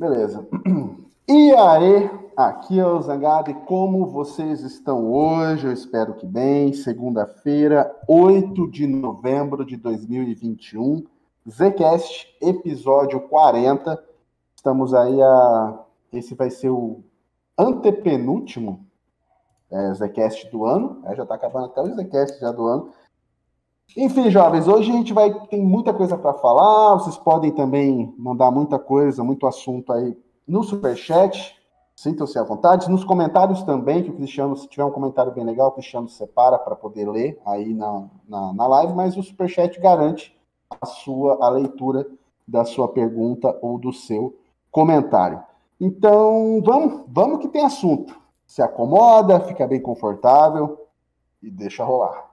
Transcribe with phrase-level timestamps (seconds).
[0.00, 0.48] Beleza.
[1.28, 5.66] E aí, aqui é o Zangado, e como vocês estão hoje?
[5.66, 6.72] Eu espero que bem.
[6.72, 11.04] Segunda-feira, 8 de novembro de 2021,
[11.46, 14.02] Zcast, episódio 40.
[14.56, 15.84] Estamos aí a.
[16.10, 17.04] Esse vai ser o
[17.58, 18.86] antepenúltimo
[19.70, 21.02] é, Zcast do ano.
[21.04, 22.90] É, já está acabando até o Zcast já do ano.
[23.96, 26.94] Enfim, jovens, hoje a gente vai tem muita coisa para falar.
[26.94, 30.16] Vocês podem também mandar muita coisa, muito assunto aí
[30.46, 31.56] no superchat.
[31.96, 32.88] Sintam-se à vontade.
[32.88, 36.58] Nos comentários também, que o Cristiano, se tiver um comentário bem legal, o Cristiano separa
[36.58, 40.34] para poder ler aí na, na, na live, mas o superchat garante
[40.80, 42.06] a sua a leitura
[42.46, 44.38] da sua pergunta ou do seu
[44.70, 45.42] comentário.
[45.80, 48.18] Então, vamos, vamos que tem assunto.
[48.46, 50.86] Se acomoda, fica bem confortável
[51.42, 52.29] e deixa rolar.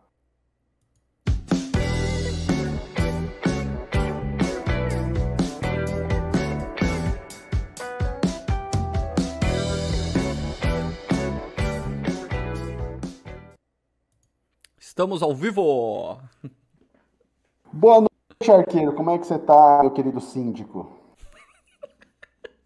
[14.97, 16.17] Estamos ao vivo!
[17.71, 18.93] Boa noite, arqueiro.
[18.93, 20.91] Como é que você tá, meu querido síndico?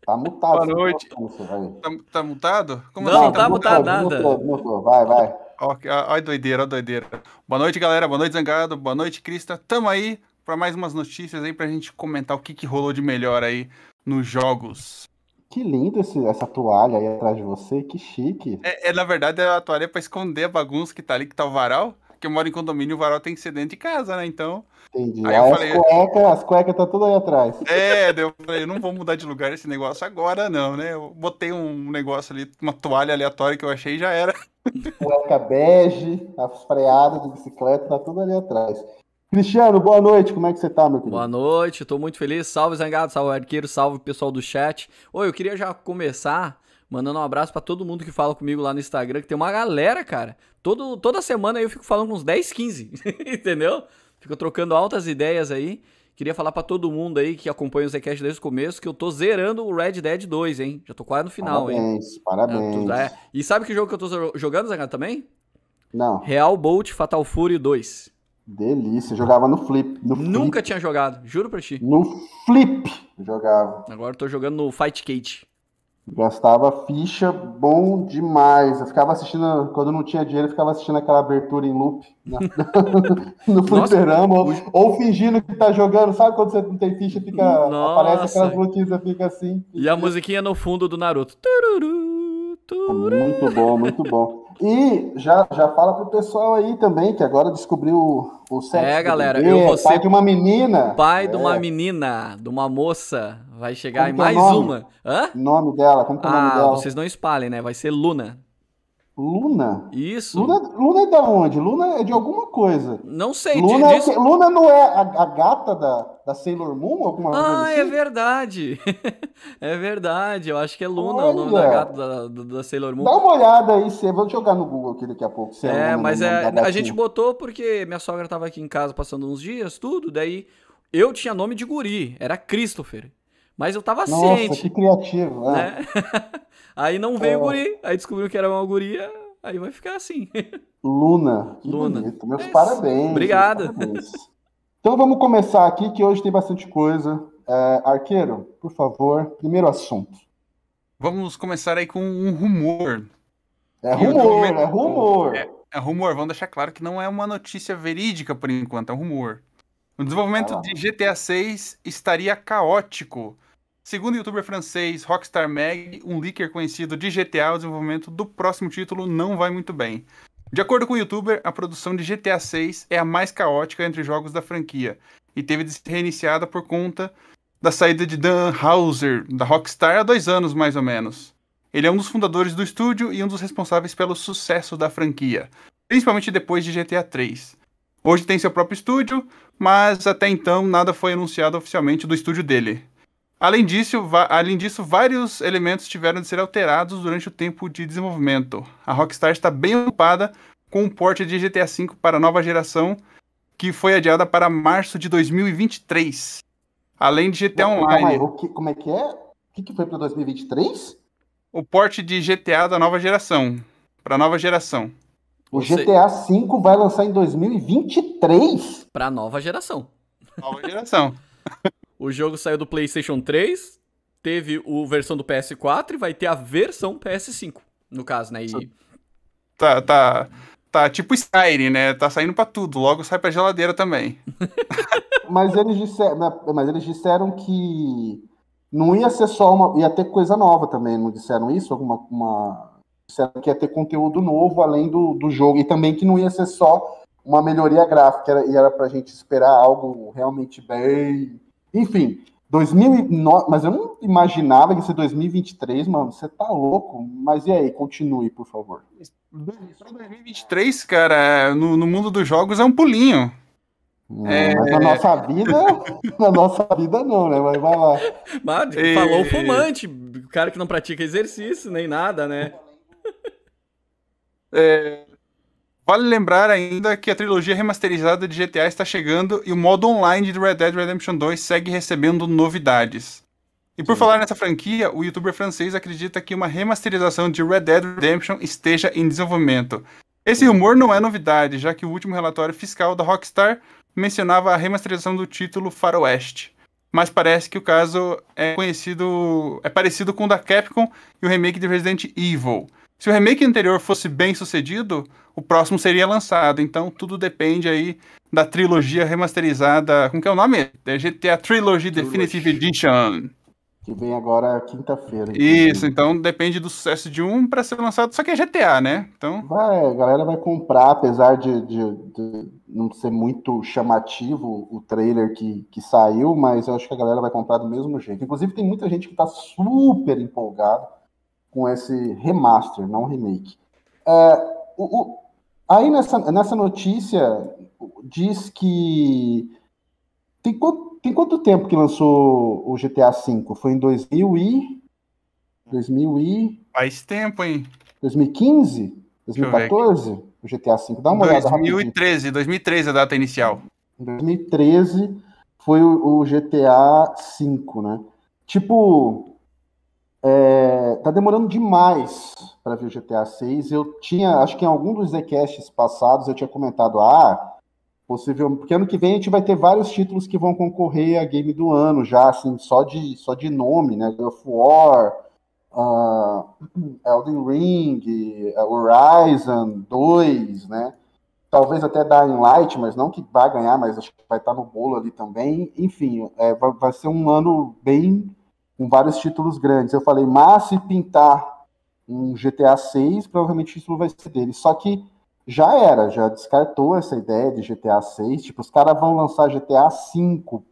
[0.05, 0.59] Tá mutado.
[0.59, 1.09] Boa noite.
[1.09, 2.83] Tá, tá, mutado?
[2.93, 3.33] Como não, assim?
[3.33, 4.03] tá, tá mutado nada.
[4.03, 4.81] Mutou, mutou.
[4.81, 5.35] Vai, vai.
[5.59, 7.05] Olha doideira, olha doideira.
[7.45, 8.07] Boa noite, galera.
[8.07, 8.77] Boa noite, Zangado.
[8.77, 9.61] Boa noite, Crista.
[9.67, 13.01] Tamo aí para mais umas notícias aí pra gente comentar o que, que rolou de
[13.01, 13.67] melhor aí
[14.05, 15.03] nos jogos.
[15.49, 18.57] Que lindo esse, essa toalha aí atrás de você, que chique.
[18.63, 21.35] É, é na verdade, a toalha é pra esconder a bagunça que tá ali, que
[21.35, 23.77] tá o varal porque eu moro em condomínio, o varal tem que ser dentro de
[23.77, 24.27] casa, né?
[24.27, 24.63] Então.
[24.93, 25.25] Entendi.
[25.25, 27.55] Aí, aí falei, as cuecas, as cuecas tá tudo aí atrás.
[27.67, 30.93] É, eu falei, eu não vou mudar de lugar esse negócio agora, não, né?
[30.93, 34.35] Eu botei um negócio ali, uma toalha aleatória que eu achei e já era.
[34.99, 38.79] Cueca bege, as freadas de bicicleta, tá tudo ali atrás.
[39.31, 41.15] Cristiano, boa noite, como é que você tá, meu querido?
[41.15, 42.45] Boa noite, tô muito feliz.
[42.45, 44.87] Salve Zangado, salve Arqueiro, salve pessoal do chat.
[45.11, 46.61] Oi, eu queria já começar
[46.91, 49.51] mandando um abraço para todo mundo que fala comigo lá no Instagram, que tem uma
[49.51, 50.35] galera, cara.
[50.61, 52.91] Todo, toda semana eu fico falando com uns 10, 15,
[53.25, 53.83] entendeu?
[54.19, 55.81] Fico trocando altas ideias aí.
[56.15, 58.93] Queria falar para todo mundo aí que acompanha o Zcast desde o começo que eu
[58.93, 60.83] tô zerando o Red Dead 2, hein?
[60.85, 62.21] Já tô quase no final, parabéns, hein?
[62.23, 63.11] Parabéns, parabéns.
[63.11, 63.17] É.
[63.33, 65.27] E sabe que jogo que eu tô jogando, Zé, também?
[65.91, 66.19] Não.
[66.19, 68.11] Real Bolt Fatal Fury 2.
[68.45, 69.99] Delícia, jogava no flip.
[70.03, 70.65] No Nunca flip.
[70.65, 71.79] tinha jogado, juro pra ti.
[71.81, 72.03] No
[72.45, 73.85] flip jogava.
[73.89, 75.47] Agora eu tô jogando no Fight Cage.
[76.07, 78.79] Gastava ficha bom demais.
[78.79, 82.39] Eu ficava assistindo, quando não tinha dinheiro, eu ficava assistindo aquela abertura em loop né?
[83.47, 86.13] no fliperama, ou, ou, fingindo que tá jogando.
[86.13, 88.01] Sabe quando você não tem ficha, fica, Nossa.
[88.01, 89.63] aparece aquelas notícias, fica assim.
[89.73, 91.37] E a musiquinha no fundo do Naruto.
[91.37, 93.15] Tururu, tururu.
[93.15, 94.41] Muito bom, muito bom.
[94.61, 97.97] E já, já fala pro pessoal aí também, que agora descobriu
[98.49, 98.85] o, sexo.
[98.85, 100.93] É, galera, bebê, eu vou ser pai de uma menina.
[100.95, 101.27] Pai é.
[101.27, 103.39] de uma menina, de uma moça.
[103.61, 104.87] Vai chegar é mais uma.
[105.05, 105.29] Hã?
[105.35, 106.69] Nome dela, como que é o nome ah, dela?
[106.71, 107.61] vocês não espalhem, né?
[107.61, 108.39] Vai ser Luna.
[109.15, 109.87] Luna?
[109.91, 110.41] Isso.
[110.41, 111.59] Luna, Luna é da onde?
[111.59, 112.99] Luna é de alguma coisa.
[113.03, 113.61] Não sei.
[113.61, 117.05] Luna, é, Luna não é a, a, gata da, da Sailor Moon?
[117.05, 117.81] Alguma ah, coisa assim?
[117.81, 118.79] é verdade.
[119.61, 120.49] é verdade.
[120.49, 121.29] Eu acho que é Luna Olha.
[121.29, 123.03] o nome da gata da, da, Sailor Moon.
[123.03, 123.91] Dá uma olhada aí.
[123.91, 124.11] Você...
[124.11, 125.55] Vou jogar no Google aqui daqui a pouco.
[125.67, 129.27] é, é mas é, a gente botou porque minha sogra tava aqui em casa passando
[129.27, 130.09] uns dias, tudo.
[130.09, 130.47] Daí
[130.91, 132.17] eu tinha nome de guri.
[132.19, 133.11] Era Christopher.
[133.61, 134.59] Mas eu tava Nossa, ciente.
[134.59, 135.81] que criativo, né?
[135.81, 135.85] né?
[136.75, 139.07] aí não veio o guri, aí descobriu que era uma guria,
[139.43, 140.27] aí vai ficar assim.
[140.83, 142.01] Luna, que Luna.
[142.01, 142.25] bonito.
[142.25, 143.11] Meus é parabéns.
[143.11, 143.65] Obrigado.
[143.65, 144.11] Meus parabéns.
[144.79, 147.23] Então vamos começar aqui, que hoje tem bastante coisa.
[147.47, 150.17] É, Arqueiro, por favor, primeiro assunto.
[150.99, 153.05] Vamos começar aí com um rumor.
[153.83, 155.35] É rumor, é rumor.
[155.35, 158.93] É, é rumor, vamos deixar claro que não é uma notícia verídica por enquanto, é
[158.93, 159.43] um rumor.
[159.99, 163.37] O desenvolvimento de GTA 6 estaria caótico.
[163.83, 168.69] Segundo o youtuber francês Rockstar Mag, um leaker conhecido de GTA, o desenvolvimento do próximo
[168.69, 170.05] título não vai muito bem.
[170.53, 174.03] De acordo com o youtuber, a produção de GTA 6 é a mais caótica entre
[174.03, 174.99] jogos da franquia
[175.35, 177.11] e teve de ser reiniciada por conta
[177.61, 181.33] da saída de Dan Houser, da Rockstar, há dois anos mais ou menos.
[181.73, 185.49] Ele é um dos fundadores do estúdio e um dos responsáveis pelo sucesso da franquia,
[185.87, 187.57] principalmente depois de GTA 3.
[188.03, 189.25] Hoje tem seu próprio estúdio,
[189.57, 192.83] mas até então nada foi anunciado oficialmente do estúdio dele.
[193.41, 198.63] Além disso, além disso, vários elementos tiveram de ser alterados durante o tempo de desenvolvimento.
[198.85, 200.31] A Rockstar está bem ocupada
[200.69, 202.95] com o porte de GTA V para a nova geração,
[203.57, 206.37] que foi adiada para março de 2023.
[206.99, 208.19] Além de GTA Online.
[208.19, 209.05] o que, como é que é?
[209.05, 210.95] O que, que foi para 2023?
[211.51, 213.59] O porte de GTA da nova geração.
[214.03, 214.91] Para a nova geração.
[215.51, 218.85] O GTA V vai lançar em 2023?
[218.93, 219.87] Pra nova geração.
[220.37, 221.15] Nova geração.
[222.01, 223.79] o jogo saiu do PlayStation 3,
[224.23, 227.57] teve o versão do PS4 e vai ter a versão PS5,
[227.91, 228.43] no caso, né?
[228.43, 228.71] E...
[229.55, 230.27] Tá, tá,
[230.71, 231.93] tá tipo Skyrim, né?
[231.93, 234.17] Tá saindo pra tudo, logo sai pra geladeira também.
[235.29, 238.27] mas, eles disseram, né, mas eles disseram que
[238.71, 239.79] não ia ser só uma.
[239.79, 241.71] ia ter coisa nova também, não disseram isso?
[241.71, 241.97] Alguma.
[242.09, 242.71] Uma,
[243.07, 246.31] disseram que ia ter conteúdo novo além do, do jogo, e também que não ia
[246.31, 251.39] ser só uma melhoria gráfica, era, e era pra gente esperar algo realmente bem.
[251.73, 256.11] Enfim, 2009, mas eu não imaginava que ia ser 2023, mano.
[256.11, 257.01] Você tá louco?
[257.01, 258.83] Mas e aí, continue, por favor.
[259.31, 263.31] 2023, cara, no, no mundo dos jogos é um pulinho.
[264.25, 264.53] É...
[264.53, 265.65] Mas na nossa vida,
[266.19, 267.39] na nossa vida não, né?
[267.39, 267.99] Mas vai lá.
[268.43, 272.53] Mas, falou fumante, o cara que não pratica exercício nem nada, né?
[274.53, 275.05] É,
[275.85, 280.31] Vale lembrar ainda que a trilogia remasterizada de GTA está chegando e o modo online
[280.31, 283.23] de Red Dead Redemption 2 segue recebendo novidades.
[283.77, 283.99] E por Sim.
[283.99, 288.91] falar nessa franquia, o youtuber francês acredita que uma remasterização de Red Dead Redemption esteja
[288.93, 289.83] em desenvolvimento.
[290.23, 293.59] Esse rumor não é novidade, já que o último relatório fiscal da Rockstar
[293.95, 296.55] mencionava a remasterização do título Faroeste.
[296.91, 300.91] Mas parece que o caso é conhecido, é parecido com o da Capcom
[301.21, 302.67] e o remake de Resident Evil.
[303.01, 305.03] Se o remake anterior fosse bem sucedido,
[305.35, 306.61] o próximo seria lançado.
[306.61, 307.97] Então tudo depende aí
[308.31, 310.07] da trilogia remasterizada.
[310.11, 310.69] Como que é o nome?
[310.85, 311.89] É GTA Trilogy.
[311.89, 313.29] Definitive Edition.
[313.83, 315.33] Que vem agora quinta-feira.
[315.35, 318.13] Isso, então depende do sucesso de um para ser lançado.
[318.13, 319.09] Só que é GTA, né?
[319.17, 319.47] Então.
[319.47, 325.33] Vai, a galera vai comprar, apesar de, de, de, não ser muito chamativo o trailer
[325.33, 328.23] que, que saiu, mas eu acho que a galera vai comprar do mesmo jeito.
[328.23, 331.00] Inclusive, tem muita gente que está super empolgado
[331.51, 333.57] com esse remaster, não remake.
[334.07, 334.33] É,
[334.77, 335.17] o, o,
[335.67, 337.21] aí nessa, nessa notícia
[338.03, 339.51] diz que
[340.41, 343.43] tem quanto, tem quanto tempo que lançou o GTA V?
[343.55, 344.81] Foi em 2000 e
[345.71, 347.65] 2000 e faz tempo, hein?
[348.01, 348.93] 2015,
[349.27, 351.01] 2014, o GTA V.
[351.01, 353.61] Dá uma 2013, olhada 2013, 2013 a data inicial.
[353.99, 355.15] Em 2013
[355.59, 357.99] foi o, o GTA V, né?
[358.45, 359.30] Tipo,
[360.23, 363.71] é, tá demorando demais para ver o GTA 6.
[363.71, 367.57] Eu tinha, acho que em algum dos Zcasts passados eu tinha comentado, ah,
[368.07, 371.25] possível, porque ano que vem a gente vai ter vários títulos que vão concorrer a
[371.25, 374.11] game do ano já, assim, só de, só de nome, né?
[374.11, 375.13] God of War,
[375.73, 376.45] uh,
[377.05, 380.93] Elden Ring, Horizon 2, né?
[381.49, 384.63] Talvez até Dying Light, mas não que vai ganhar, mas acho que vai estar no
[384.63, 385.71] bolo ali também.
[385.77, 388.33] Enfim, é, vai, vai ser um ano bem
[388.81, 389.93] com vários títulos grandes.
[389.93, 391.67] Eu falei, mas se pintar
[392.09, 394.53] um GTA 6, provavelmente isso vai ser dele.
[394.53, 395.05] Só que
[395.45, 398.41] já era, já descartou essa ideia de GTA 6.
[398.41, 400.65] Tipo, os caras vão lançar GTA 5,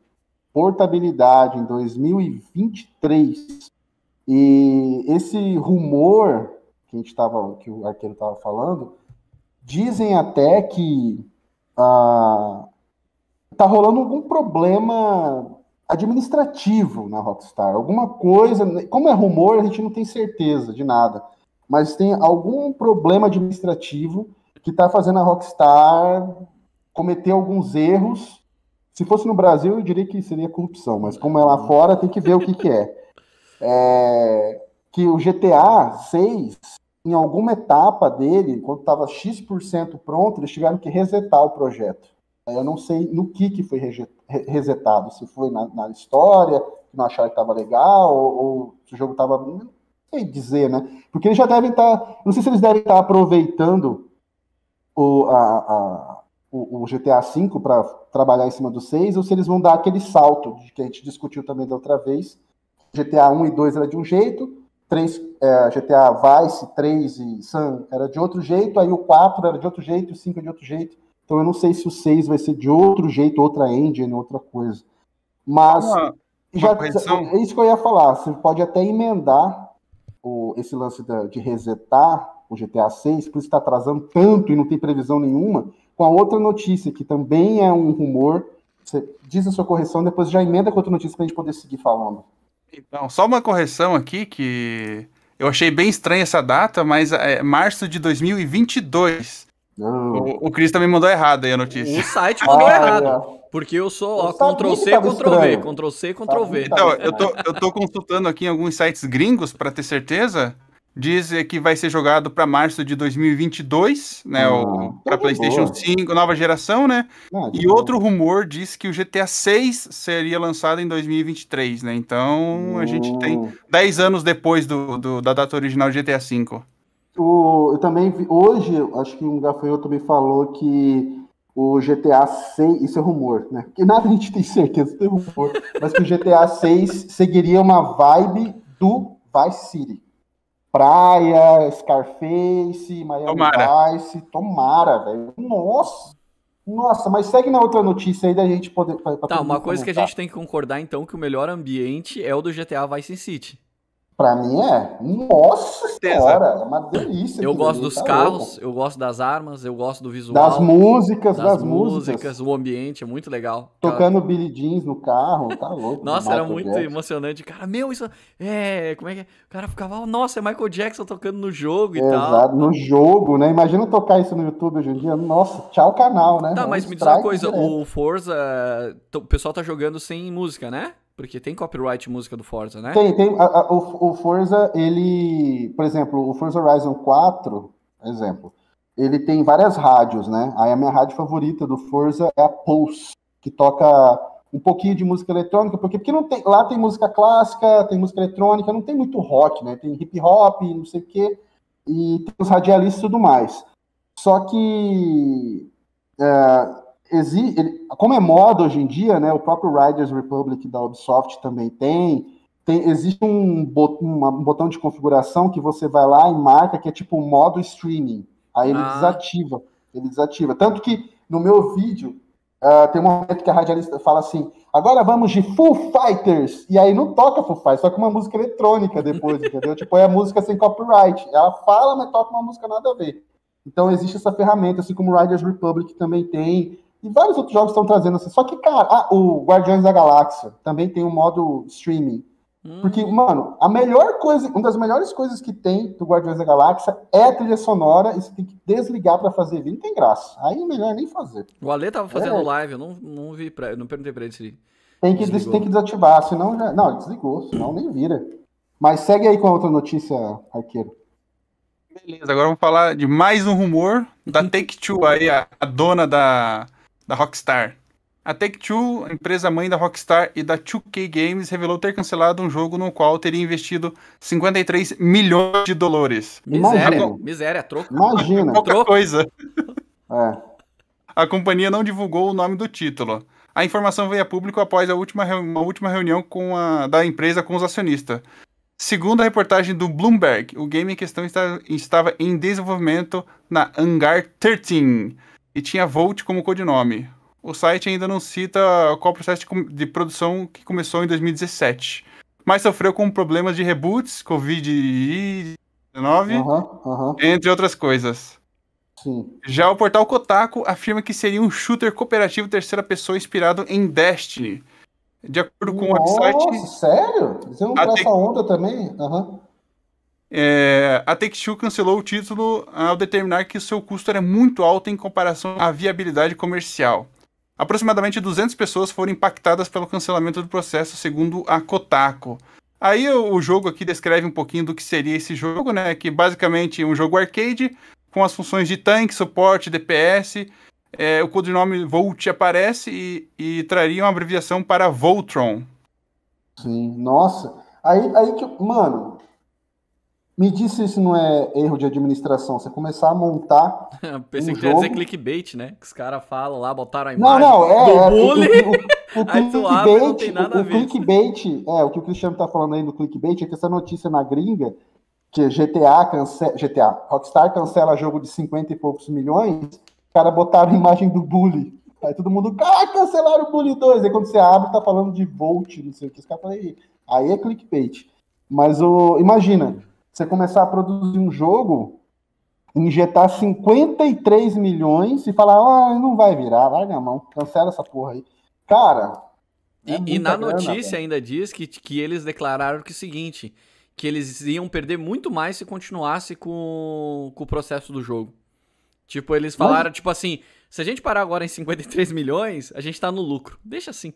[0.52, 3.70] portabilidade em 2023.
[4.28, 6.52] E esse rumor
[6.88, 8.96] que a gente tava, que o arqueiro estava falando,
[9.62, 11.24] dizem até que
[11.78, 12.66] ah,
[13.56, 15.59] tá rolando algum problema
[15.90, 21.24] administrativo na Rockstar, alguma coisa, como é rumor, a gente não tem certeza de nada,
[21.68, 24.30] mas tem algum problema administrativo
[24.62, 26.30] que está fazendo a Rockstar
[26.94, 28.40] cometer alguns erros.
[28.94, 32.10] Se fosse no Brasil, eu diria que seria corrupção, mas como é lá fora, tem
[32.10, 33.10] que ver o que, que é.
[33.62, 34.66] é.
[34.92, 36.60] Que o GTA 6,
[37.06, 42.10] em alguma etapa dele, quando estava X% pronto, eles tiveram que resetar o projeto.
[42.48, 43.80] Eu não sei no que, que foi
[44.30, 48.94] resetado, se foi na, na história, que não acharam que estava legal, ou, ou, se
[48.94, 49.38] o jogo estava.
[49.38, 49.70] Não
[50.14, 50.88] sei dizer, né?
[51.12, 51.98] Porque eles já devem estar.
[51.98, 54.08] Tá, não sei se eles devem estar tá aproveitando
[54.96, 56.22] o, a, a,
[56.52, 59.74] o, o GTA V para trabalhar em cima do 6, ou se eles vão dar
[59.74, 62.38] aquele salto que a gente discutiu também da outra vez.
[62.94, 64.52] GTA 1 e 2 era de um jeito,
[64.88, 69.60] 3, é, GTA Vice, 3 e Sun era de outro jeito, aí o 4 era
[69.60, 70.98] de outro jeito, o 5 é de outro jeito.
[71.30, 74.40] Então eu não sei se o 6 vai ser de outro jeito, outra engine, outra
[74.40, 74.84] coisa.
[75.46, 76.16] Mas uma,
[76.52, 76.88] já, uma
[77.38, 78.16] é isso que eu ia falar.
[78.16, 79.70] Você pode até emendar
[80.24, 84.56] o, esse lance da, de resetar o GTA 6, por isso está atrasando tanto e
[84.56, 88.48] não tem previsão nenhuma, com a outra notícia, que também é um rumor.
[88.84, 91.54] Você diz a sua correção, depois já emenda com outra notícia para a gente poder
[91.54, 92.24] seguir falando.
[92.74, 95.06] Então, só uma correção aqui que
[95.38, 99.48] eu achei bem estranha essa data, mas é março de 2022.
[99.80, 102.00] O, o Cris também mandou errado aí a notícia.
[102.00, 103.08] O site mandou ah, errado.
[103.36, 103.40] É.
[103.52, 106.64] Porque eu sou ó, Ctrl C, Ctrl V, Ctrl C, Ctrl V.
[106.66, 110.56] Então, eu tô, eu tô consultando aqui em alguns sites gringos para ter certeza.
[110.96, 114.44] diz que vai ser jogado para março de 2022, né?
[114.44, 115.74] Ah, para PlayStation boa.
[115.74, 117.08] 5, nova geração, né?
[117.34, 121.96] Ah, e outro rumor diz que o GTA 6 seria lançado em 2023, né?
[121.96, 126.64] Então a gente tem 10 anos depois do, do da data original do GTA 5.
[127.20, 131.20] O, eu também vi, hoje, acho que um gafanhoto me falou que
[131.54, 133.66] o GTA 6, isso é rumor, né?
[133.76, 137.94] Que nada a gente tem certeza, é rumor, mas que o GTA 6 seguiria uma
[137.98, 140.02] vibe do Vice City.
[140.72, 143.92] Praia, Scarface, Miami tomara.
[143.92, 145.34] Vice, tomara, velho.
[145.38, 146.18] Nossa!
[146.66, 148.96] Nossa, mas segue na outra notícia aí da gente poder.
[148.98, 149.84] tá, uma coisa comentar.
[149.84, 152.86] que a gente tem que concordar então que o melhor ambiente é o do GTA
[152.86, 153.60] Vice City.
[154.20, 154.98] Pra mim é.
[155.00, 157.42] Nossa senhora, é uma delícia.
[157.42, 158.62] Eu gosto dos tá carros, louco.
[158.62, 160.34] eu gosto das armas, eu gosto do visual.
[160.34, 162.16] Das músicas, das, das músicas.
[162.16, 162.42] músicas.
[162.42, 163.72] O ambiente é muito legal.
[163.80, 166.04] Tocando Billy Jeans no carro, tá louco.
[166.04, 166.82] nossa, era muito Jackson.
[166.82, 167.44] emocionante.
[167.46, 168.94] Cara, meu, isso é.
[168.96, 169.24] Como é que é?
[169.24, 172.56] O cara ficava, nossa, é Michael Jackson tocando no jogo e Exato, tal.
[172.58, 173.50] no jogo, né?
[173.50, 175.16] Imagina tocar isso no YouTube hoje em dia.
[175.16, 176.56] Nossa, tchau canal, né?
[176.56, 177.80] Tá, mas me diz uma coisa, direto.
[177.82, 178.36] o Forza,
[179.16, 180.92] o pessoal tá jogando sem música, né?
[181.20, 182.94] Porque tem copyright música do Forza, né?
[182.94, 183.38] Tem, tem.
[183.38, 185.68] A, a, o, o, Forza, ele.
[185.76, 187.74] Por exemplo, o Forza Horizon 4,
[188.06, 188.54] exemplo,
[188.98, 190.54] ele tem várias rádios, né?
[190.58, 193.86] Aí a minha rádio favorita do Forza é a Pulse, que toca
[194.54, 198.22] um pouquinho de música eletrônica, porque, porque não tem, lá tem música clássica, tem música
[198.22, 199.76] eletrônica, não tem muito rock, né?
[199.76, 201.38] Tem hip hop, não sei o quê,
[201.86, 203.62] e tem os radialistas e tudo mais.
[204.18, 205.70] Só que.
[206.18, 206.79] É,
[207.12, 211.70] ele, como é moda hoje em dia, né, o próprio Riders Republic da Ubisoft também
[211.70, 212.28] tem,
[212.64, 216.88] tem existe um, bot, um, botão de configuração que você vai lá e marca que
[216.88, 218.28] é tipo modo streaming.
[218.56, 218.94] Aí ele ah.
[218.96, 219.62] desativa,
[219.94, 220.54] ele desativa.
[220.54, 222.16] Tanto que no meu vídeo
[222.64, 226.66] uh, tem um momento que a radialista fala assim: agora vamos de Full Fighters.
[226.70, 229.76] E aí não toca Full Fighters, só que uma música eletrônica depois, entendeu?
[229.76, 231.28] Tipo, é a música sem copyright.
[231.34, 233.24] Ela fala, mas toca uma música nada a ver.
[233.66, 236.80] Então existe essa ferramenta, assim como o Riders Republic também tem.
[237.02, 238.30] E vários outros jogos estão trazendo assim.
[238.30, 242.24] Só que, cara, ah, o Guardiões da Galáxia também tem um modo streaming.
[242.64, 242.82] Hum.
[242.82, 246.98] Porque, mano, a melhor coisa, uma das melhores coisas que tem do Guardiões da Galáxia
[247.14, 249.74] é a trilha sonora e você tem que desligar para fazer vídeo.
[249.74, 250.38] Não tem graça.
[250.44, 251.48] Aí é melhor nem fazer.
[251.62, 252.44] O Ale tava fazendo é.
[252.44, 254.58] live, eu não, não vi, pra, não perguntei pra ele se
[255.02, 256.74] tem que, tem que desativar, senão já.
[256.74, 258.22] Não, desligou, senão nem vira.
[258.78, 260.16] Mas segue aí com a outra notícia,
[260.54, 260.94] arqueiro.
[262.06, 266.68] Beleza, agora vamos falar de mais um rumor da Take-Two aí, a, a dona da
[267.10, 267.76] da Rockstar.
[268.24, 272.78] A Take-Two, empresa mãe da Rockstar e da 2K Games, revelou ter cancelado um jogo
[272.78, 276.40] no qual teria investido 53 milhões de dólares.
[276.46, 277.92] Miséria, miséria, troco.
[277.92, 278.54] Imagina.
[278.54, 278.86] Pouca troco.
[278.86, 279.28] coisa.
[280.12, 280.36] É.
[281.16, 283.24] A companhia não divulgou o nome do título.
[283.54, 287.44] A informação veio a público após a última, uma última reunião com a, da empresa
[287.44, 288.20] com os acionistas.
[288.76, 294.26] Segundo a reportagem do Bloomberg, o game em questão está, estava em desenvolvimento na Hangar
[294.40, 295.16] 13,
[295.60, 297.10] e tinha Volt como codinome.
[297.44, 298.60] O site ainda não cita
[299.00, 302.06] qual processo de, de produção que começou em 2017,
[302.46, 305.56] mas sofreu com problemas de reboots, Covid-19,
[305.96, 307.16] uhum, uhum.
[307.20, 308.40] entre outras coisas.
[309.04, 309.38] Sim.
[309.46, 314.64] Já o portal Kotaku afirma que seria um shooter cooperativo terceira pessoa inspirado em Destiny.
[315.22, 316.68] De acordo com Nossa, o website.
[316.80, 317.40] Sério?
[317.48, 318.90] Você não essa onda também?
[318.98, 319.40] Uhum.
[320.32, 324.98] É, a Take-Two cancelou o título ao determinar que seu custo era muito alto em
[324.98, 327.08] comparação à viabilidade comercial.
[327.58, 332.38] Aproximadamente 200 pessoas foram impactadas pelo cancelamento do processo, segundo a Kotaku.
[332.80, 335.94] Aí o jogo aqui descreve um pouquinho do que seria esse jogo, né?
[335.94, 337.76] Que basicamente é um jogo arcade
[338.12, 340.48] com as funções de tanque, suporte, DPS.
[340.94, 345.64] É, o codinome Volt aparece e, e traria uma abreviação para Voltron.
[346.58, 347.54] Sim, nossa.
[347.84, 349.19] Aí, aí que, mano,
[350.40, 352.58] me diz se isso não é erro de administração.
[352.58, 353.90] Você começar a montar.
[354.32, 354.68] Pensei um que jogo...
[354.68, 355.76] ia dizer clickbait, né?
[355.78, 357.46] Que os caras falam lá, botaram a imagem.
[357.46, 357.86] Não, não, é.
[357.86, 358.48] Do é bully.
[358.48, 360.88] O, o, o, clickbait, não tem nada o, a ver.
[360.88, 364.10] clickbait, é, o que o Cristiano tá falando aí do clickbait é que essa notícia
[364.10, 364.74] na gringa,
[365.30, 366.54] que GTA cancela.
[366.54, 371.22] GTA, Rockstar cancela jogo de 50 e poucos milhões, os caras botaram a imagem do
[371.22, 371.78] bully.
[372.02, 374.06] Aí todo mundo, ah, cancelaram o Bully 2.
[374.06, 376.22] Aí quando você abre, tá falando de Volt, não sei o que.
[376.22, 376.58] Os caras falam,
[377.10, 378.08] aí é clickbait.
[378.50, 379.84] Mas o, imagina,
[380.20, 382.02] você começar a produzir um jogo,
[382.76, 388.14] injetar 53 milhões e falar, ah, não vai virar, larga a mão, cancela essa porra
[388.14, 388.26] aí.
[388.68, 389.24] Cara.
[389.86, 391.02] É e, e, na grana, notícia cara.
[391.02, 393.56] ainda diz que, que eles declararam que é o seguinte:
[393.96, 398.34] que eles iam perder muito mais se continuasse com, com o processo do jogo.
[399.08, 399.96] Tipo, eles falaram, Mas...
[399.96, 403.58] tipo assim, se a gente parar agora em 53 milhões, a gente tá no lucro.
[403.64, 404.14] Deixa assim.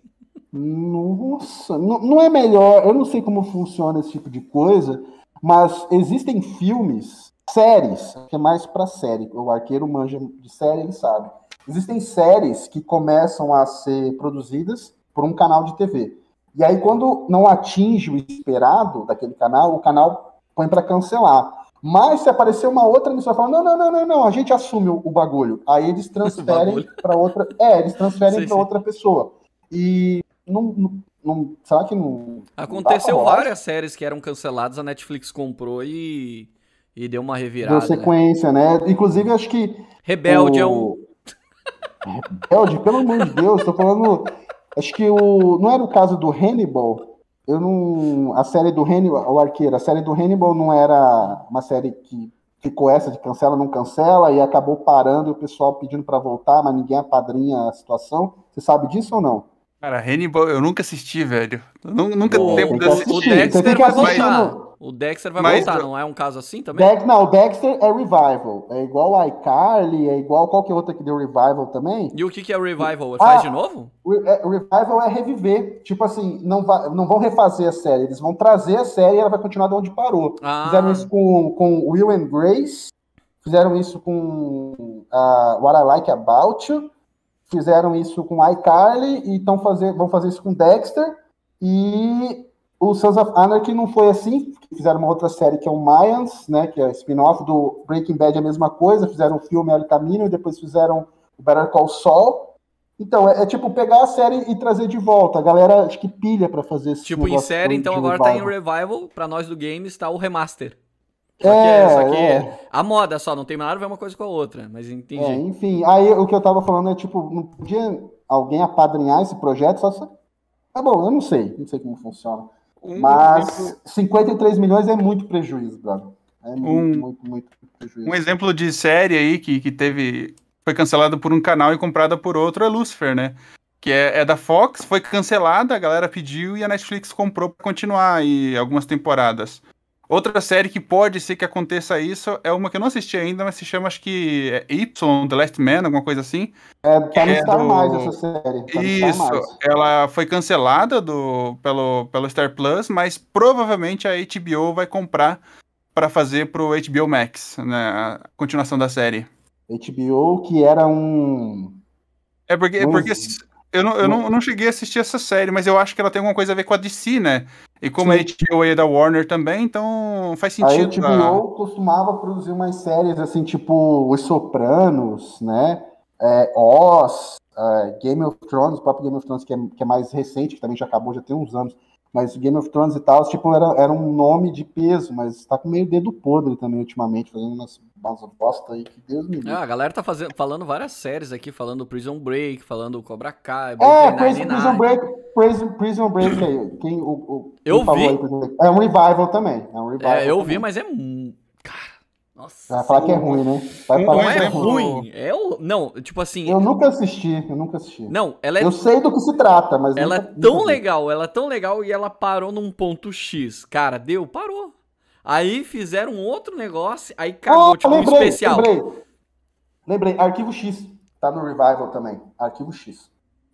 [0.52, 5.04] Nossa, não, não é melhor, eu não sei como funciona esse tipo de coisa,
[5.44, 9.30] Mas existem filmes, séries, que é mais para série.
[9.34, 11.30] O arqueiro manja de série, ele sabe.
[11.68, 16.18] Existem séries que começam a ser produzidas por um canal de TV.
[16.56, 21.52] E aí, quando não atinge o esperado daquele canal, o canal põe para cancelar.
[21.82, 24.88] Mas se aparecer uma outra emissora falando, não, não, não, não, não, a gente assume
[24.88, 25.62] o, o bagulho.
[25.68, 27.46] Aí eles transferem para outra.
[27.60, 29.34] É, eles transferem para outra pessoa.
[29.70, 32.44] E não, não, não, será que não.
[32.56, 36.50] Aconteceu não várias séries que eram canceladas, a Netflix comprou e,
[36.96, 37.80] e deu uma revirada.
[37.80, 38.80] Deu sequência, né?
[38.80, 38.92] né?
[38.92, 39.76] Inclusive, acho que.
[40.04, 40.62] Rebelde o...
[40.62, 40.98] é um.
[42.50, 44.24] Rebelde, pelo amor de Deus, tô falando.
[44.78, 45.60] Acho que o.
[45.60, 47.14] Não era o caso do Hannibal
[47.48, 48.34] eu não.
[48.38, 52.32] A série do Hannibal, o Arqueiro, a série do Hannibal não era uma série que
[52.60, 56.64] ficou essa de cancela, não cancela, e acabou parando e o pessoal pedindo para voltar,
[56.64, 58.36] mas ninguém apadrinha a situação.
[58.52, 59.44] Você sabe disso ou não?
[59.84, 61.62] Cara, Hannibal eu nunca assisti, velho.
[61.84, 63.12] Eu nunca Pô, tempo de assistir.
[63.12, 64.56] O Dexter vai voltar.
[64.80, 66.88] O Dexter vai Mas, voltar, não é um caso assim também?
[66.88, 68.66] Dex, não, o Dexter é revival.
[68.72, 72.10] É igual o iCarly, é igual qualquer outra que deu revival também.
[72.16, 73.18] E o que, que é revival?
[73.18, 73.92] Faz ah, de novo?
[74.06, 75.84] O é, revival é reviver.
[75.84, 79.20] Tipo assim, não, vai, não vão refazer a série, eles vão trazer a série e
[79.20, 80.38] ela vai continuar de onde parou.
[80.42, 80.64] Ah.
[80.68, 82.88] Fizeram isso com, com Will and Grace,
[83.44, 86.90] fizeram isso com uh, What I Like About You,
[87.54, 91.16] fizeram isso com iCarly e tão fazer, vão fazer isso com Dexter.
[91.62, 92.46] E
[92.80, 96.48] o Sons of Anarchy não foi assim, fizeram uma outra série que é o Mayans,
[96.50, 100.26] né, que é spin-off do Breaking Bad, a mesma coisa, fizeram o filme El Camino
[100.26, 101.08] e depois fizeram
[101.38, 102.50] o Better Call Saul.
[103.00, 105.40] Então, é, é, tipo pegar a série e trazer de volta.
[105.40, 108.34] A galera acho que pilha para fazer esse Tipo, em série, então agora revival.
[108.34, 110.78] tá em revival, para nós do game está o remaster.
[111.44, 112.60] Só é, que, é, só que é.
[112.72, 115.22] a moda só, não tem nada a ver uma coisa com a outra, mas entendi.
[115.22, 119.36] É, enfim, aí o que eu tava falando é, tipo, não podia alguém apadrinhar esse
[119.36, 119.92] projeto, só...
[120.74, 122.46] Tá bom, eu não sei, não sei como funciona.
[122.82, 123.82] Um Mas exemplo...
[123.86, 126.08] 53 milhões é muito prejuízo, brother.
[126.44, 127.48] É muito, um, muito, muito
[127.78, 128.10] prejuízo.
[128.10, 130.36] Um exemplo de série aí que, que teve.
[130.64, 133.36] Foi cancelada por um canal e comprada por outro é Lucifer, né?
[133.80, 137.64] Que é, é da Fox, foi cancelada, a galera pediu e a Netflix comprou para
[137.64, 139.62] continuar aí algumas temporadas.
[140.14, 143.44] Outra série que pode ser que aconteça isso é uma que eu não assisti ainda,
[143.44, 146.54] mas se chama acho que é Y, The Last Man, alguma coisa assim.
[146.84, 147.64] É, tá no é Star do...
[147.64, 148.66] Mais essa série.
[148.72, 154.86] Tá isso, ela foi cancelada do, pelo, pelo Star Plus, mas provavelmente a HBO vai
[154.86, 155.42] comprar
[155.96, 159.26] para fazer pro HBO Max, né, a continuação da série.
[159.68, 161.74] HBO que era um...
[162.48, 162.92] É porque, um...
[162.92, 163.14] porque
[163.72, 166.12] eu, não, eu não, não cheguei a assistir essa série, mas eu acho que ela
[166.12, 167.48] tem alguma coisa a ver com a DC, né?
[167.84, 168.20] E como Sim.
[168.20, 171.06] a HBO é da Warner também, então faz sentido.
[171.06, 175.84] A HBO costumava produzir umas séries assim, tipo Os Sopranos, né?
[176.22, 179.86] É, Oz, é, Game of Thrones, o próprio Game of Thrones, que é, que é
[179.86, 181.76] mais recente, que também já acabou, já tem uns anos.
[182.14, 185.58] Mas Game of Thrones e tal, tipo, era, era um nome de peso, mas tá
[185.58, 189.50] com meio dedo podre também ultimamente, fazendo umas, umas bosta aí que Deus me livre.
[189.50, 193.76] Ah, a galera tá fazendo, falando várias séries aqui, falando Prison Break, falando Cobra Kai,
[193.82, 196.78] É, Prison, Prison Break, Prison, Prison Break aí.
[196.80, 198.08] Quem, o, o, eu vi.
[198.08, 198.20] Aí,
[198.62, 199.68] é um revival também.
[199.74, 200.54] É, um revival é eu também.
[200.54, 200.84] vi, mas é.
[201.64, 201.93] Cara,
[202.36, 202.76] nossa.
[202.76, 203.62] Vai falar que é ruim, né?
[203.88, 205.12] Vai não é ruim.
[205.14, 205.58] É o...
[205.60, 206.50] Não, tipo assim.
[206.50, 208.04] Eu nunca assisti, eu nunca assisti.
[208.04, 208.64] Não, ela é.
[208.64, 209.96] Eu sei do que se trata, mas.
[209.96, 213.66] Ela nunca, é tão legal, ela é tão legal e ela parou num ponto X.
[213.66, 214.74] Cara, deu, parou.
[215.24, 218.58] Aí fizeram outro negócio, aí cagou, ah, tipo lembrei, um especial.
[218.58, 219.04] Lembrei.
[219.88, 220.84] Lembrei, Arquivo X.
[221.22, 222.20] Tá no Revival também.
[222.38, 223.10] Arquivo X.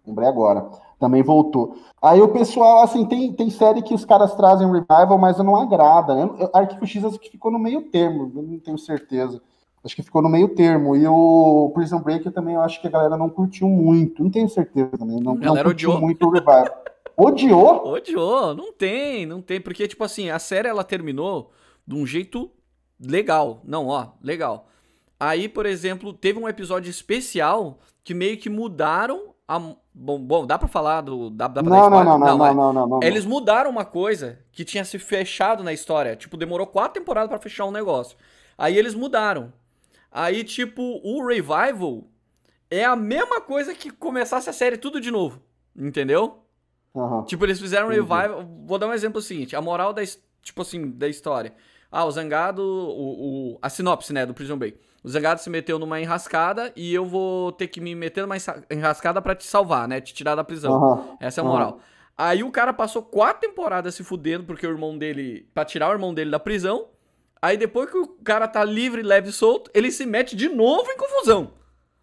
[0.08, 0.68] Lembrei agora.
[1.00, 1.78] Também voltou.
[2.02, 6.14] Aí o pessoal, assim, tem, tem série que os caras trazem revival, mas não agrada.
[6.14, 9.42] Eu, Arquivo X acho que ficou no meio termo, eu não tenho certeza.
[9.84, 10.96] Acho que ficou no meio termo.
[10.96, 14.22] E o Prison Break também eu acho que a galera não curtiu muito.
[14.22, 15.22] Não tenho certeza também.
[15.22, 16.02] Não, não curtiu odiou.
[16.02, 16.84] muito o revival.
[17.16, 17.88] Odiou?
[17.88, 19.60] Odiou, não tem, não tem.
[19.60, 21.52] Porque, tipo assim, a série ela terminou
[21.88, 22.52] de um jeito
[23.00, 23.62] legal.
[23.64, 24.68] Não, ó, legal.
[25.20, 29.58] Aí, por exemplo, teve um episódio especial que meio que mudaram a,
[29.96, 31.32] bom, bom, dá pra falar do.
[31.32, 34.38] Dá, dá pra não, não, não, não, não, não, não, não, Eles mudaram uma coisa
[34.52, 36.16] que tinha se fechado na história.
[36.16, 38.16] Tipo, demorou quatro temporadas para fechar um negócio.
[38.56, 39.52] Aí eles mudaram.
[40.12, 42.04] Aí, tipo, o Revival
[42.70, 45.42] é a mesma coisa que começasse a série tudo de novo.
[45.76, 46.44] Entendeu?
[46.94, 47.24] Uhum.
[47.24, 48.46] Tipo, eles fizeram um revival.
[48.68, 50.04] Vou dar um exemplo seguinte: a moral da,
[50.44, 51.56] tipo assim, da história.
[51.92, 54.78] Ah, o Zangado, o, o, a sinopse, né, do Prison Break.
[55.04, 58.36] O Zangado se meteu numa enrascada e eu vou ter que me meter numa
[58.70, 60.02] enrascada para te salvar, né?
[60.02, 60.74] Te tirar da prisão.
[60.74, 61.18] Uhum.
[61.20, 61.74] Essa é a moral.
[61.74, 61.80] Uhum.
[62.18, 65.48] Aí o cara passou quatro temporadas se fudendo porque o irmão dele.
[65.54, 66.88] pra tirar o irmão dele da prisão.
[67.42, 70.92] Aí depois que o cara tá livre, leve e solto, ele se mete de novo
[70.92, 71.52] em confusão.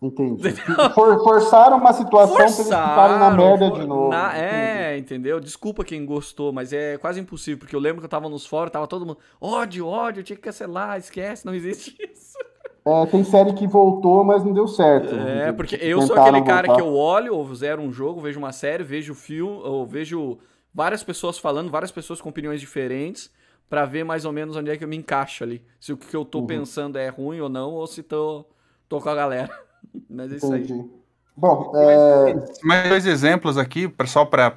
[0.01, 0.51] Entendi.
[0.95, 4.09] For, forçaram uma situação forçaram, pra eles ficarem na merda for, de novo.
[4.09, 5.41] Na, é, entendeu?
[5.41, 8.73] Desculpa quem gostou, mas é quase impossível, porque eu lembro que eu tava nos fóruns,
[8.73, 12.39] tava todo mundo, ódio, ódio, tinha que cancelar, esquece, não existe isso.
[12.87, 15.13] É, tem série que voltou, mas não deu certo.
[15.13, 16.81] É, porque eu sou aquele cara voltar.
[16.81, 20.39] que eu olho, ou zero um jogo, vejo uma série, vejo filme, ou vejo
[20.73, 23.29] várias pessoas falando, várias pessoas com opiniões diferentes,
[23.69, 25.65] para ver mais ou menos onde é que eu me encaixo ali.
[25.81, 26.47] Se o que eu tô uhum.
[26.47, 28.47] pensando é ruim ou não, ou se tô,
[28.89, 29.51] tô com a galera.
[30.09, 30.75] Mas é isso Entendi.
[30.75, 30.91] aí.
[31.37, 32.35] Bom, é...
[32.63, 34.49] mais dois exemplos aqui, só para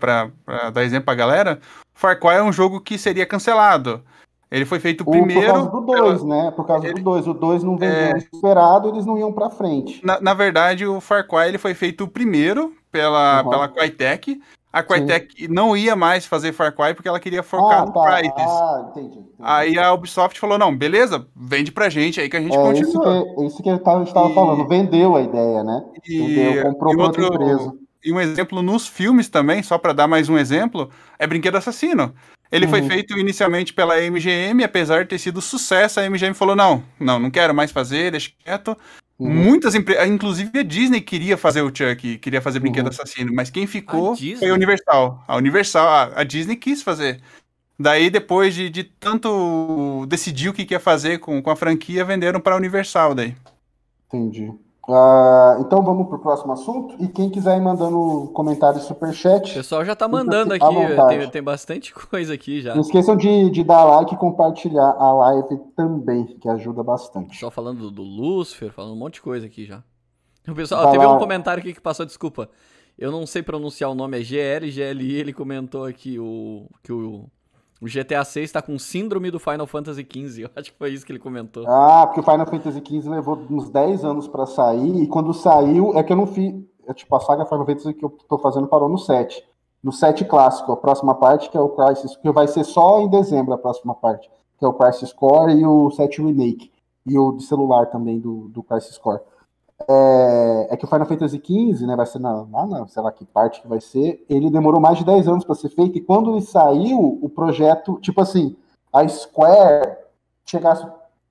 [0.72, 1.60] dar exemplo pra galera.
[1.96, 4.04] Far Cry é um jogo que seria cancelado.
[4.52, 5.42] Ele foi feito o primeiro.
[5.42, 6.26] Por causa do 2, pela...
[6.26, 6.52] né?
[6.52, 6.96] Por causa ele...
[6.96, 7.28] do 2.
[7.28, 8.18] O 2 não vendeu é...
[8.18, 10.04] esperado, eles não iam para frente.
[10.04, 13.50] Na, na, verdade, o Far Cry ele foi feito primeiro pela, uhum.
[13.50, 14.42] pela Crytek.
[14.72, 15.48] A Crytek Sim.
[15.52, 18.02] não ia mais fazer Far Cry porque ela queria focar ah, no tá.
[18.02, 18.34] Prizes.
[18.38, 22.42] Ah, entendi, entendi, Aí a Ubisoft falou: não, beleza, vende pra gente aí que a
[22.42, 22.90] gente é, continua.
[22.90, 24.34] Isso que, isso que a gente estava e...
[24.34, 25.84] falando, vendeu a ideia, né?
[26.08, 26.20] E...
[26.20, 27.74] Vendeu, comprou e outro, outra empresa.
[28.04, 32.14] E um exemplo nos filmes também, só para dar mais um exemplo, é Brinquedo Assassino.
[32.52, 32.72] Ele uhum.
[32.72, 37.20] foi feito inicialmente pela MGM, apesar de ter sido sucesso, a MGM falou: não, não,
[37.20, 38.76] não quero mais fazer, deixa quieto.
[39.20, 39.34] Uhum.
[39.34, 42.92] Muitas empresas, inclusive a Disney queria fazer o Chuck, queria fazer Brinquedo uhum.
[42.92, 45.24] Assassino, mas quem ficou a foi a Universal.
[45.28, 47.22] A Universal, a, a, Disney quis fazer.
[47.78, 52.40] Daí, depois de, de tanto decidir o que ia fazer com, com a franquia, venderam
[52.40, 53.36] para a Universal daí.
[54.08, 54.52] Entendi.
[54.90, 56.96] Uh, então vamos para o próximo assunto.
[57.00, 59.52] E quem quiser ir mandando comentário superchat.
[59.52, 60.66] O pessoal já está mandando aqui,
[61.08, 62.74] tem, tem, bastante coisa aqui já.
[62.74, 67.40] Não esqueçam de, de, dar like e compartilhar a live também, que ajuda bastante.
[67.40, 69.84] Só falando do, do Lucifer, falando um monte de coisa aqui já.
[70.48, 71.14] O pessoal, ó, teve lá.
[71.14, 72.50] um comentário aqui que passou, desculpa.
[72.98, 77.30] Eu não sei pronunciar o nome, é GL, GLI, ele comentou aqui o, que o
[77.82, 80.44] o GTA 6 está com síndrome do Final Fantasy XV.
[80.44, 81.66] Eu acho que foi isso que ele comentou.
[81.68, 85.98] Ah, porque o Final Fantasy XV levou uns 10 anos para sair, e quando saiu,
[85.98, 86.54] é que eu não fiz.
[86.88, 89.44] É, tipo, a saga Final Fantasy que eu tô fazendo parou no 7.
[89.82, 93.10] No 7 clássico, a próxima parte, que é o Crisis, que vai ser só em
[93.10, 96.72] dezembro a próxima parte, que é o Crisis Core e o 7 Remake.
[97.06, 99.22] E o de celular também do, do Crisis Core
[99.88, 103.12] é, é, que o Final Fantasy XV, né, vai ser na, lá na, sei lá
[103.12, 106.02] que parte que vai ser, ele demorou mais de 10 anos para ser feito, e
[106.02, 108.56] quando ele saiu, o projeto, tipo assim,
[108.92, 109.98] a Square
[110.46, 110.86] chegasse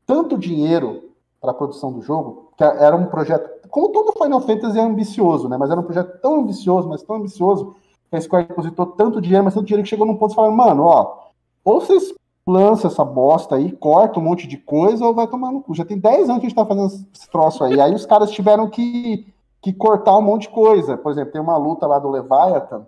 [0.06, 4.78] tanto dinheiro para a produção do jogo, que era um projeto, como todo Final Fantasy
[4.78, 7.74] é ambicioso, né, mas era um projeto tão ambicioso, mas tão ambicioso,
[8.10, 10.50] que a Square depositou tanto dinheiro, mas tanto dinheiro que chegou num ponto e falou,
[10.50, 11.18] mano, ó,
[11.64, 12.14] ou vocês
[12.48, 15.74] lança essa bosta aí, corta um monte de coisa ou vai tomar no cu.
[15.74, 17.78] Já tem 10 anos que a gente tá fazendo esse troço aí.
[17.78, 19.26] Aí os caras tiveram que,
[19.60, 20.96] que cortar um monte de coisa.
[20.96, 22.86] Por exemplo, tem uma luta lá do Leviathan,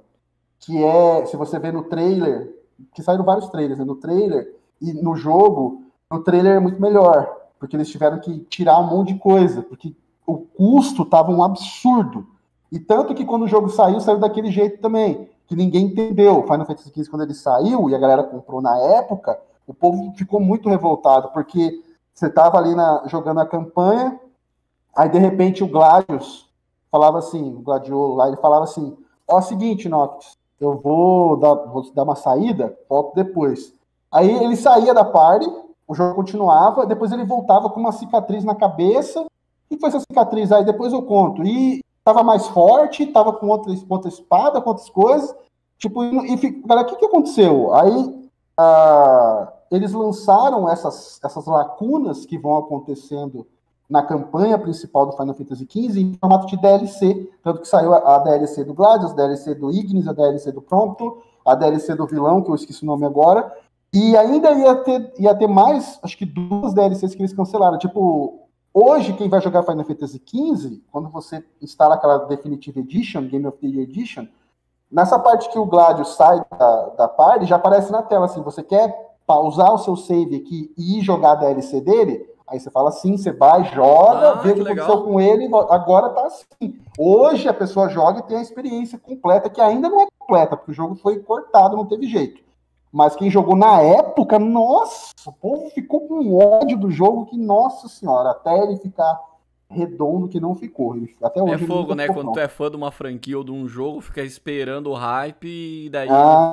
[0.58, 2.54] que é, se você vê no trailer,
[2.94, 3.84] que saíram vários trailers, né?
[3.84, 8.80] no trailer e no jogo, no trailer é muito melhor, porque eles tiveram que tirar
[8.80, 9.94] um monte de coisa, porque
[10.26, 12.26] o custo tava um absurdo.
[12.72, 16.42] E tanto que quando o jogo saiu, saiu daquele jeito também, que ninguém entendeu.
[16.44, 19.38] Final Fantasy XV, quando ele saiu e a galera comprou na época,
[19.70, 21.80] o povo ficou muito revoltado, porque
[22.12, 24.18] você estava ali na, jogando a campanha,
[24.96, 26.50] aí de repente o Gladius
[26.90, 28.96] falava assim, o Gladiolo lá, ele falava assim,
[29.28, 33.72] ó, é seguinte, Nox, eu vou dar, vou dar uma saída, volto depois.
[34.10, 35.46] Aí ele saía da party,
[35.86, 39.24] o jogo continuava, depois ele voltava com uma cicatriz na cabeça,
[39.70, 41.44] e foi essa cicatriz aí, depois eu conto.
[41.44, 45.32] E tava mais forte, tava com outra, outra espada, com outras coisas,
[45.78, 47.72] tipo, e, e galera, o que que aconteceu?
[47.72, 48.28] Aí,
[48.58, 53.46] a, eles lançaram essas, essas lacunas que vão acontecendo
[53.88, 58.16] na campanha principal do Final Fantasy XV em formato de DLC, tanto que saiu a,
[58.16, 62.06] a DLC do Gladius, a DLC do Ignis, a DLC do Prompto, a DLC do
[62.06, 63.52] vilão, que eu esqueci o nome agora,
[63.92, 67.78] e ainda ia ter, ia ter mais, acho que duas DLCs que eles cancelaram.
[67.78, 73.46] Tipo, hoje, quem vai jogar Final Fantasy XV, quando você instala aquela Definitive Edition, Game
[73.46, 74.28] of the Year Edition,
[74.90, 78.62] nessa parte que o Gladius sai da, da party, já aparece na tela assim, você
[78.62, 82.88] quer pausar o seu save aqui e ir jogar a DLC dele, aí você fala
[82.88, 86.80] assim, você vai, joga, ah, vê o que, que aconteceu com ele, agora tá assim.
[86.98, 90.72] Hoje a pessoa joga e tem a experiência completa, que ainda não é completa, porque
[90.72, 92.42] o jogo foi cortado, não teve jeito.
[92.90, 97.86] Mas quem jogou na época, nossa, o povo ficou com ódio do jogo que, nossa
[97.86, 99.16] senhora, até ele ficar
[99.70, 100.96] redondo que não ficou.
[101.22, 102.08] Até hoje é fogo, né?
[102.08, 105.46] Quando tu é fã de uma franquia ou de um jogo, fica esperando o hype
[105.86, 106.08] e daí.
[106.10, 106.52] Ah,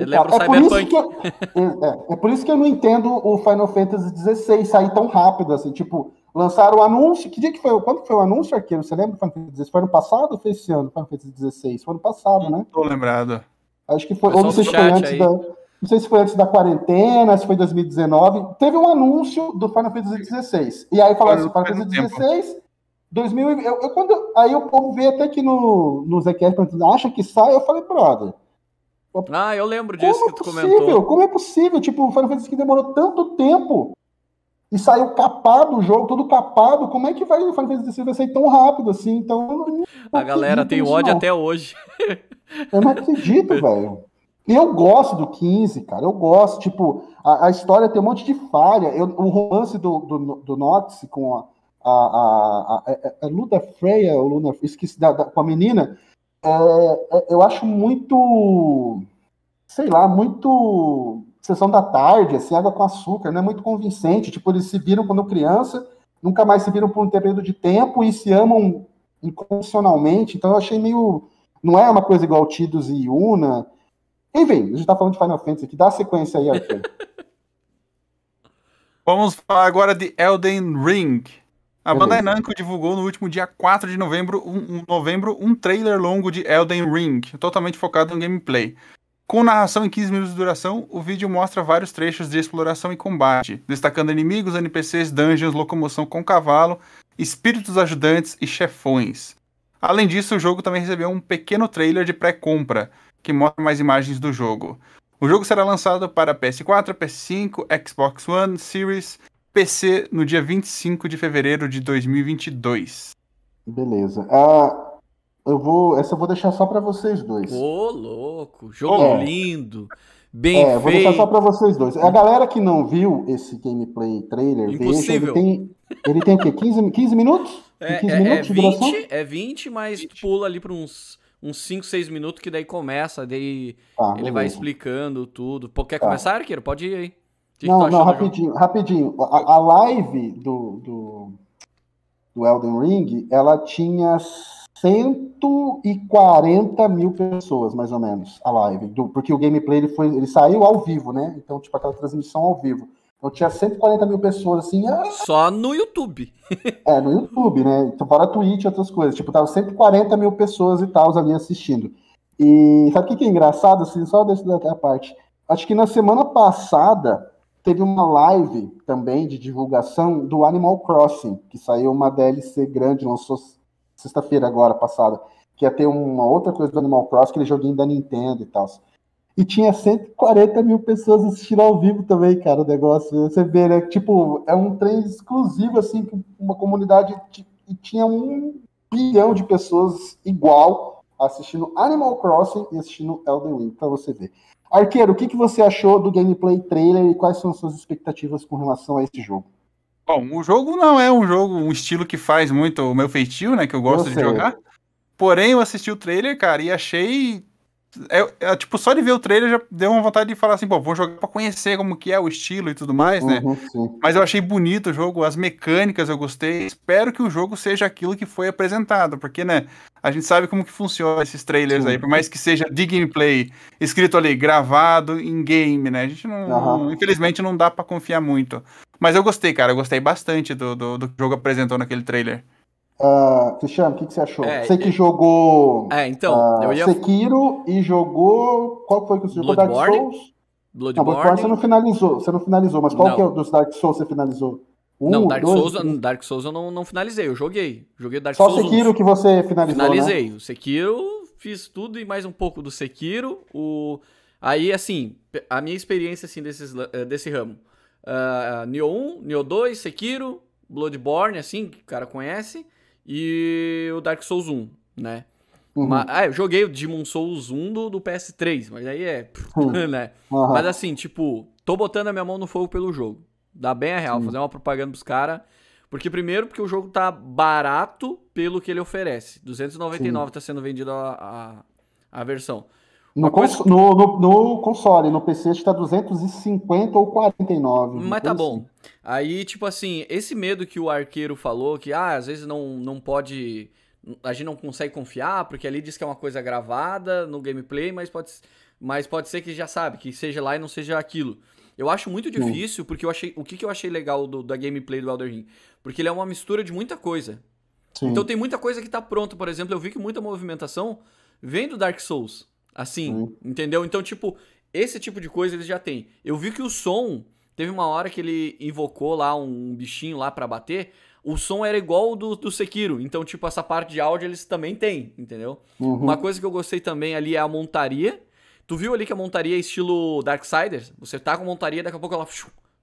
[0.00, 0.90] é lembra o é Cyberpunk.
[0.90, 4.92] Por eu, é, é, por isso que eu não entendo o Final Fantasy XVI sair
[4.94, 6.12] tão rápido, assim, tipo.
[6.34, 7.30] Lançaram o anúncio.
[7.30, 7.80] Que dia que foi?
[7.82, 8.82] Quando foi o anúncio, Arqueiro?
[8.82, 9.70] Você lembra do Final Fantasy XVI?
[9.70, 10.90] Foi ano passado ou foi esse ano?
[10.90, 11.78] Final Fantasy XVI?
[11.78, 12.66] Foi ano passado, né?
[12.72, 13.40] Tô lembrado.
[13.86, 14.34] Acho que foi.
[14.34, 15.18] Ou não sei se foi antes aí.
[15.18, 15.28] da.
[15.84, 18.54] Não sei se foi antes da quarentena, se foi 2019.
[18.58, 20.86] Teve um anúncio do Final Fantasy XVI.
[20.90, 22.56] E aí falaram assim: Final Fantasy XVI
[23.12, 26.56] 2000, eu, eu, quando, aí o povo vê até que no, no Zcast
[26.94, 28.32] acha que sai, eu falei, brother.
[29.30, 30.78] Ah, eu lembro disso como que tu é possível?
[30.78, 31.04] comentou.
[31.04, 31.80] Como é possível?
[31.82, 33.92] Tipo, o Final Fantasy que demorou tanto tempo
[34.72, 36.88] e saiu capado o jogo, todo capado.
[36.88, 39.18] Como é que vai, o Final Fantasy vai sair tão rápido assim?
[39.18, 41.18] Então, eu não, A galera tem ódio não.
[41.18, 41.76] até hoje.
[42.72, 44.02] Eu não acredito, velho.
[44.46, 46.04] Eu gosto do 15, cara.
[46.04, 46.60] Eu gosto.
[46.60, 48.88] Tipo, a, a história tem um monte de falha.
[48.88, 51.44] Eu, o romance do, do, do Nox com a,
[51.82, 55.98] a, a, a, a Luda Freya, ou Luna, esqueci, da, da, com a menina,
[56.42, 56.48] é,
[57.12, 59.02] é, eu acho muito,
[59.66, 64.30] sei lá, muito sessão da tarde, assim, água com açúcar, não é muito convincente.
[64.30, 65.86] Tipo, eles se viram quando criança,
[66.22, 68.86] nunca mais se viram por um período de tempo e se amam
[69.22, 70.36] incondicionalmente.
[70.36, 71.24] Então eu achei meio.
[71.62, 73.66] Não é uma coisa igual Tidus e Yuna.
[74.34, 75.76] Enfim, a gente tá falando de Final Fantasy aqui.
[75.76, 76.82] Dá a sequência aí, Arthur.
[79.06, 81.22] Vamos falar agora de Elden Ring.
[81.84, 86.00] A Bandai Namco divulgou no último dia 4 de novembro um, um, novembro um trailer
[86.00, 88.74] longo de Elden Ring, totalmente focado em gameplay.
[89.26, 92.96] Com narração em 15 minutos de duração, o vídeo mostra vários trechos de exploração e
[92.96, 96.80] combate, destacando inimigos, NPCs, dungeons, locomoção com cavalo,
[97.18, 99.36] espíritos ajudantes e chefões.
[99.80, 102.90] Além disso, o jogo também recebeu um pequeno trailer de pré-compra,
[103.24, 104.78] que mostra mais imagens do jogo.
[105.20, 109.18] O jogo será lançado para PS4, PS5, Xbox One, Series,
[109.52, 113.12] PC no dia 25 de fevereiro de 2022.
[113.66, 114.20] Beleza.
[114.22, 117.50] Uh, eu vou, essa eu vou deixar só para vocês dois.
[117.50, 119.24] Ô, louco, jogo é.
[119.24, 119.88] lindo,
[120.30, 120.80] bem é, feito.
[120.80, 121.96] vou deixar só para vocês dois.
[121.96, 125.32] A galera que não viu esse gameplay trailer, Impossível.
[125.32, 125.70] veja, ele tem,
[126.06, 126.52] ele tem o quê?
[126.52, 127.62] 15, 15 minutos?
[127.80, 128.92] É, 15 é, minutos é, de duração?
[128.92, 130.20] 20, é 20, mas 20.
[130.20, 134.46] pula ali para uns uns 5, 6 minutos que daí começa, daí Tá, ele vai
[134.46, 135.68] explicando tudo.
[135.68, 136.06] Pô, quer Tá.
[136.06, 136.62] começar, Arqueiro?
[136.62, 137.08] Pode ir aí.
[137.58, 138.10] Que que Não, tu não, do jogo?
[138.10, 139.14] rapidinho, rapidinho.
[139.20, 141.32] A, a live do, do,
[142.34, 144.16] do Elden Ring, ela tinha
[144.74, 148.86] 140 mil pessoas, mais ou menos, a live.
[148.88, 151.34] Do, porque o gameplay ele foi, ele saiu ao vivo, né?
[151.36, 152.88] Então, tipo, aquela transmissão ao vivo.
[153.24, 156.30] Então tinha 140 mil pessoas, assim, ah, Só no YouTube.
[156.86, 157.90] é, no YouTube, né?
[157.94, 159.14] Então, fora Twitch e outras coisas.
[159.14, 161.90] Tipo, tava 140 mil pessoas e tal ali assistindo.
[162.38, 165.16] E sabe o que, que é engraçado, assim, só dessa da parte?
[165.48, 167.32] Acho que na semana passada
[167.62, 173.38] teve uma live também de divulgação do Animal Crossing, que saiu uma DLC grande, lançou
[173.96, 175.18] sexta-feira agora, passada,
[175.56, 178.68] que ia ter uma outra coisa do Animal Crossing, aquele joguinho da Nintendo e tal.
[179.36, 183.28] E tinha 140 mil pessoas assistindo ao vivo também, cara, o negócio.
[183.28, 183.80] Você vê, né?
[183.80, 187.14] Tipo, é um trem exclusivo, assim, com uma comunidade.
[187.68, 188.60] E tinha um
[188.92, 194.30] bilhão de pessoas igual assistindo Animal Crossing e assistindo Elden Ring, pra você ver.
[194.70, 198.44] Arqueiro, o que, que você achou do gameplay trailer e quais são as suas expectativas
[198.44, 199.46] com relação a esse jogo?
[200.06, 203.56] Bom, o jogo não é um jogo, um estilo que faz muito o meu feitio,
[203.56, 203.66] né?
[203.66, 204.56] Que eu gosto Eu de jogar.
[205.16, 207.44] Porém, eu assisti o trailer, cara, e achei.
[208.10, 210.66] É, é, tipo, só de ver o trailer já deu uma vontade de falar assim,
[210.66, 213.40] pô, vou jogar pra conhecer como que é o estilo e tudo mais, né?
[213.44, 213.98] Uhum, sim.
[214.02, 216.66] Mas eu achei bonito o jogo, as mecânicas eu gostei.
[216.66, 219.66] Espero que o jogo seja aquilo que foi apresentado, porque, né,
[220.02, 221.90] a gente sabe como que funciona esses trailers Sim.
[221.90, 226.02] aí, por mais que seja de gameplay, escrito ali, gravado em game, né?
[226.02, 226.92] A gente não, Aham.
[226.92, 228.62] infelizmente não dá pra confiar muito.
[229.00, 232.02] Mas eu gostei, cara, eu gostei bastante do, do, do que o jogo apresentou naquele
[232.02, 232.44] trailer.
[233.00, 234.44] Ah, Cristiano, o que, que você achou?
[234.44, 236.84] É, você que jogou É, então, ah, eu ia.
[236.84, 238.84] Sekiro e jogou.
[238.86, 239.56] Qual foi que você jogou?
[239.56, 239.96] Dark Bloodborne?
[239.96, 240.16] Souls?
[240.16, 241.10] Não, Bloodborne.
[241.10, 242.14] Bloodborne você não finalizou.
[242.20, 243.16] Você não finalizou, mas qual Não.
[243.16, 244.64] que é o dos Dark Souls você finalizou?
[245.00, 245.98] Um, Não, Dark dois, Souls?
[245.98, 247.86] Dark Souls eu não, não finalizei, eu joguei.
[247.98, 248.68] Joguei Dark Só Souls 1.
[248.68, 249.90] Sekiro que você finalizou, né?
[249.90, 250.30] Finalizei.
[250.30, 253.44] O Sekiro, fiz tudo e mais um pouco do Sekiro.
[253.52, 254.00] O...
[254.40, 255.16] Aí, assim,
[255.50, 257.56] a minha experiência assim, desses, eh, desse ramo.
[258.06, 262.64] Uh, Nioh 1, Nioh 2, Sekiro, Bloodborne, assim, que o cara conhece.
[263.06, 265.24] E o Dark Souls 1, né?
[265.74, 265.88] Uhum.
[265.88, 269.30] Ma- ah, eu joguei o Demon Souls 1 do, do PS3, mas aí é.
[269.56, 269.72] Hum.
[269.88, 270.12] né?
[270.32, 270.52] Aham.
[270.52, 273.24] Mas assim, tipo, tô botando a minha mão no fogo pelo jogo.
[273.52, 274.26] Dá bem a real, Sim.
[274.26, 275.40] fazer uma propaganda pros caras.
[275.90, 279.40] Porque, primeiro, porque o jogo tá barato pelo que ele oferece.
[279.44, 281.64] 299 tá sendo vendido a,
[282.10, 282.66] a, a versão.
[283.14, 288.00] No, Uma coisa- cons- no, no- no console, no PC está 250 ou 49.
[288.00, 288.66] Mas tá bom.
[289.02, 292.98] Aí, tipo assim, esse medo que o arqueiro falou, que ah, às vezes não, não
[293.00, 293.70] pode.
[294.22, 297.92] A gente não consegue confiar, porque ali diz que é uma coisa gravada no gameplay,
[297.92, 298.32] mas pode,
[298.80, 301.38] mas pode ser que já sabe, que seja lá e não seja aquilo.
[301.78, 303.32] Eu acho muito difícil, porque eu achei.
[303.36, 305.46] O que, que eu achei legal do, da gameplay do Elder Ring?
[305.82, 307.40] Porque ele é uma mistura de muita coisa.
[307.94, 308.08] Sim.
[308.08, 309.36] Então tem muita coisa que tá pronta.
[309.36, 310.98] Por exemplo, eu vi que muita movimentação
[311.40, 312.52] vem do Dark Souls.
[312.74, 313.36] Assim, Sim.
[313.44, 313.84] entendeu?
[313.84, 314.36] Então, tipo,
[314.72, 316.08] esse tipo de coisa eles já têm.
[316.24, 320.30] Eu vi que o som, teve uma hora que ele invocou lá um bichinho lá
[320.30, 320.92] pra bater.
[321.22, 323.00] o som era igual o do, do Sekiro.
[323.00, 325.60] Então, tipo, essa parte de áudio eles também têm, entendeu?
[325.78, 325.94] Uhum.
[325.94, 328.20] Uma coisa que eu gostei também ali é a montaria.
[328.66, 330.92] Tu viu ali que a montaria é estilo Darksiders?
[330.98, 332.26] Você tá com montaria, daqui a pouco ela.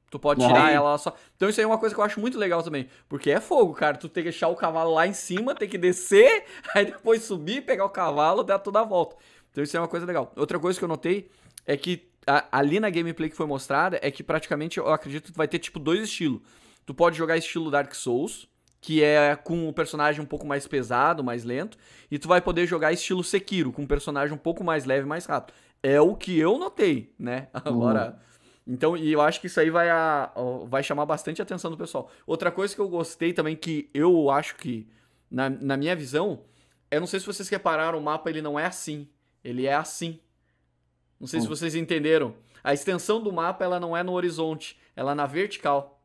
[0.09, 0.71] Tu pode tirar Aham.
[0.71, 1.15] ela só.
[1.37, 2.87] Então isso aí é uma coisa que eu acho muito legal também.
[3.07, 3.95] Porque é fogo, cara.
[3.97, 6.43] Tu tem que deixar o cavalo lá em cima, tem que descer,
[6.75, 9.15] aí depois subir, pegar o cavalo, dar toda a volta.
[9.51, 10.31] Então isso é uma coisa legal.
[10.35, 11.29] Outra coisa que eu notei
[11.65, 15.37] é que a- ali na gameplay que foi mostrada é que praticamente eu acredito que
[15.37, 16.41] vai ter tipo dois estilos.
[16.85, 18.47] Tu pode jogar estilo Dark Souls,
[18.79, 21.77] que é com o personagem um pouco mais pesado, mais lento,
[22.09, 25.25] e tu vai poder jogar estilo Sekiro, com um personagem um pouco mais leve, mais
[25.25, 25.53] rápido.
[25.83, 27.47] É o que eu notei, né?
[27.53, 28.19] Agora,
[28.65, 30.31] então, e eu acho que isso aí vai, a-
[30.67, 32.09] vai chamar bastante a atenção do pessoal.
[32.25, 34.87] Outra coisa que eu gostei também, que eu acho que,
[35.29, 36.41] na, na minha visão,
[36.89, 39.07] eu não sei se vocês repararam, o mapa ele não é assim.
[39.43, 40.19] Ele é assim.
[41.19, 41.49] Não sei se Hum.
[41.49, 42.33] vocês entenderam.
[42.63, 45.99] A extensão do mapa, ela não é no horizonte, ela é na vertical.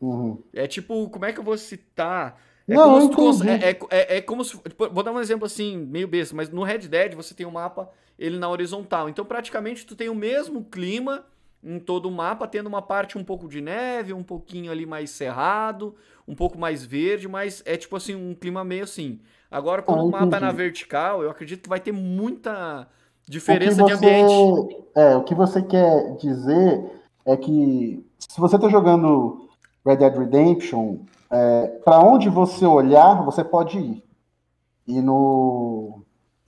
[0.00, 0.42] Uhum.
[0.52, 2.40] É tipo, como é que eu vou citar?
[2.66, 4.56] É Não, como se cons- é, é, é- é como se.
[4.58, 7.50] tipo, Vou dar um exemplo assim, meio besta, mas no Red Dead você tem um
[7.52, 9.08] mapa ele na horizontal.
[9.08, 11.24] Então, praticamente, tu tem o mesmo clima
[11.62, 15.10] em todo o mapa, tendo uma parte um pouco de neve, um pouquinho ali mais
[15.10, 15.94] cerrado,
[16.26, 19.20] um pouco mais verde, mas é tipo assim, um clima meio assim.
[19.50, 22.88] Agora, quando Ah, o mapa é na vertical, eu acredito que vai ter muita
[23.28, 24.76] diferença de você- ambiente.
[24.94, 26.90] É, o que você quer dizer
[27.24, 29.48] é que se você está jogando
[29.86, 30.98] Red Dead Redemption,
[31.84, 34.04] para onde você olhar, você pode ir.
[34.86, 36.02] E no.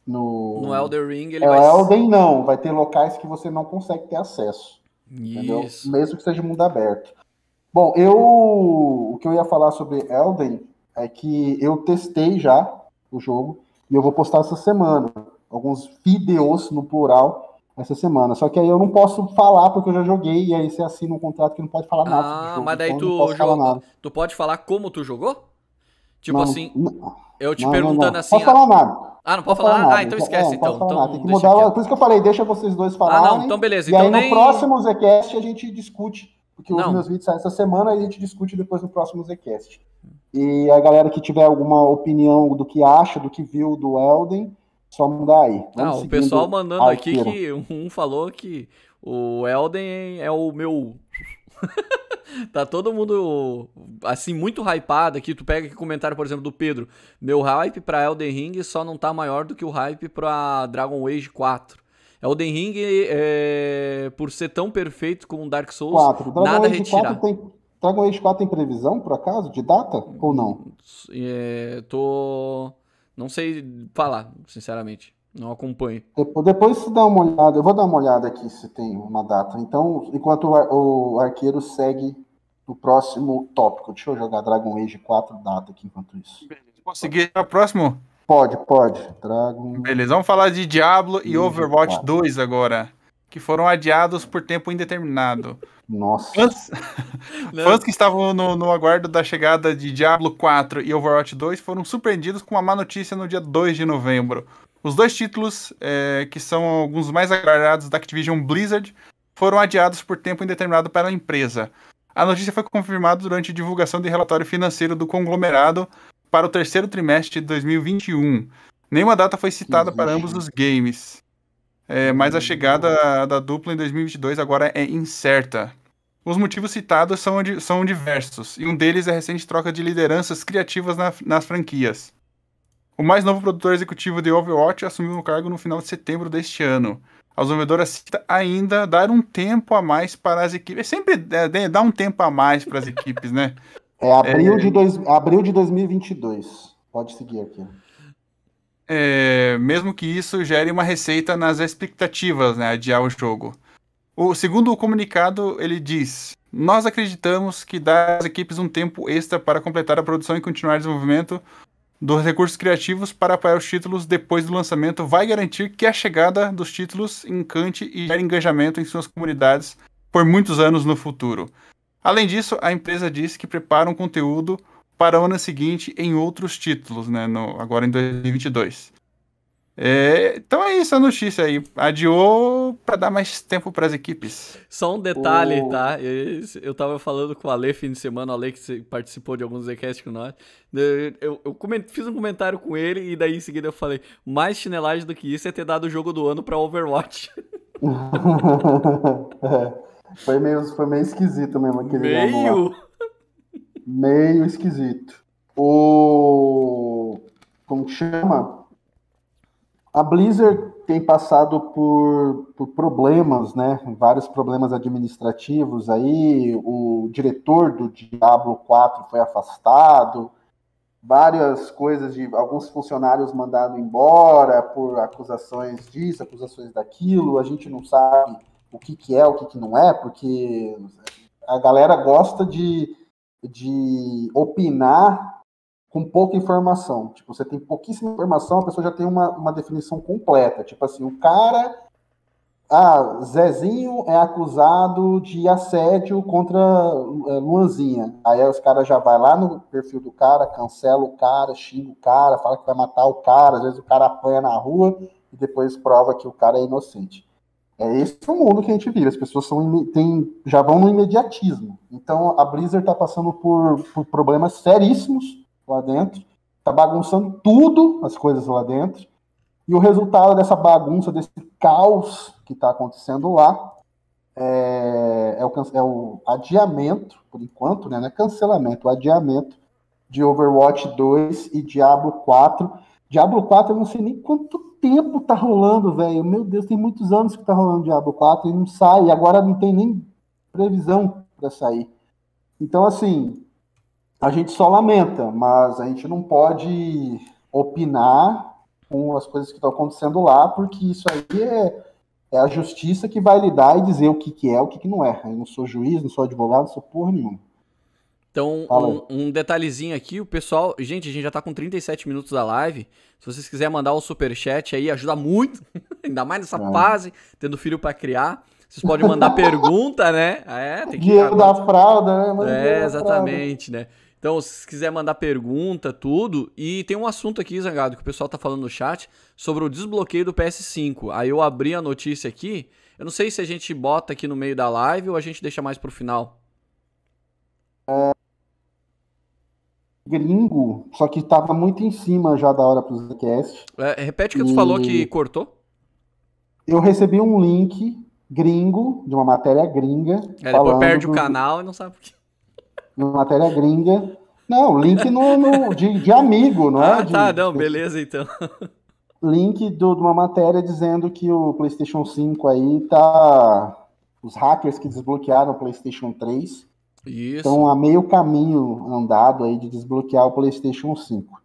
[0.07, 1.59] No, No Elder Ring, ele é, vai.
[1.67, 4.83] Elden não, vai ter locais que você não consegue ter acesso.
[5.11, 7.13] Mesmo que seja mundo aberto.
[7.73, 10.61] Bom, eu o que eu ia falar sobre Elden
[10.97, 12.73] é que eu testei já
[13.11, 13.59] o jogo
[13.91, 15.13] e eu vou postar essa semana
[15.51, 18.35] alguns vídeos no plural essa semana.
[18.35, 21.15] Só que aí eu não posso falar porque eu já joguei e aí você assina
[21.15, 22.65] um contrato que não pode falar nada Ah, jogo.
[22.65, 23.83] mas daí então não tu nada.
[24.01, 25.45] Tu pode falar como tu jogou?
[26.21, 28.21] Tipo Não, assim, não, eu te não, não, perguntando não.
[28.21, 28.31] assim.
[28.31, 29.14] Posso falar nada.
[29.25, 29.79] Ah, não pode falar?
[29.79, 29.95] nada.
[29.97, 30.75] Ah, então esquece, É, então.
[30.77, 31.09] então.
[31.13, 31.55] Tem que mudar.
[31.55, 31.73] quieto.
[31.73, 33.25] Por isso que eu falei, deixa vocês dois Ah, falarem.
[33.39, 33.91] não, então beleza.
[33.91, 34.25] E Então aí nem.
[34.31, 36.93] no próximo Zcast a gente discute, porque os Não.
[36.93, 39.81] meus vídeos saem essa semana e a gente discute depois no próximo Zcast.
[40.35, 44.55] E a galera que tiver alguma opinião do que acha, do que viu do Elden,
[44.91, 45.65] só mandar aí.
[45.77, 48.69] Ah, Vamos o pessoal mandando aqui que um falou que
[49.03, 50.95] o Elden é o meu.
[52.53, 53.69] tá todo mundo
[54.05, 55.35] assim muito hypado aqui.
[55.35, 56.89] Tu pega aqui o comentário, por exemplo, do Pedro.
[57.21, 61.07] Meu hype pra Elden Ring só não tá maior do que o hype pra Dragon
[61.07, 61.83] Age 4.
[62.23, 66.25] Elden Ring, é, por ser tão perfeito como Dark Souls, 4.
[66.25, 67.15] Dragon nada Age retirar.
[67.17, 67.53] 4 tem.
[67.83, 70.03] Dragon Age 4 tem previsão, por acaso, de data?
[70.19, 70.73] Ou não?
[71.11, 72.73] É, tô.
[73.15, 75.15] Não sei falar, sinceramente.
[75.35, 76.03] Não acompanho.
[76.17, 77.59] Depois, depois você dá uma olhada.
[77.59, 79.59] Eu vou dar uma olhada aqui se tem uma data.
[79.59, 82.15] Então, enquanto o, ar- o arqueiro segue
[82.67, 83.93] o próximo tópico.
[83.93, 86.47] Deixa eu jogar Dragon Age 4 data aqui enquanto isso.
[87.33, 87.99] Para o próximo?
[88.27, 89.01] Pode, pode.
[89.21, 89.81] Dragon.
[89.81, 92.07] Beleza, vamos falar de Diablo e Overwatch cara.
[92.07, 92.89] 2 agora.
[93.29, 95.59] Que foram adiados por tempo indeterminado.
[95.89, 96.33] Nossa.
[96.33, 96.71] Fãs,
[97.65, 101.85] fãs que estavam no, no aguardo da chegada de Diablo 4 e Overwatch 2 foram
[101.85, 104.47] surpreendidos com uma má notícia no dia 2 de novembro.
[104.85, 108.95] Os dois títulos, é, que são alguns mais aguardados da Activision Blizzard,
[109.35, 111.71] foram adiados por tempo indeterminado para a empresa.
[112.15, 115.89] A notícia foi confirmada durante a divulgação do relatório financeiro do conglomerado
[116.31, 118.47] para o terceiro trimestre de 2021.
[118.91, 121.23] Nenhuma data foi citada para ambos os games.
[121.89, 125.73] É, mas a chegada da dupla em 2022 agora é incerta.
[126.25, 130.45] Os motivos citados são, são diversos, e um deles é a recente troca de lideranças
[130.45, 132.14] criativas na- nas franquias.
[132.97, 136.63] O mais novo produtor executivo de Overwatch assumiu o cargo no final de setembro deste
[136.63, 137.03] ano.
[137.37, 140.87] A desenvolvedora cita ainda dar um tempo a mais para as equipes.
[140.87, 143.55] Sempre é, dá um tempo a mais para as equipes, né?
[144.01, 146.75] É abril, De dois, abril de 2022.
[146.93, 147.67] Pode seguir aqui.
[148.87, 153.57] É, mesmo que isso gere uma receita nas expectativas, né, adiar o jogo.
[154.15, 159.41] O segundo o comunicado, ele diz: Nós acreditamos que dar às equipes um tempo extra
[159.41, 161.43] para completar a produção e continuar o desenvolvimento
[162.01, 166.53] dos recursos criativos para apoiar os títulos depois do lançamento vai garantir que a chegada
[166.53, 169.77] dos títulos encante e gere engajamento em suas comunidades
[170.13, 171.51] por muitos anos no futuro.
[172.03, 174.59] Além disso, a empresa disse que prepara um conteúdo
[174.99, 177.27] para o ano seguinte em outros títulos, né?
[177.27, 178.93] no- agora em 2022.
[179.77, 181.61] É, então é isso a notícia aí.
[181.75, 184.57] Adiou para dar mais tempo para as equipes.
[184.69, 185.99] Só um detalhe, O- tá?
[186.01, 189.43] Esse- Eu tava falando com o Ale fim de semana, o Ale que participou de
[189.43, 190.33] alguns Zcast com nós.
[190.73, 194.01] Eu, eu- eu coment- fiz um comentário com ele e daí em seguida eu falei:
[194.25, 197.31] mais chinelagem do que isso é ter dado o jogo do ano pra Overwatch.
[199.43, 199.73] É,
[200.17, 201.99] foi, meio, foi meio esquisito mesmo aquele.
[201.99, 202.75] Meio.
[203.87, 205.23] Meio esquisito.
[205.57, 207.19] o.
[207.67, 208.64] Como que chama?
[209.95, 213.79] A Blizzard tem passado por, por problemas, né?
[213.97, 216.61] Vários problemas administrativos aí.
[216.65, 220.33] O diretor do Diablo 4 foi afastado
[221.01, 227.39] várias coisas de alguns funcionários mandados embora por acusações disso, acusações daquilo.
[227.39, 228.37] A gente não sabe
[228.73, 230.77] o que, que é, o que, que não é, porque
[231.47, 232.97] a galera gosta de,
[233.45, 235.34] de opinar
[235.95, 237.13] com pouca informação.
[237.15, 240.65] Tipo, você tem pouquíssima informação, a pessoa já tem uma, uma definição completa.
[240.65, 241.73] Tipo assim, o cara
[242.69, 248.13] ah, Zezinho é acusado de assédio contra é, Luanzinha.
[248.25, 251.97] Aí os caras já vai lá no perfil do cara, cancela o cara, xinga o
[251.97, 254.99] cara, fala que vai matar o cara, às vezes o cara apanha na rua
[255.33, 257.25] e depois prova que o cara é inocente.
[257.79, 259.07] É esse o mundo que a gente vive.
[259.07, 261.79] As pessoas são, tem, já vão no imediatismo.
[261.89, 266.23] Então a Blizzard está passando por, por problemas seríssimos lá dentro,
[266.59, 269.07] está bagunçando tudo as coisas lá dentro.
[269.67, 273.73] E o resultado dessa bagunça, desse caos que está acontecendo lá,
[274.37, 279.57] é, é, o, é, o, adiamento, por enquanto, né, não é cancelamento, o adiamento
[280.11, 282.71] de Overwatch 2 e Diablo 4.
[283.09, 286.23] Diablo 4, eu não sei nem quanto tempo tá rolando, velho.
[286.25, 289.55] Meu Deus, tem muitos anos que tá rolando Diablo 4 e não sai, agora não
[289.55, 290.07] tem nem
[290.53, 291.89] previsão para sair.
[292.61, 293.43] Então, assim,
[294.25, 297.21] a gente só lamenta, mas a gente não pode
[297.53, 298.55] opinar
[298.89, 301.85] com as coisas que estão acontecendo lá, porque isso aí é,
[302.33, 304.89] é, a justiça que vai lidar e dizer o que, que é, o que, que
[304.89, 305.21] não é.
[305.25, 307.39] Eu não sou juiz, não sou advogado, não sou porra nenhuma.
[308.31, 310.75] Então, um, um, detalhezinho aqui, o pessoal.
[310.79, 312.89] Gente, a gente já tá com 37 minutos da live.
[313.21, 315.63] Se vocês quiserem mandar o super chat aí, ajuda muito.
[316.03, 316.73] Ainda mais nessa é.
[316.73, 318.43] fase, tendo filho para criar.
[318.69, 320.43] Vocês podem mandar pergunta, né?
[320.49, 321.07] É, tem que.
[321.07, 322.81] Dinheiro da fralda, né?
[322.81, 323.89] é, exatamente, fralda.
[323.89, 324.04] né?
[324.25, 326.51] Então, se quiser mandar pergunta, tudo.
[326.57, 329.07] E tem um assunto aqui, Zangado, que o pessoal tá falando no chat
[329.37, 331.11] sobre o desbloqueio do PS5.
[331.13, 332.71] Aí eu abri a notícia aqui.
[332.99, 335.43] Eu não sei se a gente bota aqui no meio da live ou a gente
[335.43, 336.41] deixa mais pro final.
[337.87, 338.13] É...
[340.09, 343.67] Gringo, só que tava muito em cima já da hora pro Zcast.
[343.77, 344.51] É, repete o que e...
[344.51, 345.61] tu falou que cortou.
[346.67, 350.15] Eu recebi um link gringo, de uma matéria gringa.
[350.43, 351.13] É, depois perde do...
[351.13, 352.15] o canal e não sabe por quê
[352.97, 354.17] matéria gringa.
[354.49, 357.01] Não, link no, no de, de, amigo, não é?
[357.01, 358.27] Ah, tá, não, beleza então.
[359.23, 363.77] Link do, de uma matéria dizendo que o PlayStation 5 aí tá.
[364.23, 366.67] Os hackers que desbloquearam o PlayStation 3
[367.07, 367.37] Isso.
[367.37, 371.43] estão a meio caminho andado aí de desbloquear o PlayStation 5.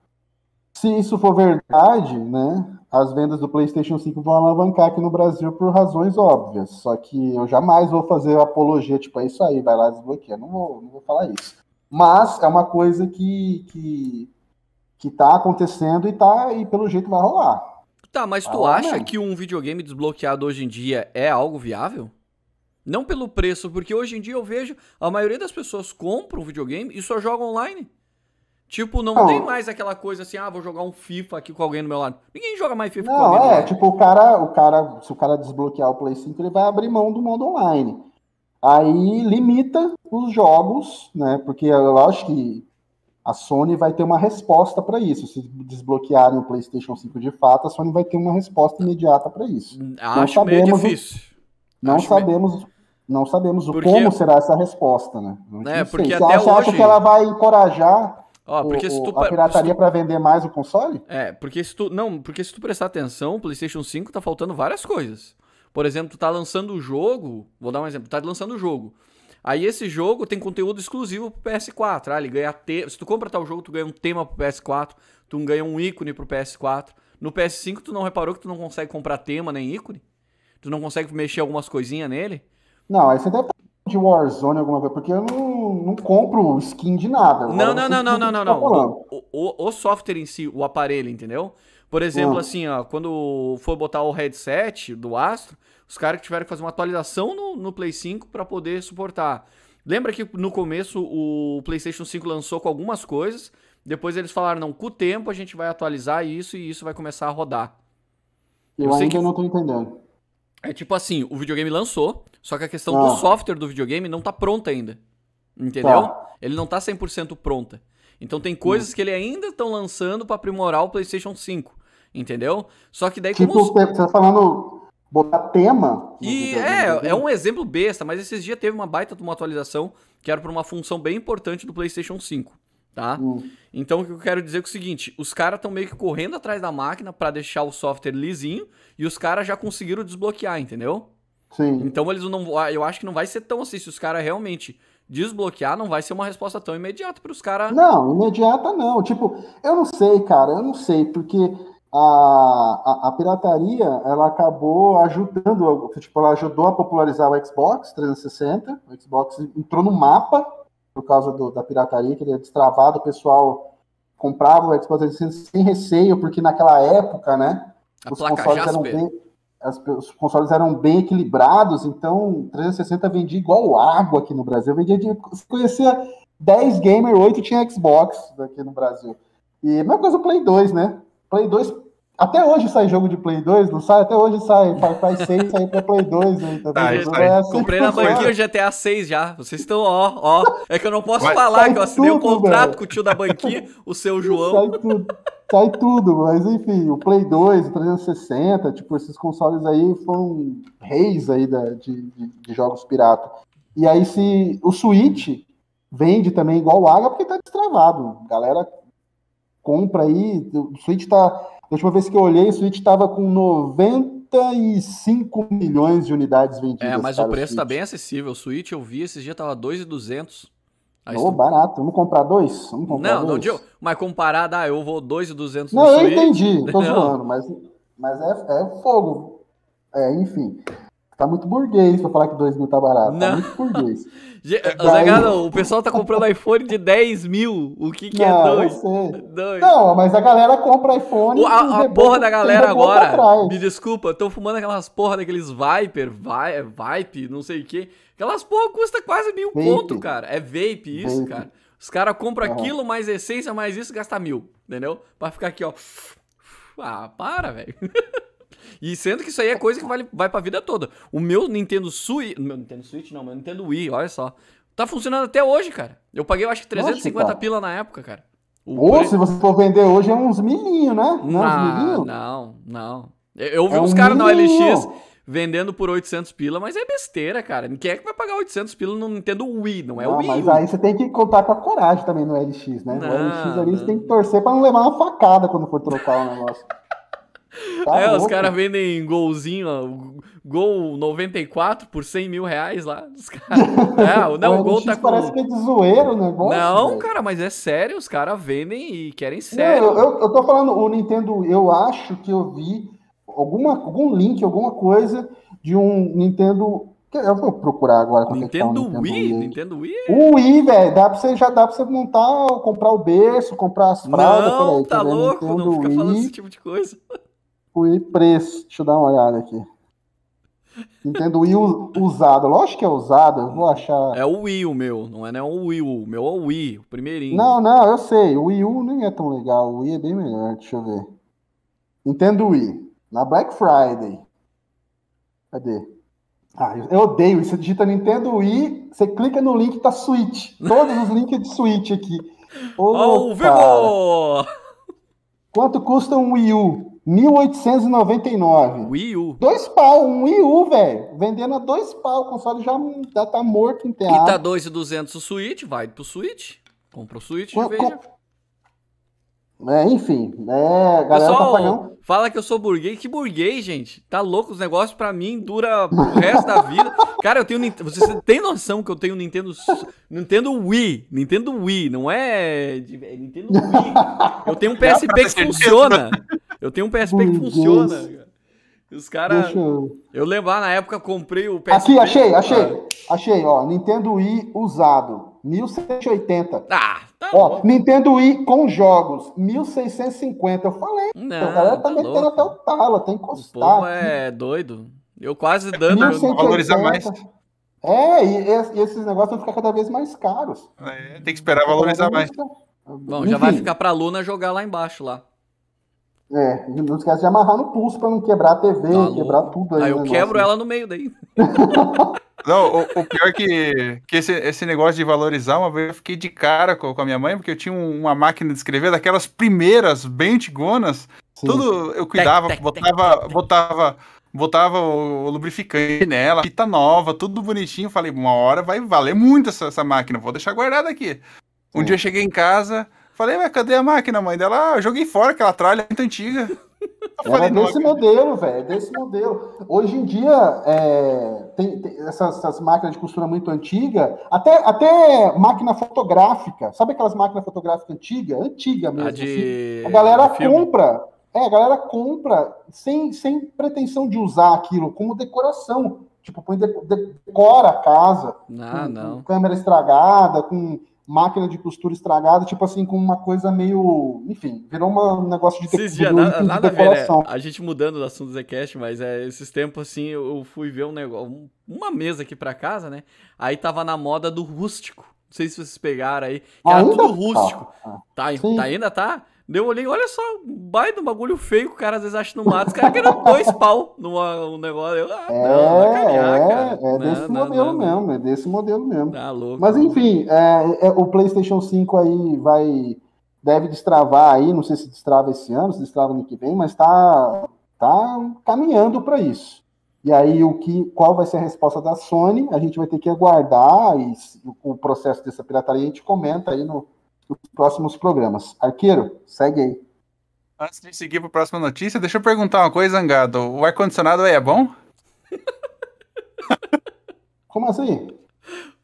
[0.73, 5.51] Se isso for verdade, né, as vendas do PlayStation 5 vão alavancar aqui no Brasil
[5.51, 6.69] por razões óbvias.
[6.69, 10.37] Só que eu jamais vou fazer apologia, tipo, é isso aí, vai lá desbloqueia.
[10.37, 11.55] Não vou, não vou falar isso.
[11.89, 14.29] Mas é uma coisa que, que,
[14.97, 17.63] que tá acontecendo e, tá, e pelo jeito vai rolar.
[18.11, 19.05] Tá, mas tu acha mesmo.
[19.05, 22.09] que um videogame desbloqueado hoje em dia é algo viável?
[22.83, 26.45] Não pelo preço, porque hoje em dia eu vejo a maioria das pessoas compram um
[26.45, 27.87] videogame e só joga online.
[28.69, 31.63] Tipo, não, não, tem mais aquela coisa assim, ah, vou jogar um FIFA aqui com
[31.63, 32.17] alguém no meu lado.
[32.31, 33.39] Ninguém joga mais FIFA não, com alguém.
[33.39, 36.51] Não, é, tipo, o cara, o cara, se o cara desbloquear o Play 5, ele
[36.51, 37.97] vai abrir mão do modo online.
[38.61, 41.41] Aí limita os jogos, né?
[41.43, 42.63] Porque eu acho que
[43.25, 45.25] a Sony vai ter uma resposta para isso.
[45.25, 49.45] Se desbloquearem o PlayStation 5 de fato, a Sony vai ter uma resposta imediata para
[49.45, 49.81] isso.
[49.81, 51.19] Hum, acho meio difícil.
[51.81, 52.67] Não acho sabemos, meio...
[53.07, 53.89] não sabemos o porque...
[53.89, 55.39] como será essa resposta, né?
[55.49, 56.23] Não é, porque sei.
[56.23, 56.59] até Você hoje...
[56.59, 59.77] acha que ela vai encorajar Ó, porque o, se tu, a pirataria tu...
[59.77, 60.99] para vender mais o console?
[61.07, 64.55] É, porque se tu não, porque se tu prestar atenção, o PlayStation 5 tá faltando
[64.55, 65.35] várias coisas.
[65.71, 68.57] Por exemplo, tu tá lançando o jogo, vou dar um exemplo, tu tá lançando o
[68.57, 68.95] jogo.
[69.43, 72.89] Aí esse jogo tem conteúdo exclusivo pro PS4, ah, ele ganha te...
[72.89, 74.95] se tu compra tal jogo, tu ganha um tema pro PS4,
[75.29, 76.87] tu ganha um ícone pro PS4.
[77.21, 80.01] No PS5 tu não reparou que tu não consegue comprar tema nem ícone?
[80.59, 82.41] Tu não consegue mexer algumas coisinhas nele?
[82.89, 83.47] Não, aí você deve
[83.89, 87.47] de Warzone, alguma coisa, porque eu não, não compro skin de nada.
[87.47, 88.63] Não, não, não, não, não, não, não.
[88.63, 91.53] O, o, o, software em si, o aparelho, entendeu?
[91.89, 92.41] Por exemplo, ah.
[92.41, 95.57] assim, ó, quando for botar o headset do Astro,
[95.87, 99.47] os caras tiveram que fazer uma atualização no, no Play 5 para poder suportar.
[99.85, 103.51] Lembra que no começo o PlayStation 5 lançou com algumas coisas,
[103.83, 106.93] depois eles falaram, não, com o tempo a gente vai atualizar isso e isso vai
[106.93, 107.75] começar a rodar.
[108.77, 109.17] Eu, eu ainda que...
[109.19, 109.99] não tô entendendo.
[110.61, 113.09] É tipo assim, o videogame lançou, só que a questão ah.
[113.09, 114.99] do software do videogame não tá pronta ainda.
[115.59, 116.11] Entendeu?
[116.41, 117.81] Ele não tá 100% pronta.
[118.21, 118.95] Então tem coisas hum.
[118.95, 121.77] que ele ainda estão lançando para aprimorar o PlayStation 5.
[122.13, 122.65] Entendeu?
[122.91, 123.73] Só que daí tipo, como...
[123.73, 124.81] você tá falando
[125.11, 126.15] botar tema?
[126.21, 129.91] E é, é um exemplo besta, mas esses dias teve uma baita de uma atualização
[130.21, 132.51] que era para uma função bem importante do PlayStation 5.
[132.93, 133.17] tá?
[133.19, 133.43] Hum.
[133.73, 136.35] Então o que eu quero dizer é, o seguinte, os caras estão meio que correndo
[136.35, 141.09] atrás da máquina pra deixar o software lisinho e os caras já conseguiram desbloquear, entendeu?
[141.51, 141.81] Sim.
[141.83, 144.79] Então eles não, eu acho que não vai ser tão assim se os caras realmente
[145.09, 147.71] desbloquear, não vai ser uma resposta tão imediata para os caras.
[147.71, 149.01] Não, imediata não.
[149.01, 151.37] Tipo, eu não sei, cara, eu não sei, porque
[151.91, 158.79] a, a, a, pirataria ela acabou ajudando, tipo, ela ajudou a popularizar o Xbox 360.
[158.87, 160.45] O Xbox entrou no mapa
[160.93, 163.77] por causa do, da pirataria, que ele é destravado, o pessoal
[164.15, 167.71] comprava o Xbox 360 sem receio, porque naquela época, né,
[168.05, 168.95] A os placa consoles eram Jasper.
[168.95, 169.28] bem
[169.61, 174.73] as- os consoles eram bem equilibrados, então 360 vendia igual água aqui no Brasil.
[174.75, 175.99] Vendia de, você conhecia
[176.39, 179.15] 10 gamer, 8 tinha Xbox aqui no Brasil.
[179.61, 180.97] E a mesma coisa o Play 2, né?
[181.29, 181.73] Play 2,
[182.17, 184.01] até hoje sai jogo de Play 2, não sai?
[184.01, 184.77] Até hoje sai.
[184.79, 186.83] Far Cry 6 saiu pra Play 2 aí também.
[186.83, 187.23] Sai, Então sai.
[187.25, 189.33] é assim Comprei na banquinha o GTA 6 já.
[189.37, 190.43] Vocês estão, ó, ó.
[190.69, 192.77] É que eu não posso Vai- falar que eu assinei um tudo, contrato velho.
[192.77, 194.69] com o tio da banquinha, o seu João.
[194.69, 195.05] Sai tudo,
[195.51, 201.29] sai tudo, mas enfim, o Play 2, o 360, tipo, esses consoles aí foram reis
[201.29, 203.29] aí da- de, de- de jogos pirata.
[203.75, 205.43] E aí se o Switch
[205.91, 208.17] vende também igual água porque tá destravado.
[208.25, 208.67] A galera
[209.63, 213.21] compra aí, o Switch tá, a última vez que eu olhei, o Switch tava com
[213.29, 216.91] 95 milhões de unidades vendidas.
[216.91, 217.69] É, mas o preço tá Switch.
[217.69, 218.31] bem acessível.
[218.31, 220.51] O Switch eu vi esses dias tava 2,200.
[221.09, 222.69] Aí tu- barato, vamos comprar dois?
[222.71, 223.41] Vamos comprar Não, não, dois?
[223.41, 223.61] Diogo.
[223.81, 226.93] Mas comparado, ah, eu vou 2,200 no Não, eu entendi, tô Não.
[226.93, 227.45] zoando, mas,
[227.97, 229.41] mas é, é fogo.
[229.95, 230.59] É, enfim.
[231.19, 233.11] Tá muito burguês pra falar que 2 mil tá barato.
[233.11, 233.19] Não.
[233.19, 234.05] Tá muito burguês.
[235.45, 237.75] O pessoal tá comprando iPhone de 10 mil.
[237.77, 239.21] O que que é não, sei.
[239.23, 239.59] Dois.
[239.59, 241.41] Não, mas a galera compra iPhone.
[241.41, 243.17] O- a, a porra da galera agora,
[243.49, 247.89] me desculpa, estão fumando aquelas porra daqueles Viper, Vi- Vipe, não sei o que.
[248.15, 249.65] Aquelas porra custa quase mil Vape.
[249.65, 250.25] conto, cara.
[250.27, 251.29] É vape isso, Vape.
[251.29, 251.51] cara.
[251.77, 255.01] Os caras compram aquilo, mais essência, mais isso, gasta mil, entendeu?
[255.19, 255.73] Pra ficar aqui, ó.
[256.79, 257.75] Ah, para, velho.
[258.81, 260.89] E sendo que isso aí é coisa que vale, vai pra vida toda.
[261.11, 262.37] O meu Nintendo Switch.
[262.37, 264.33] Meu Nintendo Switch não, meu Nintendo Wii, olha só.
[264.75, 265.99] Tá funcionando até hoje, cara.
[266.13, 267.37] Eu paguei, eu acho que 350 cara.
[267.37, 268.23] pila na época, cara.
[268.65, 271.19] O Ou pre- se você for vender hoje é uns milhinho, né?
[271.23, 272.05] Não, é uns não, milhinho?
[272.05, 273.09] não, não.
[273.35, 274.73] Eu, eu vi É uns um caras no milhinho.
[274.73, 274.87] LX
[275.31, 277.69] vendendo por 800 pila, mas é besteira, cara.
[277.77, 279.83] Quem é que vai pagar 800 pila no Nintendo Wii?
[279.83, 282.25] Não é o Ah, Wii mas aí você tem que contar com a coragem também
[282.25, 282.95] no LX, né?
[282.95, 283.77] Não, o LX ali não.
[283.77, 286.65] você tem que torcer pra não levar uma facada quando for trocar o negócio.
[287.85, 288.29] Tá é, os louco.
[288.29, 293.03] caras vendem golzinho, ó, gol 94 por 100 mil reais lá.
[293.15, 293.59] Os caras.
[293.97, 295.01] É, o- não, o gol tá com.
[295.01, 296.59] parece que é de zoeiro o negócio.
[296.59, 296.99] Não, velho.
[296.99, 299.83] cara, mas é sério, os caras vendem e querem Não, sério.
[299.85, 302.89] eu, eu, eu tô falando, o Nintendo, eu acho que eu vi
[303.27, 305.27] alguma, algum link, alguma coisa
[305.63, 306.85] de um Nintendo.
[307.11, 308.25] Eu vou procurar agora.
[308.25, 309.11] é tá Nintendo Wii?
[309.13, 309.33] aí.
[309.33, 309.93] Nintendo Wii?
[310.07, 313.55] é- O Wii, velho, dá pra você, já dá pra você montar, comprar o berço,
[313.55, 314.51] comprar as fraldas.
[314.51, 315.09] Não, peraí, tá ver?
[315.15, 316.97] louco, não Nintendo fica falando esse Wii, tipo de coisa.
[317.75, 318.63] Wii preço.
[318.67, 319.61] Deixa eu dar uma olhada aqui.
[321.03, 321.55] Nintendo Wii
[321.99, 322.47] usado.
[322.47, 324.17] Lógico que é usado, eu vou achar.
[324.17, 326.03] É o Wii o meu, não é nem o Wii U.
[326.03, 327.35] O meu é o Wii, o primeirinho.
[327.35, 328.37] Não, não, eu sei.
[328.37, 329.73] O Wii U nem é tão legal.
[329.73, 330.55] O Wii é bem melhor.
[330.55, 331.05] Deixa eu ver.
[332.05, 332.89] Nintendo Wii.
[333.11, 334.19] Na Black Friday.
[335.51, 335.81] Cadê?
[336.55, 337.51] Ah, eu- odeio isso.
[337.51, 340.57] Você digita Nintendo Wii, você clica no link, tá Switch.
[340.59, 342.17] Todos os links de Switch aqui.
[342.77, 344.45] Ô, vivo!
[345.51, 346.88] Quanto custa um Wii U?
[347.09, 348.87] 1.899.
[348.89, 349.33] Wii U.
[349.39, 351.17] Dois pau, um Wii U, velho.
[351.17, 352.21] Vendendo a dois pau.
[352.21, 352.73] O console já,
[353.13, 354.25] já tá morto, E enterrado.
[354.25, 356.57] tá 2,200 o Switch, vai pro Switch.
[356.93, 357.99] Compra o Switch e Com- veja.
[359.67, 361.77] É, enfim, é, galera tá pagando.
[361.79, 362.97] Pessoal, fala que eu sou burguês.
[362.97, 364.01] Que burguês, gente?
[364.09, 364.53] Tá louco?
[364.53, 366.95] Os negócios pra mim dura o resto da vida.
[367.21, 367.59] Cara, eu tenho.
[367.83, 369.51] Você tem noção que eu tenho Nintendo.
[370.09, 371.07] Nintendo Wii.
[371.11, 372.77] Nintendo Wii, não é.
[372.77, 373.93] é Nintendo Wii.
[374.47, 375.45] Eu tenho um PSP que certeza.
[375.47, 376.09] funciona.
[376.69, 377.95] Eu tenho um PSP que funciona.
[377.95, 378.27] cara.
[378.91, 379.55] Os caras.
[379.55, 379.97] Eu.
[380.13, 381.71] Eu lembro lá na época, comprei o PSP.
[381.71, 382.83] Aqui, achei, achei.
[383.09, 383.65] Achei, ó.
[383.65, 385.29] Nintendo Wii usado.
[385.43, 386.65] 1180.
[386.69, 387.67] Ah, tá Ó, louco.
[387.67, 389.31] Nintendo Wii com jogos.
[389.35, 390.67] 1650.
[390.67, 392.27] Eu falei, Não, a galera tá tá metendo louco.
[392.27, 393.61] até o talo, tem que O encostar.
[393.61, 394.87] povo é doido.
[395.19, 395.99] Eu quase dando.
[396.05, 396.35] 1180.
[396.43, 397.05] valorizar mais.
[397.81, 398.47] É, e,
[398.77, 400.69] e esses negócios vão ficar cada vez mais caros.
[400.81, 402.29] É, tem que esperar valorizar mais.
[402.85, 405.23] Bom, já vai ficar pra Luna jogar lá embaixo lá.
[406.31, 409.75] É, não esquece de amarrar no pulso pra não quebrar a TV, Tá quebrar tudo
[409.75, 409.83] aí.
[409.83, 411.11] Aí eu quebro ela no meio daí.
[412.47, 416.15] Não, o, o pior que, que esse, esse negócio de valorizar, uma vez eu fiquei
[416.15, 418.91] de cara com, com a minha mãe, porque eu tinha um- uma máquina de escrever
[418.91, 421.07] daquelas primeiras, bem antigonas.
[421.35, 421.47] Sim.
[421.47, 423.33] Tudo eu cuidava, tec, tec, botava, tec, tec.
[423.33, 423.97] botava,
[424.33, 427.89] botava o, o lubrificante nela, fita nova, tudo bonitinho.
[427.89, 431.19] Falei, uma hora vai valer muito essa, essa máquina, vou deixar guardada aqui.
[431.75, 432.87] Um dia eu cheguei em casa,
[433.19, 434.71] falei, mas cadê a máquina, mãe dela?
[434.71, 436.49] Ah, eu joguei fora aquela tralha, é muito antiga.
[437.25, 439.49] Eu Era desse modelo, velho, desse modelo.
[439.67, 445.37] Hoje em dia, é, tem, tem essas, essas, máquinas de costura muito antigas, até, até
[445.37, 448.39] máquina fotográfica, sabe aquelas máquinas fotográficas antigas?
[448.39, 449.09] Antiga mesmo.
[449.09, 449.23] A, de...
[449.23, 449.85] assim?
[449.85, 451.03] a galera compra,
[451.33, 456.05] é, a galera compra sem, sem pretensão de usar aquilo como decoração.
[456.23, 458.35] Tipo, põe decora a casa.
[458.47, 459.15] Não, com, não.
[459.17, 460.79] com câmera estragada, com
[461.09, 464.23] máquina de costura estragada, tipo assim, com uma coisa meio.
[464.27, 467.07] Enfim, virou uma, um negócio de, dias, nada, nada a ver, né?
[467.25, 470.85] A gente mudando do assunto do Zcast, mas é, esses tempos assim, eu fui ver
[470.85, 473.01] um negócio, uma mesa aqui pra casa, né?
[473.39, 475.03] Aí tava na moda do rústico.
[475.03, 476.43] Não sei se vocês pegaram aí.
[476.65, 476.91] Era ainda?
[476.91, 477.73] tudo rústico.
[477.83, 479.25] Ah, tá, tá, ainda tá?
[479.51, 482.67] Eu olhei, olha só, baita bagulho feio que o cara às vezes acha no mato.
[482.67, 484.99] Os caras querem dois pau numa, um negócio.
[484.99, 489.11] Eu, ah, é, não, é, é, desse não, modelo não, mesmo, é desse modelo mesmo.
[489.11, 489.59] Tá louco.
[489.59, 492.97] Mas enfim, é, é, o PlayStation 5 aí vai.
[493.41, 496.75] Deve destravar aí, não sei se destrava esse ano, se destrava no que vem, mas
[496.75, 497.47] tá,
[497.79, 499.63] tá caminhando para isso.
[500.03, 502.47] E aí, o que, qual vai ser a resposta da Sony?
[502.51, 504.13] A gente vai ter que aguardar e
[504.61, 506.85] o processo dessa pirataria a gente comenta aí no,
[507.29, 508.55] nos próximos programas.
[508.59, 509.81] Arqueiro, segue aí.
[510.59, 513.39] Antes de seguir para a próxima notícia, deixa eu perguntar uma coisa, Angado.
[513.39, 514.67] O ar-condicionado aí é bom?
[517.47, 518.19] Como assim?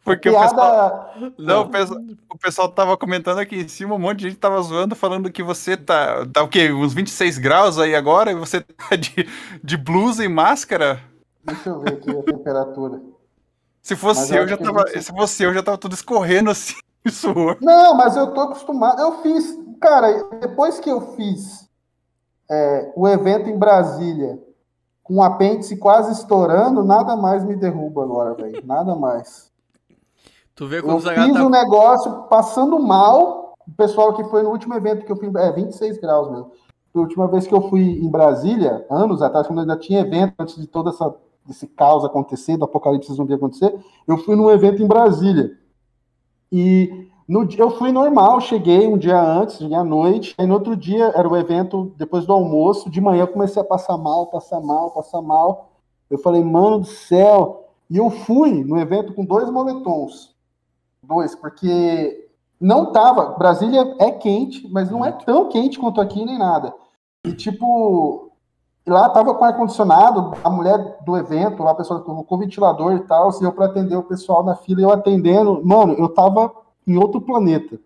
[0.06, 0.46] Porque piada...
[0.46, 1.14] o pessoal.
[1.38, 4.62] Não, o pessoal, o pessoal tava comentando aqui em cima, um monte de gente tava
[4.62, 6.26] zoando, falando que você tá.
[6.28, 6.72] Tá o quê?
[6.72, 9.28] Uns 26 graus aí agora e você tá de,
[9.64, 11.02] de blusa e máscara?
[11.43, 13.02] Deixa eu ver aqui a temperatura.
[13.82, 14.88] Se fosse eu, já tava.
[14.88, 16.76] Se fosse eu, já tava tudo escorrendo assim.
[17.10, 17.58] Suor.
[17.62, 18.99] Não, mas eu tô acostumado.
[19.01, 21.70] Eu fiz, cara, depois que eu fiz
[22.49, 24.39] é, o evento em Brasília,
[25.03, 28.66] com o apêndice quase estourando, nada mais me derruba agora, velho.
[28.66, 29.51] Nada mais.
[30.56, 31.43] Tu vê como eu fiz tá...
[31.43, 33.56] um negócio passando mal.
[33.68, 36.51] O pessoal que foi no último evento que eu fui, é 26 graus mesmo.
[36.93, 40.56] A última vez que eu fui em Brasília, anos atrás, quando ainda tinha evento, antes
[40.56, 41.14] de todo essa,
[41.49, 43.76] esse caos acontecer, do apocalipse zumbi acontecer,
[44.08, 45.51] eu fui num evento em Brasília.
[46.58, 50.74] E no, eu fui normal, cheguei um dia antes, cheguei à noite, aí no outro
[50.74, 54.62] dia era o evento depois do almoço, de manhã eu comecei a passar mal, passar
[54.62, 55.74] mal, passar mal.
[56.10, 57.68] Eu falei, mano do céu.
[57.89, 60.34] E eu fui no evento com dois moletons.
[61.03, 63.38] Dois, porque não tava.
[63.38, 66.74] Brasília é quente, mas não é tão quente quanto aqui nem nada.
[67.26, 68.25] E tipo,
[68.90, 73.32] lá tava com ar-condicionado, a mulher do evento, lá, a pessoa com ventilador e tal,
[73.32, 76.54] se eu para atender o pessoal na fila, eu atendendo, mano, eu tava
[76.86, 77.80] em outro planeta.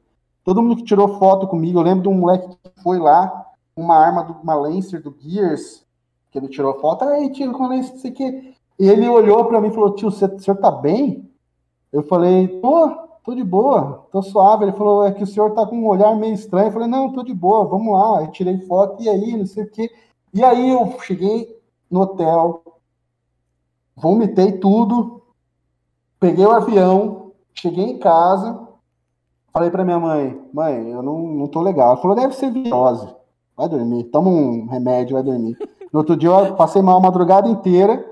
[0.44, 3.46] Todo mundo que tirou foto comigo, eu lembro de um moleque que foi lá,
[3.76, 5.86] uma arma, do, uma Lancer do Gears,
[6.32, 8.54] que ele tirou foto, aí tiro com a Lancer, não sei o quê.
[8.80, 11.30] E ele olhou para mim e falou, tio, o senhor tá bem?
[11.92, 12.90] Eu falei, tô,
[13.26, 14.64] tô de boa, tô suave.
[14.64, 16.68] Ele falou, é que o senhor tá com um olhar meio estranho.
[16.68, 18.22] Eu falei, não, tô de boa, vamos lá.
[18.22, 19.92] Eu tirei foto, e aí, não sei o quê.
[20.34, 21.60] E aí eu cheguei
[21.90, 22.62] no hotel,
[23.96, 25.24] vomitei tudo,
[26.20, 28.68] peguei o avião, cheguei em casa,
[29.52, 31.92] falei para minha mãe, mãe, eu não, não tô legal.
[31.92, 33.08] Ela falou, deve ser virose.
[33.58, 35.58] Vai dormir, toma um remédio, vai dormir.
[35.92, 38.06] No outro dia eu passei mal a madrugada inteira.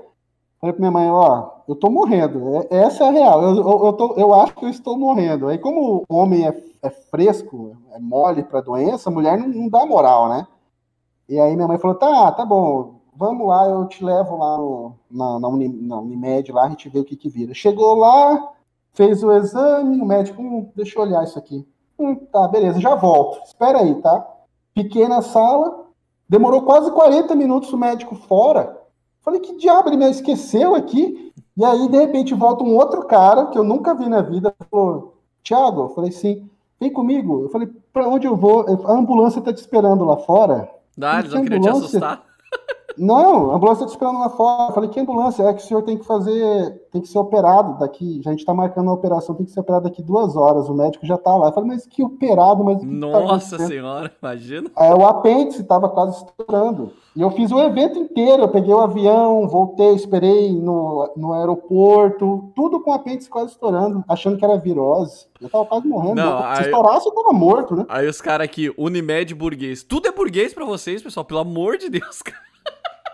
[0.60, 2.56] Falei pra minha mãe, ó, eu tô morrendo.
[2.70, 3.42] É, essa é a real.
[3.42, 5.46] Eu, eu, eu, tô, eu acho que eu estou morrendo.
[5.46, 9.68] Aí, como o homem é, é fresco, é mole pra doença, a mulher não, não
[9.68, 10.46] dá moral, né?
[11.28, 14.94] E aí minha mãe falou, tá, tá bom, vamos lá, eu te levo lá no,
[15.10, 17.52] na, na, na Unimed, lá a gente vê o que que vira.
[17.52, 18.52] Chegou lá,
[18.92, 21.66] fez o exame, o médico, hum, deixa eu olhar isso aqui.
[21.98, 23.44] Hum, tá, beleza, já volto.
[23.44, 24.26] Espera aí, tá?
[24.74, 25.86] Fiquei na sala,
[26.28, 28.78] demorou quase 40 minutos o médico fora.
[29.20, 31.32] Falei, que diabo, ele me esqueceu aqui?
[31.56, 35.16] E aí, de repente, volta um outro cara que eu nunca vi na vida, falou,
[35.42, 36.48] Tiago, eu falei, sim,
[36.80, 37.42] vem comigo.
[37.42, 38.64] Eu falei, para onde eu vou?
[38.86, 40.77] A ambulância tá te esperando lá fora.
[40.98, 42.24] Dá, eles não queriam te assustar.
[42.96, 44.70] Não, a ambulância está esperando lá fora.
[44.70, 45.44] Eu falei, que ambulância?
[45.44, 48.20] É que o senhor tem que fazer, tem que ser operado daqui.
[48.26, 50.68] A gente está marcando a operação, tem que ser operado daqui duas horas.
[50.68, 51.48] O médico já está lá.
[51.48, 52.80] Eu falei, mas que operado, mas.
[52.80, 54.70] Tá Nossa tá senhora, imagina.
[54.76, 56.92] É, o apêndice estava quase estourando.
[57.14, 58.42] E eu fiz o evento inteiro.
[58.42, 64.04] Eu peguei o avião, voltei, esperei no, no aeroporto, tudo com o apêndice quase estourando,
[64.08, 65.26] achando que era virose.
[65.40, 66.16] Eu tava quase morrendo.
[66.16, 67.84] Não, aí, Se estourasse, eu tava morto, né?
[67.88, 69.82] Aí os caras aqui, Unimed burguês.
[69.82, 72.48] Tudo é burguês para vocês, pessoal, pelo amor de Deus, cara.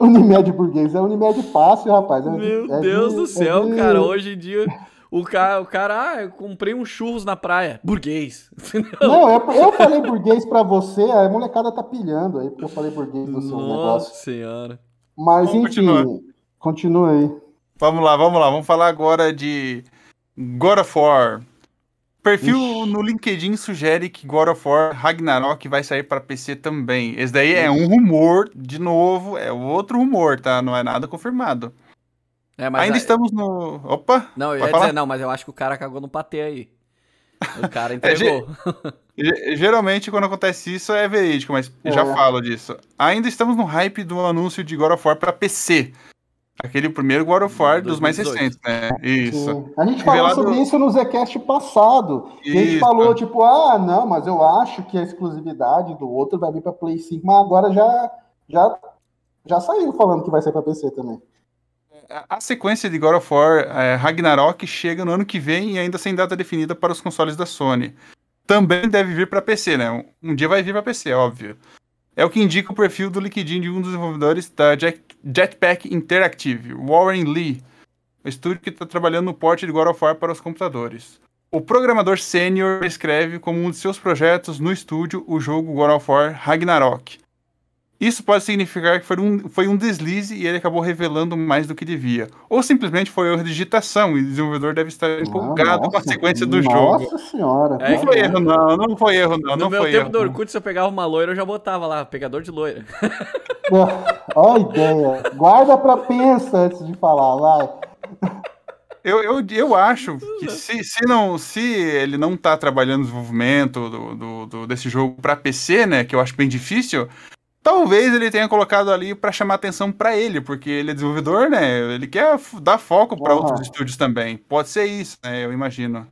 [0.00, 0.94] Unimed burguês.
[0.94, 2.26] É Unimed fácil, rapaz.
[2.26, 3.76] É, Meu é Deus de, do céu, é de...
[3.76, 4.02] cara.
[4.02, 4.66] Hoje em dia.
[5.10, 7.78] O cara, o cara, ah, eu comprei um churros na praia.
[7.84, 8.50] Burguês.
[9.00, 12.90] Não, eu, eu falei burguês pra você, a molecada tá pilhando aí, porque eu falei
[12.90, 13.76] burguês no seu negócio.
[13.76, 14.80] Nossa senhora.
[15.16, 16.04] Mas, vamos enfim, continuar.
[16.58, 17.30] continua aí.
[17.78, 18.50] Vamos lá, vamos lá.
[18.50, 19.84] Vamos falar agora de
[20.36, 21.42] God of War.
[22.24, 22.90] Perfil Ixi.
[22.90, 27.14] no LinkedIn sugere que God of War Ragnarok vai sair para PC também.
[27.20, 30.62] Esse daí é um rumor, de novo, é outro rumor, tá?
[30.62, 31.70] Não é nada confirmado.
[32.56, 32.96] É, Ainda a...
[32.96, 33.78] estamos no.
[33.84, 34.30] Opa!
[34.34, 34.84] Não, eu ia falar?
[34.84, 36.70] dizer, não, mas eu acho que o cara cagou no patê aí.
[37.62, 38.48] O cara é, entregou.
[39.18, 41.92] é, geralmente, quando acontece isso, é verídico, mas é.
[41.92, 42.74] já falo disso.
[42.98, 45.92] Ainda estamos no hype do anúncio de God of War para PC.
[46.64, 48.90] Aquele primeiro God of War dos mais recentes, né?
[49.02, 49.44] Isso.
[49.44, 49.72] Sim.
[49.76, 50.42] A gente falou Revelado...
[50.42, 52.30] sobre isso no Zcast passado.
[52.42, 56.38] E a gente falou, tipo, ah, não, mas eu acho que a exclusividade do outro
[56.38, 58.10] vai vir para Play 5, mas agora já,
[58.48, 58.78] já,
[59.44, 61.20] já saiu falando que vai sair para PC também.
[62.08, 65.98] A sequência de God of War é, Ragnarok chega no ano que vem e ainda
[65.98, 67.94] sem data definida para os consoles da Sony.
[68.46, 70.04] Também deve vir para PC, né?
[70.22, 71.58] Um dia vai vir para PC, óbvio.
[72.16, 74.74] É o que indica o perfil do LinkedIn de um dos desenvolvedores da
[75.26, 77.62] Jetpack Interactive, Warren Lee,
[78.22, 81.18] estúdio que está trabalhando no porte de God of War para os computadores.
[81.50, 86.10] O programador sênior escreve como um de seus projetos no estúdio o jogo God of
[86.10, 87.18] War Ragnarok,
[88.06, 91.74] isso pode significar que foi um, foi um deslize e ele acabou revelando mais do
[91.74, 92.28] que devia.
[92.48, 96.44] Ou simplesmente foi erro de digitação e o desenvolvedor deve estar empolgado com a sequência
[96.44, 97.04] do nossa jogo.
[97.04, 97.78] Nossa senhora.
[97.80, 98.76] É, não foi erro, não.
[98.76, 99.52] Não foi erro, não.
[99.52, 101.44] No não meu foi tempo erro, do Orkut, se eu pegava uma loira, eu já
[101.44, 102.84] botava lá, pegador de loira.
[104.34, 105.22] Olha a ideia.
[105.34, 107.68] Guarda pra pensar antes de falar, vai.
[109.04, 113.90] Eu, eu, eu acho que se, se, não, se ele não tá trabalhando no desenvolvimento
[113.90, 117.06] do, do, do desse jogo para PC, né, que eu acho bem difícil,
[117.64, 121.94] Talvez ele tenha colocado ali para chamar atenção para ele, porque ele é desenvolvedor, né?
[121.94, 123.40] Ele quer dar foco para uhum.
[123.40, 124.36] outros estúdios também.
[124.36, 125.42] Pode ser isso, né?
[125.42, 126.06] Eu imagino.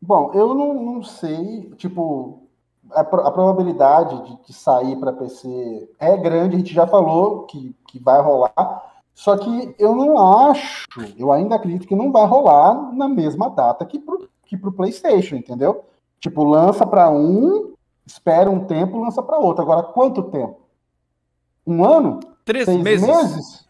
[0.00, 2.48] Bom, eu não, não sei, tipo,
[2.92, 7.76] a, a probabilidade de, de sair para PC é grande, a gente já falou que,
[7.88, 10.86] que vai rolar, só que eu não acho,
[11.18, 15.36] eu ainda acredito que não vai rolar na mesma data que pro, que pro PlayStation,
[15.36, 15.84] entendeu?
[16.20, 17.74] Tipo, lança para um,
[18.06, 19.62] espera um tempo, lança para outro.
[19.62, 20.65] Agora, quanto tempo?
[21.66, 22.20] Um ano?
[22.44, 23.06] Três Seis meses?
[23.06, 23.66] meses?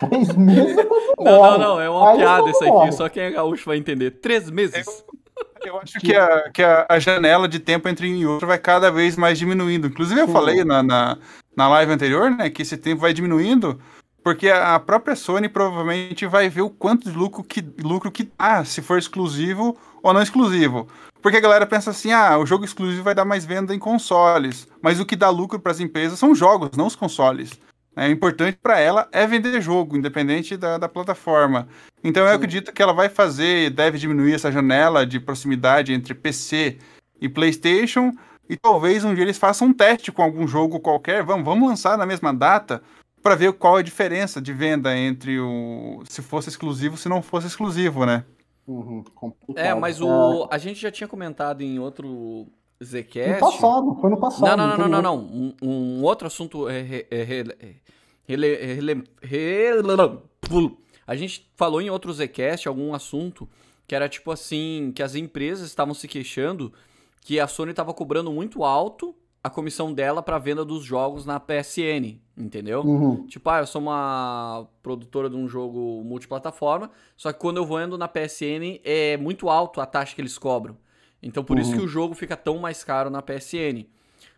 [0.00, 0.76] Três meses?
[1.18, 4.12] não, não, não, é uma Aí piada isso aqui, só quem é gaúcho vai entender.
[4.12, 4.86] Três meses.
[4.86, 8.46] Eu, eu acho que, a, que a, a, janela de tempo entre um e outro
[8.46, 9.86] vai cada vez mais diminuindo.
[9.86, 10.32] Inclusive, eu Sim.
[10.32, 11.18] falei na, na,
[11.56, 13.78] na live anterior, né, que esse tempo vai diminuindo,
[14.22, 18.64] porque a própria Sony provavelmente vai ver o quanto de lucro que, lucro que dá,
[18.64, 20.88] se for exclusivo ou não exclusivo.
[21.24, 24.68] Porque a galera pensa assim: ah, o jogo exclusivo vai dar mais venda em consoles.
[24.82, 27.58] Mas o que dá lucro para as empresas são jogos, não os consoles.
[27.96, 31.66] É importante para ela é vender jogo, independente da, da plataforma.
[32.02, 32.28] Então Sim.
[32.28, 36.76] eu acredito que ela vai fazer, deve diminuir essa janela de proximidade entre PC
[37.18, 38.12] e PlayStation.
[38.46, 41.22] E talvez um dia eles façam um teste com algum jogo qualquer.
[41.22, 42.82] Vamos, vamos lançar na mesma data
[43.22, 47.22] para ver qual é a diferença de venda entre o se fosse exclusivo se não
[47.22, 48.24] fosse exclusivo, né?
[48.66, 49.04] Uhum,
[49.56, 52.46] é, mas o, a gente já tinha comentado em outro
[52.82, 53.34] Zcast.
[53.34, 54.56] No passado, foi no passado.
[54.56, 55.02] Não, não, não, não, não.
[55.02, 55.18] não.
[55.18, 56.66] Um, um, outro assunto.
[61.06, 63.48] A gente falou em outro Zcast algum assunto
[63.86, 66.72] que era tipo assim: que as empresas estavam se queixando
[67.20, 69.14] que a Sony estava cobrando muito alto
[69.44, 72.80] a comissão dela para venda dos jogos na PSN, entendeu?
[72.80, 73.26] Uhum.
[73.26, 77.98] Tipo, ah, eu sou uma produtora de um jogo multiplataforma, só que quando eu vendo
[77.98, 80.78] na PSN é muito alto a taxa que eles cobram.
[81.22, 81.62] Então por uhum.
[81.62, 83.84] isso que o jogo fica tão mais caro na PSN.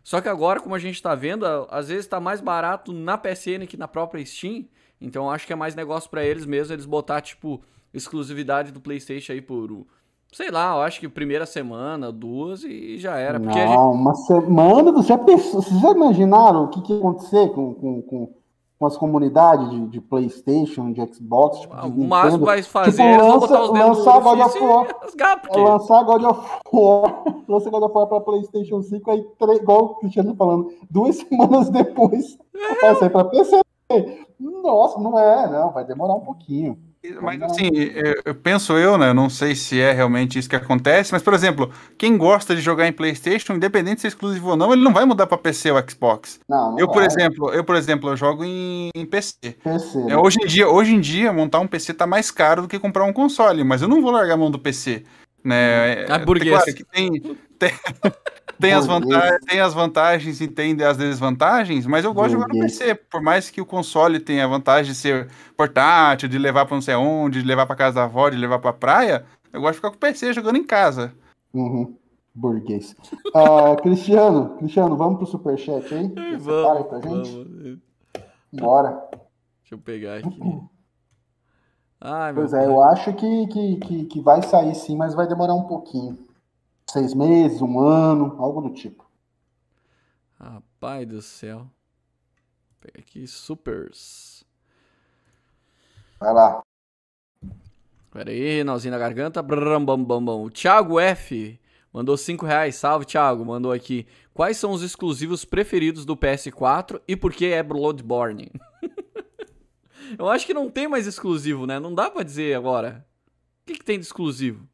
[0.02, 3.64] Só que agora, como a gente está vendo, às vezes está mais barato na PSN
[3.68, 4.64] que na própria Steam.
[5.00, 7.62] Então acho que é mais negócio para eles mesmo eles botar tipo
[7.94, 9.86] exclusividade do PlayStation aí por
[10.32, 13.40] Sei lá, eu acho que primeira semana, duas e já era.
[13.40, 14.00] Porque não, gente...
[14.00, 18.02] uma semana, você já pensou, vocês já imaginaram o que, que ia acontecer com, com,
[18.02, 18.34] com,
[18.78, 21.60] com as comunidades de, de, Playstation, de Xbox?
[21.60, 24.58] Tipo, de o máximo vai fazer tipo, é lança, botar os dedos lançar God of
[24.60, 24.86] War,
[25.40, 25.60] porque...
[25.60, 29.94] Lançar God of War, lançar God of War pra Playstation 5, aí, três, igual o
[29.94, 32.80] Cristiano falando, duas semanas depois, é.
[32.82, 33.62] vai sair pra PC.
[34.38, 36.76] Nossa, não é, não, vai demorar um pouquinho.
[37.20, 37.70] Mas assim,
[38.24, 39.12] eu penso eu, né?
[39.12, 42.86] Não sei se é realmente isso que acontece, mas, por exemplo, quem gosta de jogar
[42.86, 45.82] em PlayStation, independente se é exclusivo ou não, ele não vai mudar para PC ou
[45.88, 46.40] Xbox.
[46.48, 49.56] Não, não eu, por exemplo, eu, por exemplo, eu jogo em, em PC.
[49.62, 52.68] PC é, hoje, em dia, hoje em dia, montar um PC tá mais caro do
[52.68, 55.04] que comprar um console, mas eu não vou largar a mão do PC.
[55.44, 56.02] Né?
[56.02, 57.10] É, claro que tem,
[57.58, 57.72] tem,
[58.60, 62.48] tem, as vantagens, tem as vantagens e tem as desvantagens, mas eu gosto de jogar
[62.48, 66.66] no PC, por mais que o console tenha a vantagem de ser portátil, de levar
[66.66, 69.60] para não sei onde, de levar para casa da avó, de levar para praia, eu
[69.60, 71.12] gosto de ficar com o PC jogando em casa.
[71.52, 71.96] Uhum.
[72.34, 72.94] Burguês.
[73.34, 76.12] Uh, Cristiano, Cristiano, vamos pro superchat aí?
[76.38, 77.30] Vamos, aí pra gente?
[77.32, 77.78] Vamos.
[78.52, 78.90] Bora.
[79.62, 80.38] Deixa eu pegar aqui.
[82.00, 85.54] Ai, pois é, eu acho que, que, que, que, vai sair sim, mas vai demorar
[85.54, 86.25] um pouquinho.
[86.90, 89.04] Seis meses, um ano, algo do tipo.
[90.38, 91.66] Rapaz do céu.
[92.80, 94.44] Pega aqui, supers.
[96.20, 96.62] Vai lá.
[98.10, 99.42] Pera aí, Nalzinho na garganta.
[99.42, 100.42] Bram, bam, bam, bam.
[100.42, 101.60] O Thiago F
[101.92, 102.76] mandou 5 reais.
[102.76, 103.44] Salve, Thiago.
[103.44, 104.06] Mandou aqui.
[104.32, 108.50] Quais são os exclusivos preferidos do PS4 e por que é Bloodborne?
[110.18, 111.80] Eu acho que não tem mais exclusivo, né?
[111.80, 113.04] Não dá pra dizer agora.
[113.62, 114.66] O que, que tem de exclusivo?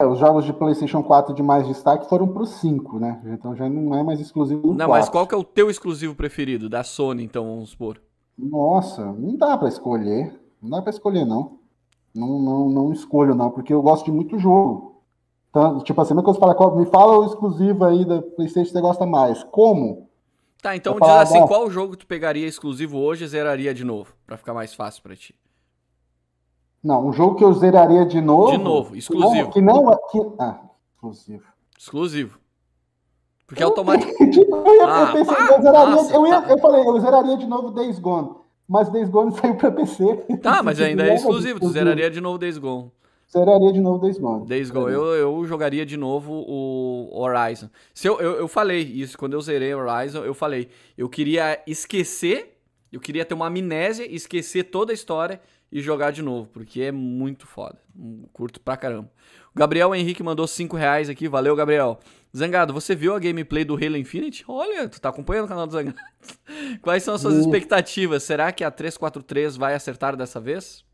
[0.00, 3.20] É, os jogos de PlayStation 4 de mais destaque foram pro 5, né?
[3.26, 4.88] Então já não é mais exclusivo do Não, 4.
[4.88, 6.68] mas qual que é o teu exclusivo preferido?
[6.68, 8.00] Da Sony, então, vamos supor.
[8.36, 10.34] Nossa, não dá pra escolher.
[10.60, 11.58] Não dá pra escolher, não.
[12.14, 15.00] Não, não, não escolho, não, porque eu gosto de muito jogo.
[15.50, 18.20] Então, tipo assim, não é que você fala, qual- me fala o exclusivo aí da
[18.20, 19.44] PlayStation que você gosta mais.
[19.44, 20.08] Como?
[20.60, 23.84] Tá, então Vou diz falar assim, qual jogo tu pegaria exclusivo hoje e zeraria de
[23.84, 24.12] novo?
[24.26, 25.34] Pra ficar mais fácil pra ti.
[26.84, 28.50] Não, um jogo que eu zeraria de novo.
[28.50, 29.50] De novo, exclusivo.
[29.50, 29.96] Que não, que não é.
[30.10, 30.60] Que, ah,
[30.94, 31.44] exclusivo.
[31.78, 32.38] Exclusivo.
[33.46, 34.12] Porque automático.
[34.30, 35.94] Tipo, eu, ia, Ah, eu pensei, pá, eu zeraria.
[35.94, 36.50] nossa, eu, ia, tá.
[36.50, 38.30] eu falei, eu zeraria de novo Days Gone.
[38.68, 40.04] Mas Days Gone saiu pra PC.
[40.42, 41.58] Tá, mas ainda é exclusivo.
[41.58, 42.90] Tu zeraria de novo Days Gone.
[43.32, 44.46] Zeraria de novo Days Gone.
[44.46, 44.92] Days Gone.
[44.92, 47.68] Eu, eu jogaria de novo o Horizon.
[47.94, 52.58] Se eu, eu, eu falei isso, quando eu zerei Horizon, eu falei, eu queria esquecer,
[52.92, 55.40] eu queria ter uma amnésia, esquecer toda a história
[55.74, 57.76] e jogar de novo, porque é muito foda.
[58.32, 59.10] Curto pra caramba.
[59.52, 61.98] O Gabriel Henrique mandou 5 reais aqui, valeu, Gabriel.
[62.34, 64.44] Zangado, você viu a gameplay do Halo Infinite?
[64.46, 65.96] Olha, tu tá acompanhando o canal do Zangado.
[66.80, 67.40] Quais são as suas Vi.
[67.40, 68.22] expectativas?
[68.22, 70.84] Será que a 343 vai acertar dessa vez?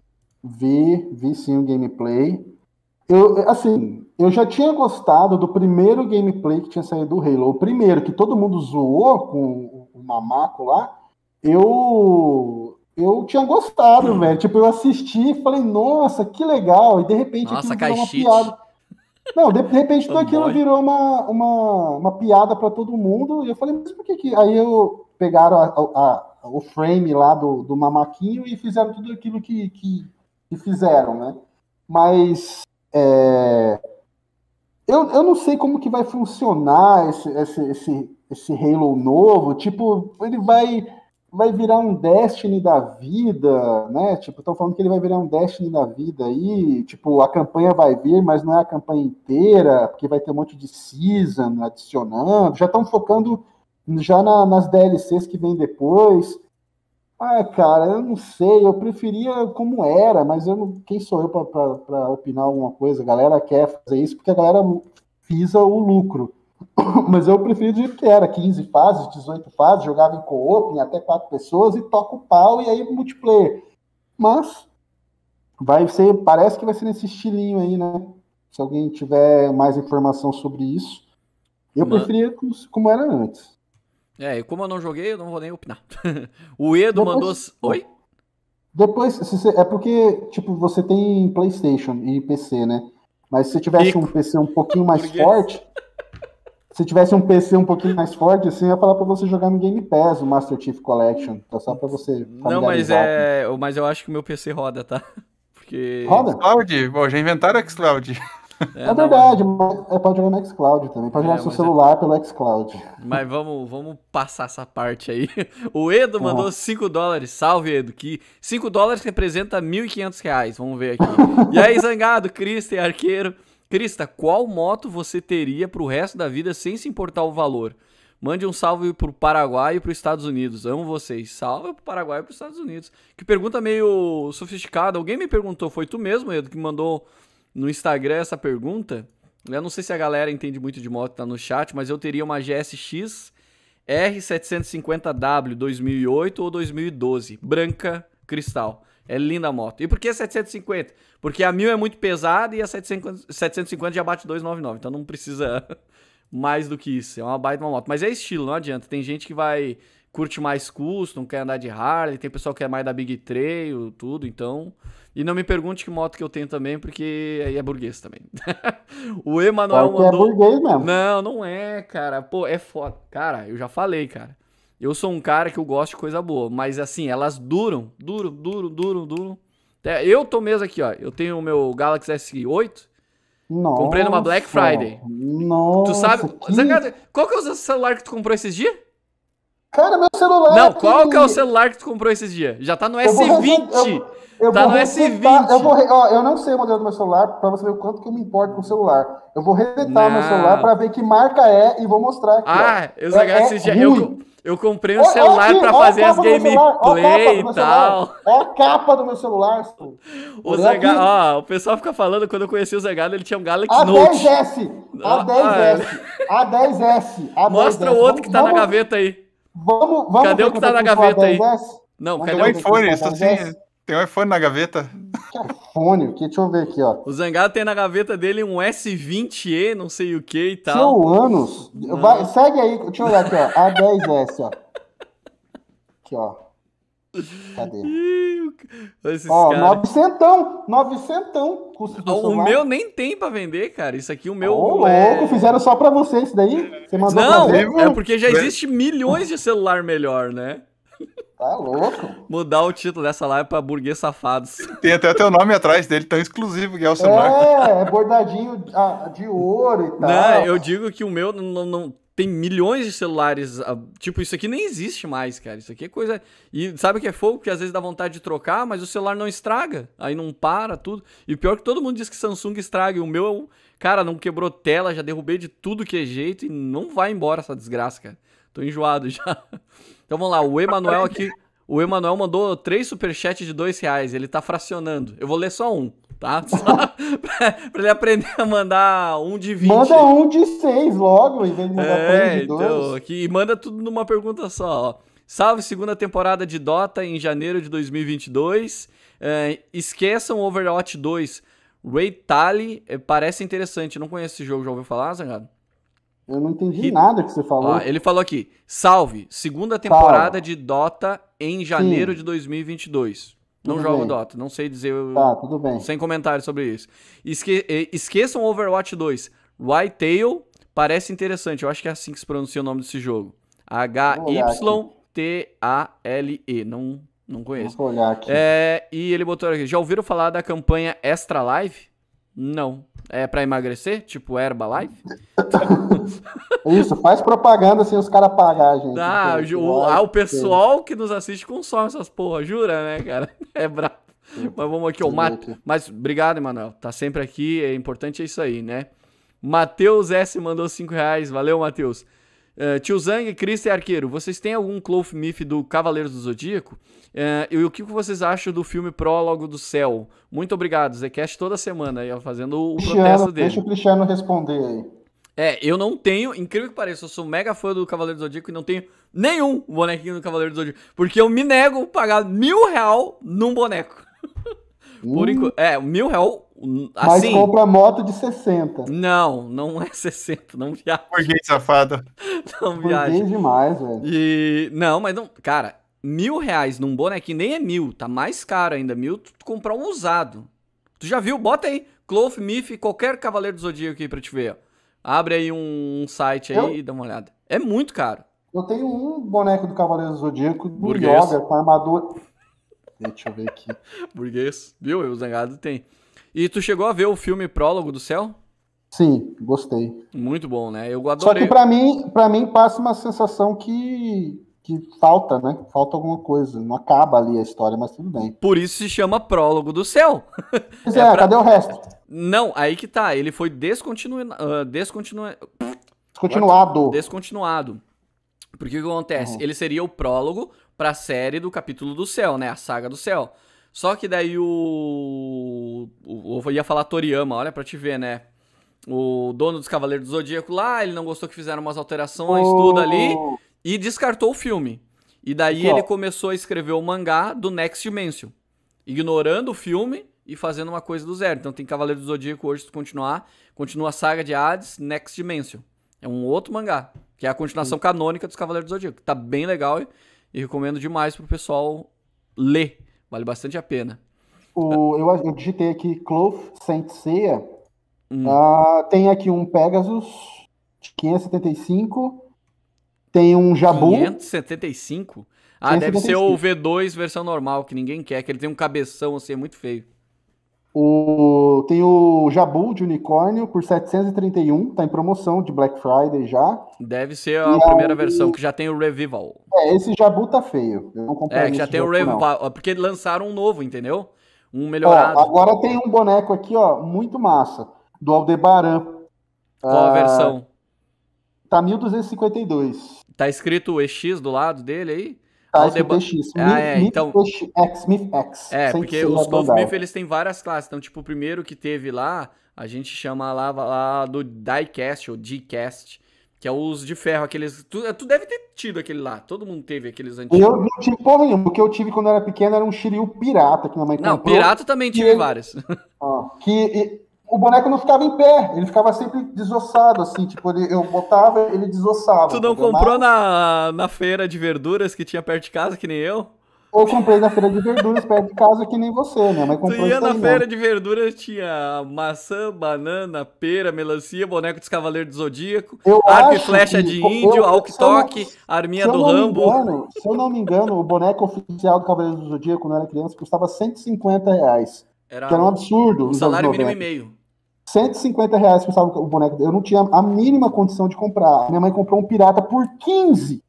[0.42, 2.42] Vi, vi sim o gameplay.
[3.06, 7.50] Eu, assim, eu já tinha gostado do primeiro gameplay que tinha saído do Halo.
[7.50, 10.96] O primeiro, que todo mundo zoou com o Mamaco lá.
[11.42, 14.38] Eu, eu tinha gostado, velho.
[14.38, 17.00] Tipo, eu assisti e falei, nossa, que legal.
[17.00, 18.58] E de repente Nossa, aquilo virou uma piada.
[19.36, 23.44] Não, de, de repente tudo aquilo virou uma, uma, uma piada pra todo mundo.
[23.44, 24.34] E eu falei, mas por que que...
[24.34, 26.00] Aí eu pegaram a- a-
[26.42, 30.06] a- o frame lá do, do Mamaquinho e fizeram tudo aquilo que, que,
[30.48, 31.34] que fizeram, né?
[31.86, 33.78] Mas é,
[34.88, 39.54] eu, eu não sei como que vai funcionar esse, esse, esse, esse Halo novo.
[39.54, 40.86] Tipo, ele vai,
[41.32, 44.16] vai virar um Destiny da vida, né?
[44.16, 46.82] Tipo, estão falando que ele vai virar um Destiny da vida aí.
[46.84, 50.34] Tipo, a campanha vai vir, mas não é a campanha inteira, porque vai ter um
[50.34, 52.56] monte de season adicionando.
[52.56, 53.44] Já estão focando
[53.98, 56.38] já na- nas DLCs que vem depois.
[57.18, 61.28] Ah, cara, eu não sei, eu preferia como era, mas eu não, quem sou eu
[61.28, 63.02] para opinar alguma coisa?
[63.02, 64.62] A galera quer fazer isso porque a galera
[65.28, 66.32] visa o lucro.
[67.08, 70.80] Mas eu prefiro do jeito que era, 15 fases, 18 fases, jogava em co-op, em
[70.80, 73.62] até quatro pessoas e toca o pau e aí multiplayer.
[74.16, 74.66] Mas
[75.60, 78.06] vai ser, parece que vai ser nesse estilinho aí, né?
[78.50, 81.02] Se alguém tiver mais informação sobre isso,
[81.74, 83.58] eu Ma- preferia como, como era antes.
[84.18, 85.82] É, e como eu não joguei, eu não vou nem opinar.
[86.58, 87.70] o Edo Depois- mandou.
[87.70, 87.86] Oi?
[88.72, 92.80] Depois, você- é porque, tipo, você tem PlayStation e PC, né?
[93.30, 93.98] Mas se você tivesse Rico.
[94.00, 95.64] um PC um pouquinho mais forte,
[96.72, 99.50] se tivesse um PC um pouquinho mais forte, assim, eu ia falar pra você jogar
[99.50, 101.38] no Game Pass, o Master Chief Collection.
[101.50, 103.44] Tá só pra você Não, mas é.
[103.58, 105.02] Mas eu acho que o meu PC roda, tá?
[105.54, 106.06] Porque.
[106.08, 106.34] Roda?
[106.34, 108.20] Cloud, bom, já inventaram o xCloud.
[108.76, 111.10] É, não, verdade, mas é, pode jogar no xCloud também.
[111.10, 112.82] Pode É, jogar no seu mas é- celular pelo xCloud.
[113.02, 115.28] Mas vamos, vamos passar essa parte aí.
[115.72, 117.30] O Edo mandou 5 dólares.
[117.30, 117.92] Salve, Edo.
[117.92, 120.58] Que 5 dólares representa 1.500 reais.
[120.58, 121.10] Vamos ver aqui.
[121.52, 123.34] E aí, Zangado, Crista e Arqueiro.
[123.70, 127.76] Crista, qual moto você teria pro resto da vida sem se importar o valor?
[128.20, 130.66] Mande um salve pro Paraguai e pros Estados Unidos.
[130.66, 131.30] Amo vocês.
[131.30, 132.90] Salve pro Paraguai e pros Estados Unidos.
[133.16, 134.98] Que pergunta meio sofisticada.
[134.98, 137.06] Alguém me perguntou, foi tu mesmo, Edo, que mandou
[137.54, 139.08] no Instagram essa pergunta?
[139.48, 141.96] Eu não sei se a galera entende muito de moto, tá no chat, mas eu
[141.96, 143.32] teria uma GSX
[143.88, 148.84] R750W 2008 ou 2012, branca, cristal.
[149.10, 149.82] É linda a moto.
[149.82, 150.94] E por que 750?
[151.20, 155.04] Porque a 1000 é muito pesada e a 750, 750 já bate 299, então não
[155.04, 155.66] precisa
[156.30, 157.18] mais do que isso.
[157.18, 157.88] É uma baita uma moto.
[157.88, 158.86] Mas é estilo, não adianta.
[158.86, 159.78] Tem gente que vai
[160.12, 163.90] curte mais custom, quer andar de Harley, tem pessoal que é mais da Big Trail,
[163.92, 164.72] tudo, então...
[165.14, 168.20] E não me pergunte que moto que eu tenho também, porque aí é burguês também.
[169.24, 170.28] o Emanuel que é mandou...
[170.28, 170.84] burguês mesmo.
[170.84, 172.22] Não, não é, cara.
[172.22, 172.96] Pô, é foda.
[173.10, 174.36] Cara, eu já falei, cara.
[174.80, 178.30] Eu sou um cara que eu gosto de coisa boa, mas assim, elas duram, duram,
[178.32, 179.38] duram, duram, duram.
[180.04, 180.92] Eu tô mesmo aqui, ó.
[180.92, 182.88] Eu tenho o meu Galaxy S8.
[183.48, 185.00] Nossa, Comprei numa Black Friday.
[185.06, 186.28] Nossa, tu sabe.
[186.28, 188.74] que- Zangado, qual que é o celular que tu comprou esses dias?
[189.72, 190.54] Cara, meu celular.
[190.56, 192.56] Não, qual que é o celular que tu comprou esses dias?
[192.60, 193.66] Já tá no Eu vou S20.
[193.66, 194.04] resolver-
[194.40, 195.50] Eu Tá vou no resetar- S20.
[195.50, 197.76] Eu, vou, ó, eu não sei o modelo do meu celular, pra você ver o
[197.76, 199.30] quanto que eu me importo com o celular.
[199.36, 200.28] Eu vou resetar o meu Não.
[200.28, 202.48] celular pra ver que marca é e vou mostrar aqui.
[202.48, 202.52] ó.
[202.52, 204.18] Ah, eu, É- é esse dia- eu.
[204.44, 206.52] Eu comprei um Ó, celular aqui, pra ó a fazer as gameplay
[207.40, 208.14] e tal.
[208.26, 209.64] Ó a capa do meu celular.
[209.64, 209.94] senhor.
[210.42, 210.86] O aqui.
[210.86, 213.84] ó, o pessoal fica falando, quando eu conheci o Zangado, ele tinha um Galaxy A
[213.84, 214.18] Note.
[214.26, 214.70] 10S,
[215.02, 217.50] Ah, a 10S, a 10S, a 10S.
[217.50, 219.16] Mostra o outro que tá na Vamos- gaveta aí.
[219.54, 221.38] Vamos, vamos Cadê o que tá é na gaveta aí?
[221.38, 221.60] 10S?
[221.98, 222.46] Não, cadê o...
[222.46, 223.54] iPhone, isso 10S?
[223.86, 224.88] Tem um iPhone na gaveta.
[225.32, 225.38] Que
[225.72, 227.02] fone, aqui, deixa eu ver aqui, ó.
[227.04, 230.74] O Zangado tem na gaveta dele um S20e, não sei o que e tal.
[231.02, 231.70] Seu anos.
[231.74, 233.60] Vai, segue aí, deixa eu olhar aqui, ó.
[233.60, 234.46] A 10S, ó.
[236.04, 236.34] Aqui, ó.
[237.56, 237.82] Cadê?
[239.06, 239.64] Esses Ó, caras.
[239.92, 240.18] 900,
[240.68, 242.44] 900 custa do O celular.
[242.44, 243.96] meu nem tem pra vender, cara.
[243.96, 244.56] Isso aqui, o meu.
[244.56, 246.70] Ô, é- louco, fizeram só pra você isso daí?
[246.88, 247.50] Você mandou Não,
[247.80, 250.62] é porque já existe milhões de celular melhor, né?
[251.40, 252.06] Tá louco.
[252.28, 254.58] Mudar o título dessa live pra burguês safados.
[254.82, 257.30] Tem até teu nome atrás dele, tão exclusivo que é o celular.
[257.78, 260.00] É, é bordadinho ah, de ouro e tal.
[260.10, 263.58] Não, eu digo que o meu não, não- tem milhões de celulares.
[263.62, 265.56] ah, Tipo, isso aqui nem existe mais, cara.
[265.56, 266.20] Isso aqui é coisa.
[266.52, 267.38] E sabe o que é fogo?
[267.38, 269.88] Que às vezes dá vontade de trocar, mas o celular não estraga.
[269.98, 271.02] Aí não para, tudo.
[271.26, 272.98] E pior que todo mundo diz que Samsung estraga.
[272.98, 273.48] E o meu, é um-
[273.80, 277.40] cara, não quebrou tela, já derrubei de tudo que é jeito e não vai embora
[277.40, 278.18] essa desgraça, cara.
[278.54, 279.42] Tô enjoado já.
[280.06, 281.30] Então vamos lá, o Emanuel aqui.
[281.68, 284.12] O Emanuel mandou três superchats de dois reais.
[284.12, 285.14] Ele tá fracionando.
[285.20, 286.42] Eu vou ler só um, tá?
[286.48, 289.68] Só pra, pra ele aprender a mandar um de 20.
[289.68, 292.60] Manda um de seis logo, em vez de mandar É, três de dois.
[292.64, 294.94] então, aqui, e manda tudo numa pergunta só, ó.
[295.24, 298.88] Salve segunda temporada de Dota em janeiro de 2022.
[299.20, 301.40] É, esqueçam Overwatch 2.
[301.84, 303.98] Ray Tally é, parece interessante.
[303.98, 305.48] Não conheço esse jogo, já ouviu falar, Zangado?
[306.28, 307.70] Eu não entendi Hit- nada que você falou.
[307.72, 313.36] Ó, ele falou aqui: salve, segunda temporada de Dota em janeiro de 2022.
[313.64, 314.06] Não Tudo jogo bem.
[314.06, 314.94] Dota, não sei dizer.
[315.14, 315.80] Tá, tudo bem.
[315.80, 316.86] sem comentários sobre isso.
[317.24, 319.30] Esque- eh, esqueçam Overwatch 2.
[319.58, 321.62] Whitetail parece interessante.
[321.64, 323.34] Eu acho que é assim que se pronuncia o nome desse jogo.
[325.30, 326.64] H-Y-T-A-L-E.
[326.64, 327.00] Não,
[327.30, 327.76] não conheço.
[327.76, 328.28] Vou olhar aqui.
[328.32, 329.66] É, e ele botou aqui.
[329.66, 331.88] Já ouviram falar da campanha Extra Life?
[332.36, 332.84] Não.
[333.08, 334.02] É pra emagrecer?
[334.02, 335.02] Tipo Herbalife?
[336.66, 338.98] Isso, faz propaganda sem os caras pagar, gente.
[339.00, 343.28] Ah, Porque- o, ah, o pessoal que nos assiste consome essas porra, jura, né, cara?
[343.54, 343.94] É brabo.
[344.36, 345.06] Mas vamos aqui, ó.
[345.06, 345.56] Deixa eu Ma- ver aqui.
[345.64, 346.72] Mas obrigado, Emanuel.
[346.80, 348.86] Tá sempre aqui, é importante é isso aí, né?
[349.42, 351.30] Matheus S mandou 5 reais.
[351.30, 352.04] Valeu, Matheus.
[352.56, 356.78] Eh, Tio Zang, e Arqueiro, vocês têm algum Cloth Myth do Cavaleiros do Zodíaco?
[357.14, 360.08] Eh, e o que vocês acham do filme Prólogo do Céu?
[360.30, 363.46] Muito obrigado, Zecast toda semana aí, fazendo o protesto Cristiano, dele.
[363.46, 364.84] deixa o Cristiano responder aí.
[365.36, 368.50] É, eu não tenho, incrível que pareça, eu sou mega fã do Cavaleiro do Zodíaco
[368.50, 370.78] e não tenho nenhum bonequinho do Cavaleiro do Zodíaco.
[370.94, 374.04] Porque eu me nego a pagar mil real num boneco.
[375.02, 375.54] Por Hum, enquanto.
[375.58, 376.49] É, mil real.
[376.60, 377.32] Hum, Mas Assim.
[377.32, 378.84] compra moto de 60.
[378.88, 381.02] Não, não é 60, não viaja.
[381.10, 382.04] Burguês safado.
[382.60, 383.10] Não viaja.
[383.10, 384.00] Burguês demais, velho.
[384.04, 384.70] E.
[384.72, 385.28] Não, mas não.
[385.42, 388.94] Cara, mil reais num bonequinho nem é mil, tá mais caro ainda.
[388.94, 390.46] Mil tu comprar um usado.
[390.98, 391.38] Tu já viu?
[391.38, 391.86] Bota aí.
[392.06, 394.56] Cloth, Mif, qualquer Cavaleiro do Zodíaco aí pra te ver.
[395.02, 397.32] Abre aí um site aí Eu- e dá uma olhada.
[397.48, 398.22] É muito caro.
[398.52, 401.24] Eu tenho um boneco do Cavaleiro do Zodíaco do Burguês.
[401.24, 402.06] Yoga com armadura.
[402.98, 403.68] Deixa eu ver aqui.
[404.14, 404.74] Burguês.
[404.80, 405.00] Viu?
[405.00, 405.84] O Zangado tem.
[406.34, 408.34] E tu chegou a ver o filme Prólogo do Céu?
[408.90, 409.92] Sim, gostei.
[410.12, 410.88] Muito bom, né?
[410.92, 411.42] Eu Só adorei.
[411.44, 415.56] que pra mim, pra mim passa uma sensação que, que falta, né?
[415.72, 416.60] Falta alguma coisa.
[416.60, 418.32] Não acaba ali a história, mas tudo bem.
[418.32, 420.24] Por isso se chama Prólogo do Céu.
[420.82, 421.80] Pois É é, pra- cadê o resto?
[422.08, 423.14] Não, aí que tá.
[423.14, 424.64] Ele foi descontinuado.
[424.64, 425.36] descontinua...
[426.12, 426.90] Descontinuado.
[426.90, 427.80] descontinuado.
[428.58, 429.34] Porque o que acontece?
[429.36, 429.40] Uhum.
[429.40, 432.48] Ele seria o prólogo pra série do capítulo do céu, né?
[432.48, 433.32] A saga do céu.
[433.72, 435.88] Só que daí o.
[436.04, 438.22] o eu ia falar Toriyama, olha pra te ver, né?
[438.86, 442.80] O dono dos Cavaleiros do Zodíaco lá, ele não gostou que fizeram umas alterações, tudo
[442.80, 443.14] ali,
[443.64, 444.82] e descartou o filme.
[445.22, 445.72] E daí ó.
[445.72, 448.30] ele começou a escrever o mangá do Next Dimension,
[448.86, 451.40] ignorando o filme e fazendo uma coisa do zero.
[451.40, 455.60] Então tem Cavaleiros do Zodíaco hoje, se continuar, continua a saga de Hades, Next Dimension.
[456.00, 459.02] É um outro mangá, que é a continuação canônica dos Cavaleiros do Zodíaco.
[459.02, 459.88] Tá bem legal e,
[460.32, 461.92] e recomendo demais pro pessoal
[462.34, 462.78] ler.
[463.10, 463.98] Vale bastante a pena.
[464.54, 467.44] O, eu, eu digitei aqui Cloth Saint Seiya.
[468.10, 468.28] Hum.
[468.28, 470.06] Ah, tem aqui um Pegasus
[470.80, 472.24] de 575.
[473.12, 473.90] Tem um Jabu.
[473.90, 475.26] 575?
[475.60, 476.22] Ah, deve ser 575.
[476.22, 479.56] o V2 versão normal, que ninguém quer, que ele tem um cabeção assim, é muito
[479.56, 479.84] feio.
[480.72, 484.74] O, tem o Jabu de unicórnio por 731.
[484.74, 486.64] Tá em promoção de Black Friday já.
[486.80, 489.34] Deve ser a E primeira aí- versão, que já tem o Revival.
[489.54, 490.92] É, esse Jabu tá feio.
[490.94, 492.50] Eu não comprei É, que já tem o Revival.
[492.52, 494.08] Porque lançaram um novo, entendeu?
[494.52, 495.16] um melhorado.
[495.16, 497.68] Ó, agora tem um boneco aqui, ó, muito massa,
[498.00, 498.84] do Aldebaran.
[499.62, 500.44] Qual a versão?
[501.48, 503.00] Tá 1252.
[503.16, 505.18] Tá escrito o EX do lado dele aí?
[505.52, 506.32] Tá Aldeba- escrito X.
[506.36, 508.52] Ah, é, Myth então- X, Myth X.
[508.52, 509.26] É, porque os.
[509.26, 510.68] Goldsmith eles têm várias classes.
[510.68, 515.16] Então, tipo, o primeiro que teve lá, a gente chama lá, lá do Diecast ou
[515.20, 516.00] G-Cast,
[516.38, 517.64] que é os de ferro, aqueles.
[517.68, 519.18] Tu, tu deve ter tido aquele lá.
[519.18, 520.38] Todo mundo teve aqueles antigos.
[520.40, 521.48] Eu não tive porra nenhuma.
[521.48, 523.98] O que eu tive quando eu era pequeno era um Shiryu pirata que minha mãe
[524.00, 524.36] Não, comprou.
[524.36, 525.54] pirata também tive ele- vários.
[526.00, 530.72] Ó, que o boneco não ficava em pé, ele ficava sempre desossado, assim, tipo, ele-
[530.72, 532.28] eu botava, ele desossava.
[532.28, 532.72] Tu não entendeu?
[532.72, 536.26] comprou na, na feira de verduras que tinha perto de casa, que nem eu?
[536.72, 539.86] Eu comprei na feira de verduras perto de casa, que nem você, mãe Tu comprou
[539.88, 540.28] ia isso na aí, né?
[540.28, 546.34] feira de verduras, tinha maçã, banana, pera, melancia, boneco dos Cavaleiros do Zodíaco, Eu arco
[546.34, 549.42] e flecha de índio, alque-toque, arminha do Rambo.
[549.42, 552.80] engano, se eu não me engano, o boneco oficial do Cavaleiro do Zodíaco, quando eu
[552.82, 554.86] era criança, custava 150 reais.
[555.08, 556.08] Era Que era um absurdo.
[556.08, 556.78] um salário mínimo e 90.
[556.78, 557.19] meio.
[557.72, 559.36] 150 reais custava o boneco.
[559.42, 561.48] Eu não tinha a mínima condição de comprar.
[561.48, 563.42] Minha mãe comprou um pirata por 15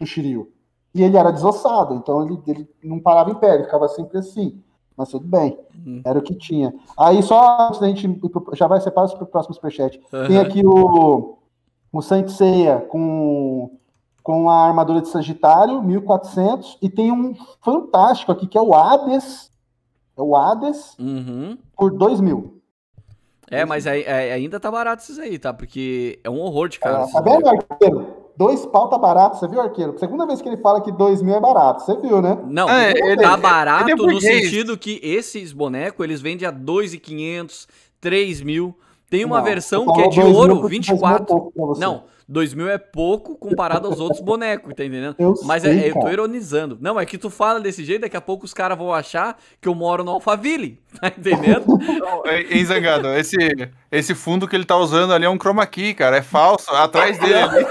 [0.00, 0.50] do Shiryu.
[0.94, 4.60] E ele era desossado, então ele, ele não parava em pé, ele ficava sempre assim.
[4.96, 5.56] Mas tudo bem,
[5.86, 6.00] Uhum.
[6.04, 6.74] era o que tinha.
[6.98, 8.20] Aí só antes da gente
[8.54, 10.00] já vai separar para o próximo superchat.
[10.26, 10.40] Tem Aham.
[10.46, 11.36] aqui o,
[11.92, 13.70] o Saint Seiya com,
[14.24, 16.78] com a armadura de Sagitário, 1400.
[16.82, 19.52] E tem um fantástico aqui, que é o Hades.
[20.16, 21.56] É o Hades Uhum.
[21.76, 22.57] por 2000.
[23.50, 25.52] É, mas aí- é, ainda tá barato esses aí, tá?
[25.54, 26.98] Porque é um horror de cara.
[26.98, 28.06] Ah, esses tá vendo, arqueiro?
[28.36, 29.98] Dois pau tá barato, você viu, arqueiro?
[29.98, 32.38] Segunda vez que ele fala que dois mil é barato, você viu, né?
[32.46, 36.46] Não, É, ele- tá ele- barato ele é no sentido que esses bonecos, eles vendem
[36.46, 37.66] a 2.500,
[38.00, 38.74] 3.000.
[39.10, 41.26] Tem uma Não, versão que é de 2.000 ouro, porque 2.000 é 24.
[41.26, 41.80] pouco pra você.
[41.80, 45.16] Não, 2.000 é pouco comparado aos outros bonecos, tá entendendo?
[45.18, 46.76] Eu Mas sei, é, eu tô ironizando.
[46.80, 49.66] Não, é que tu fala desse jeito, daqui a pouco os caras vão achar que
[49.68, 51.64] eu moro no Alphaville, tá entendendo?
[51.98, 53.08] Não, é- Hein, Zangado?
[53.14, 53.36] Esse,
[53.90, 56.16] esse fundo que ele tá usando ali é um chroma key, cara.
[56.18, 56.70] É falso.
[56.72, 57.66] Atrás dele ali.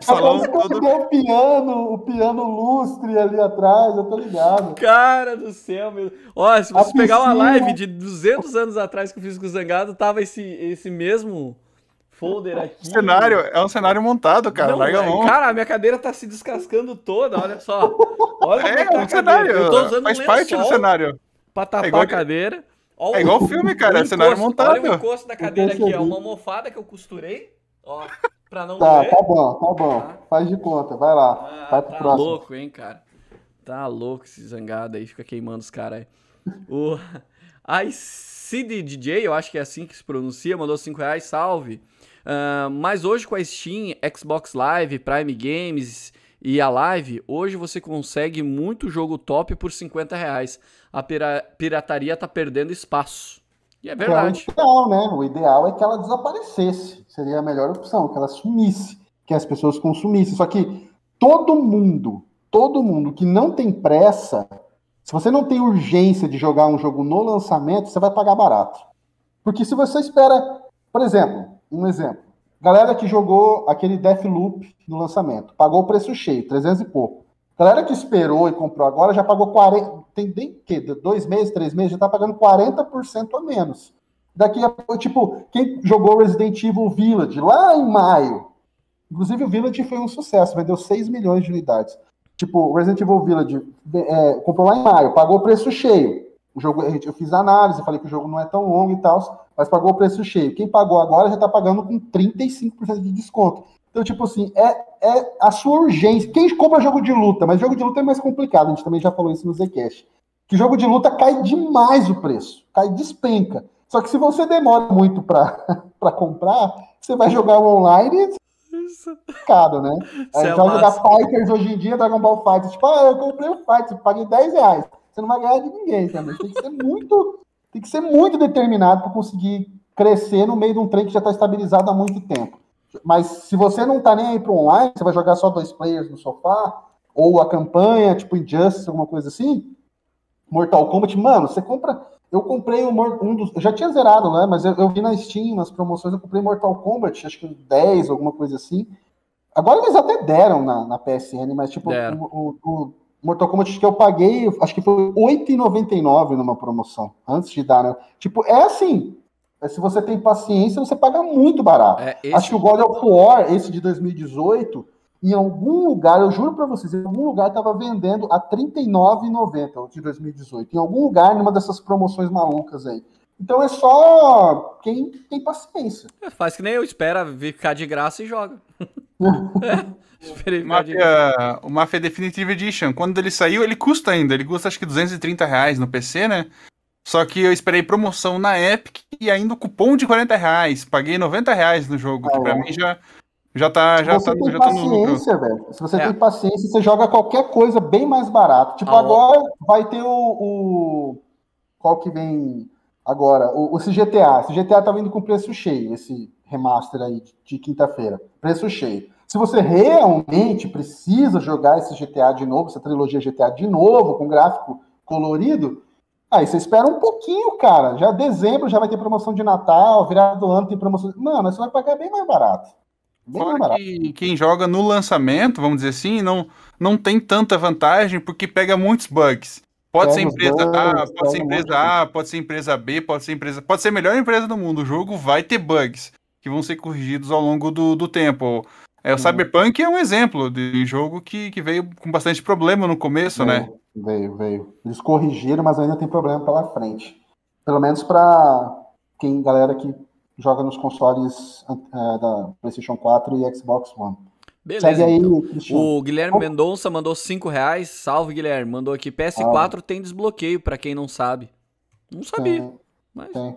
[0.00, 0.86] Salão Agora você todo.
[0.86, 4.74] o piano, o piano lustre ali atrás, eu tô ligado.
[4.74, 6.10] Cara do céu, meu.
[6.34, 7.44] Ó, se você A pegar uma piscina.
[7.50, 11.56] live de 200 anos atrás que eu fiz com o Zangado, tava esse, esse mesmo
[12.32, 12.76] folder aqui.
[12.82, 14.72] O cenário é um cenário montado, cara.
[14.72, 15.26] Não, Larga a é, mão.
[15.26, 17.94] Cara, a minha cadeira tá se descascando toda, olha só.
[18.42, 19.50] Olha como É, tá um cenário.
[19.52, 21.20] Eu tô usando Faz um parte do cenário.
[21.52, 22.64] pra tapar É igual a de- cadeira.
[22.96, 24.70] Ó, É igual filme, cara, o cenário encosto, montado.
[24.70, 26.04] Olha o encosto da cadeira aqui, é percebi.
[26.04, 27.52] uma almofada que eu costurei,
[27.84, 28.06] ó,
[28.48, 29.10] pra não Tá, doer.
[29.10, 30.00] tá bom, tá bom.
[30.00, 30.18] Tá.
[30.30, 31.32] Faz de conta, vai lá.
[31.32, 32.24] Ah, vai pro tá próximo.
[32.24, 33.02] louco, hein, cara.
[33.64, 36.06] Tá louco esse zangado aí, fica queimando os caras aí.
[36.68, 36.96] O
[37.84, 41.82] ICD DJ, eu acho que é assim que se pronuncia, mandou 5 reais, salve.
[42.24, 46.12] Ah, mas hoje com a Steam, Xbox Live, Prime Games
[46.42, 50.58] e a Live, hoje você consegue muito jogo top por 50 reais.
[50.92, 53.42] A pira- pirataria tá perdendo espaço.
[53.82, 54.46] E é Que é o verdade.
[54.48, 55.08] ideal, né?
[55.12, 57.04] O ideal é que ela desaparecesse.
[57.08, 60.34] Seria a melhor opção, que ela sumisse, que as pessoas consumissem.
[60.36, 64.48] Só que todo mundo, todo mundo que não tem pressa,
[65.02, 68.80] se você não tem urgência de jogar um jogo no lançamento, você vai pagar barato.
[69.42, 72.22] Porque se você espera, por exemplo, um exemplo,
[72.60, 77.24] galera que jogou aquele Deathloop no lançamento, pagou o preço cheio, 300 e pouco.
[77.58, 81.72] Galera que esperou e comprou agora já pagou 40, tem nem que dois meses, três
[81.72, 83.92] meses, já tá pagando 40% a menos.
[84.34, 88.48] Daqui a tipo, quem jogou Resident Evil Village lá em maio,
[89.10, 91.96] inclusive o Village foi um sucesso, vendeu 6 milhões de unidades.
[92.36, 93.62] Tipo, Resident Evil Village
[93.94, 96.23] é, comprou lá em maio, pagou o preço cheio.
[96.54, 99.46] O jogo, eu fiz análise, falei que o jogo não é tão longo e tal,
[99.56, 100.54] mas pagou o preço cheio.
[100.54, 103.64] Quem pagou agora já tá pagando com 35% de desconto.
[103.90, 104.68] Então, tipo assim, é,
[105.00, 106.30] é a sua urgência.
[106.30, 109.00] Quem compra jogo de luta, mas jogo de luta é mais complicado, a gente também
[109.00, 110.06] já falou isso no Zcast.
[110.46, 113.64] Que jogo de luta cai demais o preço, cai despenca.
[113.88, 118.34] Só que se você demora muito para comprar, você vai jogar online
[119.46, 119.96] caro, né?
[120.34, 121.02] Aí é massa.
[121.02, 122.72] Fighters hoje em dia, Dragon Ball Fighters.
[122.72, 124.84] Tipo, ah, eu comprei o Fighters, paguei 10 reais.
[125.14, 126.36] Você não vai ganhar de ninguém também.
[126.36, 127.38] Tem que ser muito,
[127.72, 131.20] tem que ser muito determinado para conseguir crescer no meio de um trem que já
[131.20, 132.58] está estabilizado há muito tempo.
[133.04, 136.10] Mas se você não tá nem aí pro online, você vai jogar só dois players
[136.10, 136.82] no sofá,
[137.14, 139.72] ou a campanha, tipo Injustice, alguma coisa assim,
[140.50, 142.04] Mortal Kombat, mano, você compra.
[142.30, 142.90] Eu comprei um,
[143.22, 143.52] um dos.
[143.54, 144.46] Eu já tinha zerado, né?
[144.48, 148.10] Mas eu, eu vi na Steam, nas promoções, eu comprei Mortal Kombat, acho que 10,
[148.10, 148.86] alguma coisa assim.
[149.54, 152.92] Agora eles até deram na, na PSN, mas tipo, o, o- o
[153.24, 157.82] Mortal Kombat que eu paguei, acho que foi R$ 8,99 numa promoção, antes de dar,
[157.82, 157.96] né?
[158.18, 159.16] Tipo, é assim.
[159.62, 162.02] é, Se você tem paciência, você paga muito barato.
[162.02, 164.86] É, esse- Acho que o God of War, esse de 2018,
[165.22, 169.88] em algum lugar, eu juro para vocês, em algum lugar estava vendendo a R$ 39,90
[169.90, 170.74] de 2018.
[170.74, 173.02] Em algum lugar, numa dessas promoções malucas aí.
[173.40, 176.08] Então é só quem tem paciência.
[176.22, 178.60] É, faz que nem eu, espera ficar de graça e joga.
[180.46, 184.34] é, Mafia, o Mafia Definitive Edition, quando ele saiu, ele custa ainda.
[184.34, 186.46] Ele custa acho que 230 reais no PC, né?
[187.06, 190.84] Só que eu esperei promoção na Epic e ainda o cupom de 40 reais.
[190.84, 192.58] Paguei 90 reais no jogo, que pra é.
[192.58, 192.98] mim já,
[193.54, 195.66] já tá, já você tá, tem já paciência, velho.
[195.70, 196.04] Se você é.
[196.04, 198.78] tem paciência, você joga qualquer coisa bem mais barato.
[198.78, 201.22] Tipo, ah, agora vai ter o, o,
[201.78, 202.70] Qual que vem
[203.04, 203.50] agora?
[203.54, 204.40] O, o CGTA.
[204.40, 208.20] O CGTA tá vindo com preço cheio, esse remaster aí de, de quinta-feira.
[208.40, 209.08] Preço cheio.
[209.26, 214.28] Se você realmente precisa jogar esse GTA de novo, essa trilogia GTA de novo, com
[214.28, 215.82] gráfico colorido,
[216.34, 217.96] Aí você espera um pouquinho, cara.
[217.96, 221.12] Já dezembro já vai ter promoção de Natal, virada do ano tem promoção.
[221.16, 222.70] Mano, você vai pagar bem mais barato.
[223.24, 223.80] Bem Fora mais barato.
[223.80, 226.48] que quem joga no lançamento, vamos dizer assim, não,
[226.78, 229.62] não tem tanta vantagem porque pega muitos bugs.
[229.94, 233.32] Pode ser empresa bugs, A, pode ser empresa A, pode ser empresa B, pode ser
[233.32, 233.62] empresa.
[233.62, 234.82] Pode ser a melhor empresa do mundo.
[234.82, 238.66] O jogo vai ter bugs que vão ser corrigidos ao longo do, do tempo.
[239.04, 242.96] É, o Cyberpunk é um exemplo de jogo que, que veio com bastante problema no
[242.96, 243.72] começo, veio, né?
[243.94, 244.74] Veio, veio.
[244.84, 247.16] Eles corrigiram, mas ainda tem problema pela frente.
[247.64, 248.76] Pelo menos para
[249.20, 249.94] quem galera que
[250.36, 254.16] joga nos consoles é, da PlayStation 4 e Xbox One.
[254.64, 254.88] Beleza.
[254.88, 255.42] Segue aí, então.
[255.70, 257.90] O Guilherme Mendonça mandou 5 reais.
[257.90, 258.70] Salve, Guilherme.
[258.70, 259.12] Mandou aqui.
[259.12, 261.50] PS4 tem desbloqueio, para quem não sabe.
[262.10, 262.60] Não sabia.
[262.60, 262.74] Tem,
[263.12, 263.32] mas...
[263.32, 263.56] Tem.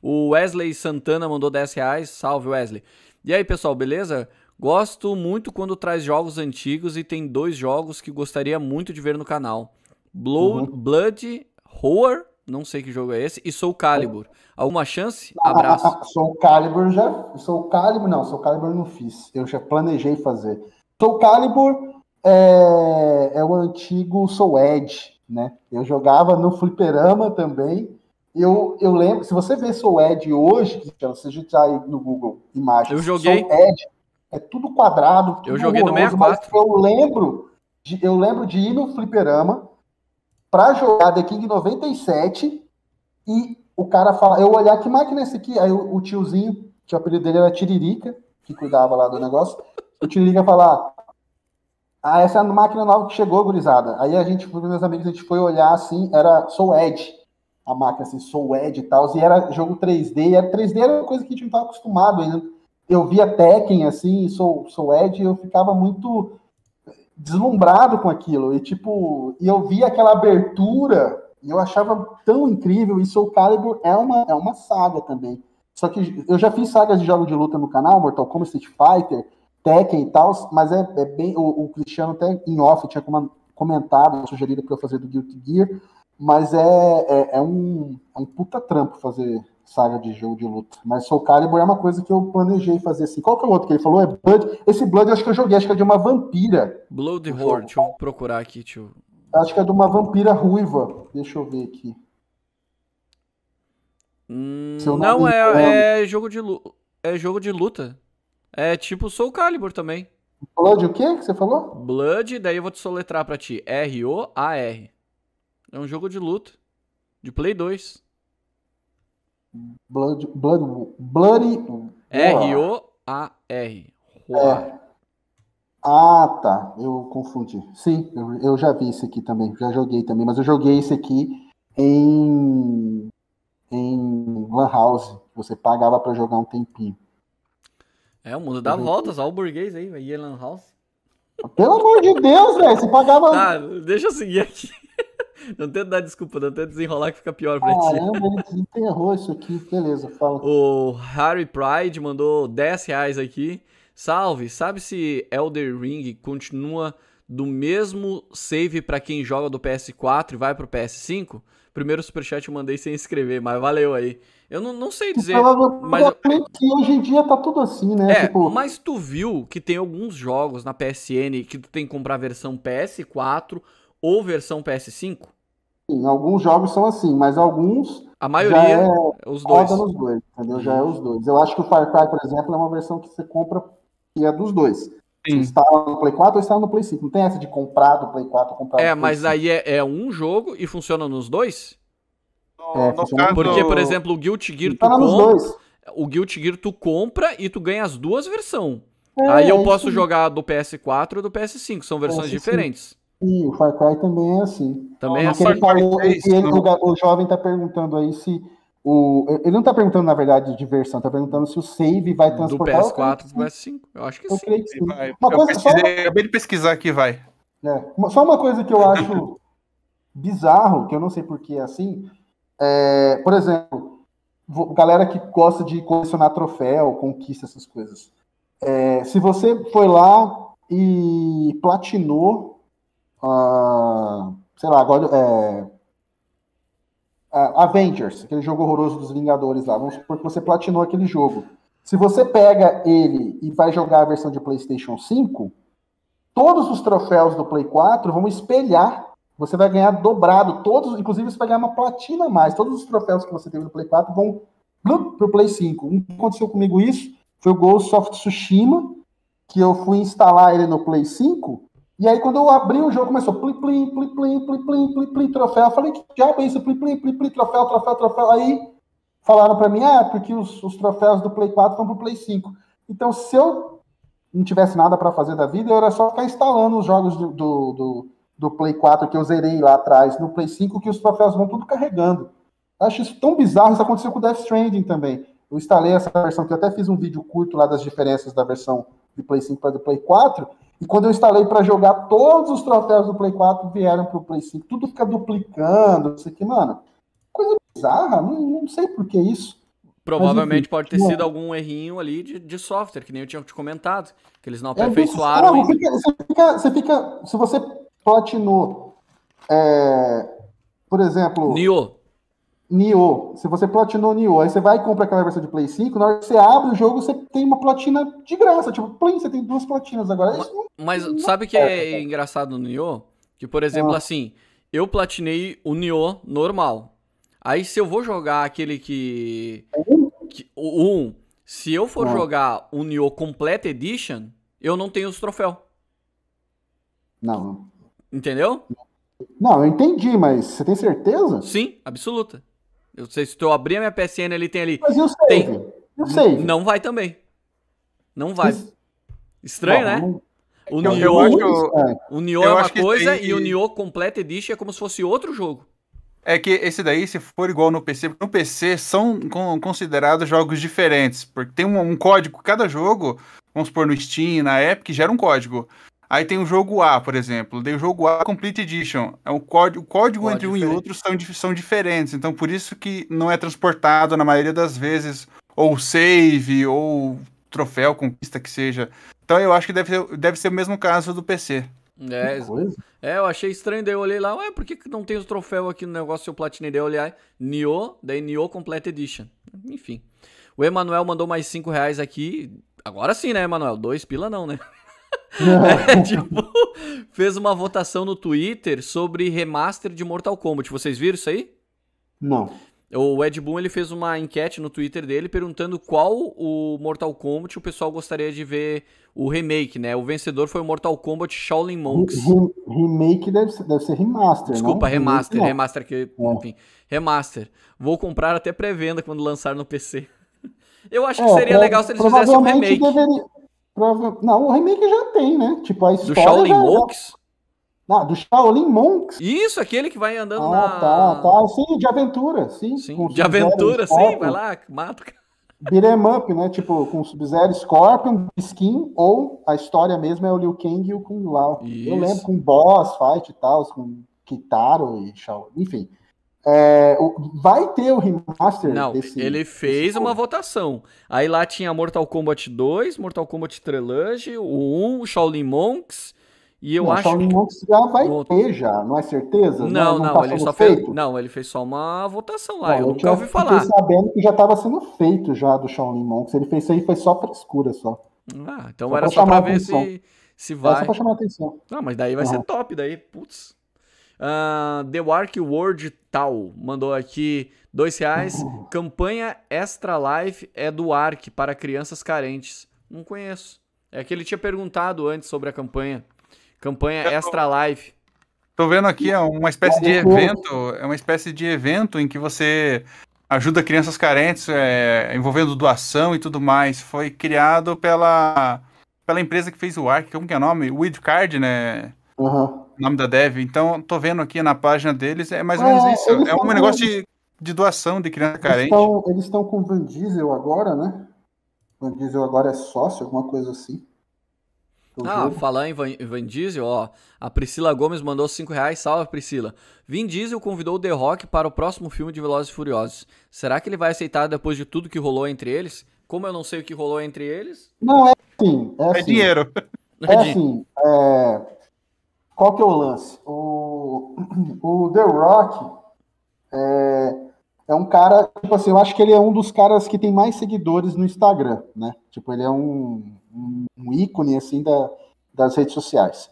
[0.00, 2.10] O Wesley Santana mandou 10 reais.
[2.10, 2.82] Salve, Wesley.
[3.24, 4.28] E aí, pessoal, beleza?
[4.58, 9.18] Gosto muito quando traz jogos antigos e tem dois jogos que gostaria muito de ver
[9.18, 9.74] no canal.
[10.12, 10.76] Blood, uhum.
[10.76, 11.46] Blood
[11.82, 14.26] Horror, não sei que jogo é esse, e Soul Calibur.
[14.56, 15.34] Alguma chance?
[15.42, 15.86] Abraço.
[15.86, 17.36] Ah, Soul Calibur já.
[17.36, 19.30] Soul Calibur, não, Soul Calibur não fiz.
[19.34, 20.62] Eu já planejei fazer.
[21.00, 25.52] Soul Calibur é, é o antigo Soul Edge, né?
[25.72, 27.88] Eu jogava no Fliperama também.
[28.34, 32.90] Eu, eu lembro, se você ver Soul Edge hoje, você digitar aí no Google imagens,
[32.90, 33.40] eu joguei.
[33.40, 33.86] Soul Edge,
[34.30, 35.36] é tudo quadrado.
[35.36, 36.50] Tudo eu joguei horroroso, no 64.
[36.56, 37.50] eu lembro,
[37.82, 39.68] de, eu lembro de ir no fliperama
[40.54, 42.64] para jogar The King 97
[43.26, 45.58] e o cara fala, eu olhar que máquina é essa aqui?
[45.58, 48.14] Aí o, o tiozinho, que o apelido dele era Tiririca,
[48.44, 49.60] que cuidava lá do negócio,
[50.00, 50.94] o Tiririca falar,
[52.00, 54.00] ah, essa é a máquina nova que chegou, gurizada.
[54.00, 57.12] Aí a gente, meus amigos, a gente foi olhar assim, era Soul Edge,
[57.66, 61.00] a máquina assim, Soul Edge e tal, e era jogo 3D, e era 3D era
[61.00, 62.40] uma coisa que a gente não estava acostumado ainda
[62.88, 66.38] eu via Tekken, assim, sou, sou Ed, eu ficava muito
[67.16, 68.54] deslumbrado com aquilo.
[68.54, 73.00] E, tipo, eu via aquela abertura e eu achava tão incrível.
[73.00, 75.42] E Soul Calibur é uma, é uma saga também.
[75.74, 78.76] Só que eu já fiz sagas de jogos de luta no canal, Mortal Kombat, Street
[78.76, 79.26] Fighter,
[79.62, 81.36] Tekken e tal, mas é, é bem.
[81.36, 83.02] O, o, Cristiano até em off tinha
[83.54, 85.68] comentado, sugerido para eu fazer do Guilty Gear,
[86.18, 90.78] mas é, é, é, um, é um puta trampo fazer, saga de jogo de luta.
[90.84, 93.20] Mas Soul Calibur é uma coisa que eu planejei fazer assim.
[93.20, 94.00] Qual que é o outro que ele falou?
[94.00, 94.60] É Blood.
[94.66, 96.84] Esse Blood eu acho que eu joguei, acho que é de uma vampira.
[96.90, 98.90] Blood Horde, deixa eu procurar aqui, tio.
[99.34, 101.08] Acho que é de uma vampira ruiva.
[101.12, 101.96] Deixa eu ver aqui.
[104.28, 106.38] Hum, não, é, é, jogo de
[107.02, 107.98] é jogo de luta.
[108.52, 110.08] É tipo Soul Calibur também.
[110.56, 111.74] Blood o quê que você falou?
[111.74, 113.62] Blood, daí eu vou te soletrar pra ti.
[113.66, 114.90] R-O-A-R.
[115.72, 116.52] É um jogo de luta.
[117.22, 118.03] De Play 2.
[119.88, 121.64] Blood, Blood, Bloody.
[122.10, 123.94] R-O-A-R.
[124.30, 124.74] É.
[125.84, 126.74] Ah, tá.
[126.78, 127.62] Eu confundi.
[127.74, 129.54] Sim, eu, eu, já vi esse aqui também.
[129.56, 131.28] Já joguei também, mas eu joguei esse aqui
[131.76, 133.08] em.
[133.70, 135.16] em Lan House.
[135.34, 136.96] Você pagava para jogar um tempinho.
[138.22, 139.18] É, o mundo dá voltas.
[139.18, 140.72] Olha o burguês aí, vai Lan House.
[141.54, 142.76] Pelo amor de Deus, velho.
[142.76, 143.30] Você pagava.
[143.30, 144.70] Tá, deixa eu seguir aqui.
[145.58, 147.98] Não tenta dar desculpa, não tenta desenrolar que fica pior pra Caramba, ti.
[147.98, 149.58] Caramba, ele desenterrou isso aqui.
[149.70, 150.40] Beleza, fala.
[150.42, 153.60] O Harry Pride mandou 10 reais aqui.
[153.94, 156.94] Salve, sabe se Elder Ring continua
[157.28, 161.40] do mesmo save para quem joga do PS4 e vai pro PS5?
[161.72, 164.20] Primeiro superchat eu mandei sem escrever, mas valeu aí.
[164.48, 165.36] Eu não, não sei dizer.
[165.82, 168.12] Mas que hoje em dia tá tudo assim, né?
[168.12, 168.48] É, tipo...
[168.48, 172.18] mas tu viu que tem alguns jogos na PSN que tu tem que comprar a
[172.18, 173.60] versão PS4
[174.04, 175.20] ou versão PS5?
[175.90, 178.06] Sim, alguns jogos são assim, mas alguns.
[178.20, 178.88] A maioria, é
[179.26, 179.70] os dois.
[179.70, 180.60] nos dois, entendeu?
[180.60, 181.26] Já é os dois.
[181.26, 183.64] Eu acho que o Far Cry, por exemplo, é uma versão que você compra
[184.14, 184.78] que é dos dois.
[184.78, 184.92] Sim.
[185.26, 187.02] Você instala no Play 4 ou instala no Play 5.
[187.02, 190.12] Não tem essa de comprar do Play 4 comprar É, mas aí é, é, um
[190.12, 191.78] jogo e funciona nos dois?
[192.74, 193.34] É, no caso...
[193.34, 195.54] Porque, por exemplo, o Guilty Gear tu compra.
[195.96, 198.80] O Guilty Gear tu compra e tu ganha as duas versões.
[199.18, 202.30] É, Aí eu posso jogar do PS4 ou do PS5, são versões PS5.
[202.30, 203.03] diferentes.
[203.24, 204.90] Sim, o Far Cry também é assim.
[205.00, 205.46] Também é assim.
[205.46, 208.42] Ele falou, ele, o, o jovem tá perguntando aí se
[208.82, 212.36] o, ele não está perguntando, na verdade, de versão, está perguntando se o save vai
[212.36, 212.82] transportar.
[212.82, 213.80] Do PS4 para o PS5.
[213.94, 214.44] Eu acho que eu sim.
[214.46, 214.84] Que sim.
[214.84, 215.14] Vai.
[215.18, 216.00] Uma eu coisa, pesquisei, só...
[216.02, 217.22] acabei de pesquisar aqui, vai.
[217.64, 219.40] É, só uma coisa que eu acho
[220.14, 222.10] bizarro, que eu não sei por que é assim.
[222.60, 224.00] É, por exemplo,
[224.74, 228.12] galera que gosta de colecionar troféu, conquista essas coisas.
[228.62, 232.53] É, se você foi lá e platinou,
[233.24, 235.06] uh, sei lá, agora.
[235.06, 235.62] É,
[237.32, 239.76] uh, Avengers, aquele jogo horroroso dos Vingadores lá.
[239.78, 241.44] Vamos supor que você platinou aquele jogo.
[241.82, 245.52] Se você pega ele e vai jogar a versão de PlayStation 5,
[246.32, 249.12] todos os troféus do Play 4 vão espelhar.
[249.36, 252.54] Você vai ganhar dobrado, todos, inclusive você vai ganhar uma platina a mais.
[252.54, 254.42] Todos os troféus que você teve no Play 4 vão
[254.82, 255.86] para o Play 5.
[255.86, 258.94] O que aconteceu comigo isso foi o Ghost of Tsushima,
[259.48, 261.62] que eu fui instalar ele no Play 5
[261.98, 265.06] e aí, quando eu abri o jogo, começou plim, plim, plim, plim, plim, plim, plim,
[265.06, 265.64] plim, troféu.
[265.64, 266.60] Eu falei, que diabo é isso?
[266.60, 268.30] Plim, plim, plim, plim, troféu, troféu, troféu.
[268.32, 268.74] Aí
[269.22, 272.52] falaram para mim, ah, porque os, os troféus do Play 4 vão pro Play 5.
[272.88, 273.80] Então, se eu
[274.32, 277.28] não tivesse nada para fazer da vida, eu era só ficar instalando os jogos do,
[277.28, 280.98] do, do, do, Play 4 que eu zerei lá atrás no Play 5, que os
[280.98, 282.28] troféus vão tudo carregando.
[282.80, 285.24] Acho isso tão bizarro, isso aconteceu com o Death Stranding também.
[285.48, 288.42] Eu instalei essa versão, que eu até fiz um vídeo curto lá das diferenças da
[288.42, 288.84] versão
[289.16, 290.48] de Play 5 para do Play 4,
[290.80, 294.24] e quando eu instalei para jogar, todos os troféus do Play 4 vieram para o
[294.24, 294.66] Play 5.
[294.66, 296.80] Tudo fica duplicando, isso aqui, mano.
[297.32, 299.62] Coisa bizarra, não, não sei por que isso.
[300.04, 303.40] Provavelmente enfim, pode ter sido algum errinho ali de, de software, que nem eu tinha
[303.40, 305.56] te comentado, que eles não é aperfeiçoaram.
[305.56, 307.60] É, fica, você, fica, você, fica, se você
[308.04, 308.98] platinou,
[309.50, 310.28] é,
[310.90, 311.54] por exemplo.
[311.54, 312.03] Nioh.
[312.70, 313.36] Nioh.
[313.36, 316.06] Se você platinou Nioh, aí você vai e compra aquela versão de Play 5, na
[316.06, 318.72] hora que você abre o jogo, você tem uma platina de graça.
[318.72, 320.38] Tipo, Play, você tem duas platinas agora.
[320.76, 323.02] Mas, mas sabe o que é engraçado no Nioh?
[323.38, 323.98] Que, por exemplo, ah.
[323.98, 324.32] assim,
[324.72, 326.96] eu platinei o Nioh normal.
[327.40, 329.66] Aí se eu vou jogar aquele que...
[330.30, 331.14] que o 1,
[331.44, 332.12] se eu for ah.
[332.12, 334.28] jogar o Nioh Complete Edition,
[334.60, 335.56] eu não tenho os troféus.
[337.20, 337.68] Não.
[338.10, 338.64] Entendeu?
[339.40, 341.42] Não, eu entendi, mas você tem certeza?
[341.42, 342.42] Sim, absoluta.
[342.96, 344.78] Eu sei se eu abrir a minha PSN ali, tem ali.
[344.80, 345.26] Mas e o save?
[345.28, 345.72] Tem...
[345.98, 346.44] o save?
[346.44, 347.16] Não vai também.
[348.14, 348.54] Não vai.
[349.42, 350.20] Estranho, né?
[350.70, 351.28] O Nioh,
[352.10, 355.34] o Nioh é uma coisa e o Nioh Complete Edition é como se fosse outro
[355.34, 355.66] jogo.
[356.24, 359.20] É que esse daí, se for igual no PC, no PC são
[359.60, 363.20] considerados jogos diferentes, porque tem um, um código, cada jogo,
[363.52, 365.68] vamos supor no Steam, na Epic, gera um código.
[366.08, 367.62] Aí tem o jogo A, por exemplo.
[367.62, 369.14] Tem o jogo A Complete Edition.
[369.24, 372.14] É o código, o código entre um e outro são, são diferentes.
[372.14, 375.26] Então, por isso que não é transportado, na maioria das vezes,
[375.56, 377.18] ou save, ou
[377.50, 378.90] troféu, conquista que seja.
[379.24, 381.64] Então, eu acho que deve ser, deve ser o mesmo caso do PC.
[382.10, 382.40] É,
[383.00, 385.24] é, eu achei estranho, daí eu olhei lá, ué, por que, que não tem os
[385.24, 386.70] troféus aqui no negócio eu platinei?
[386.70, 389.26] Daí eu olhei, Nioh, daí Nioh Complete Edition.
[389.64, 390.02] Enfim.
[390.56, 392.50] O Emanuel mandou mais 5 reais aqui.
[392.84, 393.76] Agora sim, né, Emanuel?
[393.76, 394.58] Dois pila não, né?
[395.88, 396.26] é, tipo,
[397.12, 400.70] fez uma votação no Twitter sobre remaster de Mortal Kombat.
[400.70, 401.50] Vocês viram isso aí?
[402.20, 402.50] Não.
[402.96, 407.58] O Ed Boon ele fez uma enquete no Twitter dele perguntando qual o Mortal Kombat
[407.58, 409.96] o pessoal gostaria de ver o remake, né?
[409.96, 412.20] O vencedor foi o Mortal Kombat Shaolin Monks.
[412.68, 414.92] remake deve ser, deve ser remaster, Desculpa, não?
[414.92, 416.32] remaster, remaster que, é.
[416.32, 416.54] enfim,
[416.86, 417.50] remaster.
[417.78, 420.06] Vou comprar até pré-venda quando lançar no PC.
[420.90, 422.78] Eu acho que é, seria legal se eles fizessem um remake.
[422.78, 423.24] Deveria,
[423.74, 424.18] Prova...
[424.22, 425.60] Não, o remake já tem, né?
[425.64, 426.14] Tipo, a história.
[426.14, 426.58] Do Shaolin já...
[426.60, 427.16] Monks?
[427.88, 429.20] Não, do Shaolin Monks.
[429.20, 430.68] Isso, aquele que vai andando ah, na.
[430.80, 431.48] tá, tá.
[431.48, 432.78] Sim, de aventura, sim.
[432.78, 433.06] sim.
[433.08, 435.24] De aventura, sim, vai lá, mata o cara.
[435.70, 436.48] Beat'em up, né?
[436.50, 441.00] Tipo, com Sub-Zero, Scorpion, Skin, ou a história mesmo é o Liu Kang e o
[441.00, 441.60] Kung Lao.
[441.64, 441.88] Isso.
[441.88, 445.88] Eu lembro com boss fight e tal, com Kitaro e Shaolin, enfim.
[446.46, 446.96] É,
[447.34, 450.22] vai ter o remaster Não, desse, ele fez uma jogo.
[450.22, 450.82] votação.
[451.08, 456.14] Aí lá tinha Mortal Kombat 2, Mortal Kombat Trilogy, o 1, o Shaolin Monks.
[456.60, 457.34] E eu não, acho Shaolin que...
[457.34, 458.24] Monks já vai o...
[458.24, 459.66] ter já, não é certeza?
[459.66, 460.84] Não, não, não tá ele só feito?
[460.84, 460.94] fez.
[460.94, 462.68] Não, ele fez só uma votação lá.
[462.68, 463.62] Não, eu, eu nunca ouvi falar.
[463.62, 466.34] Eu sabendo que já estava sendo feito já do Shaolin Monks.
[466.34, 468.02] Ele fez isso aí, foi só frescura só.
[468.46, 470.02] Ah, então só era só pra ver se,
[470.36, 470.72] se vai.
[470.72, 471.58] Era só pra chamar atenção.
[471.70, 472.30] Não, mas daí vai uhum.
[472.30, 472.96] ser top daí.
[472.96, 473.54] Putz.
[474.18, 478.34] Uh, The Ark World Tal mandou aqui dois reais.
[478.34, 478.64] Uhum.
[478.70, 482.68] Campanha Extra Life é do Ark para crianças carentes.
[482.90, 483.60] Não conheço.
[483.90, 486.04] É que ele tinha perguntado antes sobre a campanha.
[486.60, 487.92] Campanha Extra Life.
[488.56, 492.18] Tô vendo aqui é uma espécie de evento, é uma espécie de evento em que
[492.18, 492.84] você
[493.28, 496.80] ajuda crianças carentes, é, envolvendo doação e tudo mais.
[496.80, 498.62] Foi criado pela
[499.04, 500.70] pela empresa que fez o Ark, como que é o nome?
[500.70, 501.92] Widcard, né?
[502.16, 502.63] Uhum.
[502.78, 503.38] O nome da dev.
[503.38, 506.10] Então, tô vendo aqui na página deles, é mais ou menos isso.
[506.10, 507.06] É um negócio de,
[507.40, 508.74] de doação de criança carente.
[509.06, 511.06] Eles estão com o Van Diesel agora, né?
[511.80, 513.84] Van Diesel agora é sócio, alguma coisa assim.
[515.04, 516.88] Ah, falar em Van, Van, Diesel, ó.
[517.20, 518.78] A Priscila Gomes mandou 5 reais.
[518.78, 519.54] Salve, Priscila.
[519.88, 523.06] Vin Diesel convidou o The Rock para o próximo filme de Velozes e Furiosos.
[523.30, 525.84] Será que ele vai aceitar depois de tudo que rolou entre eles?
[526.06, 527.70] Como eu não sei o que rolou entre eles?
[527.80, 528.74] Não, é assim.
[528.78, 529.52] É, é assim, dinheiro.
[530.02, 530.66] É assim.
[530.78, 531.53] É...
[532.34, 533.18] Qual que é o lance?
[533.24, 534.16] O,
[534.62, 535.72] o The Rock
[536.52, 537.16] é...
[537.68, 540.12] é um cara, tipo assim, eu acho que ele é um dos caras que tem
[540.12, 541.92] mais seguidores no Instagram, né?
[542.10, 543.02] Tipo, ele é um
[543.76, 544.90] um ícone assim da,
[545.32, 546.30] das redes sociais.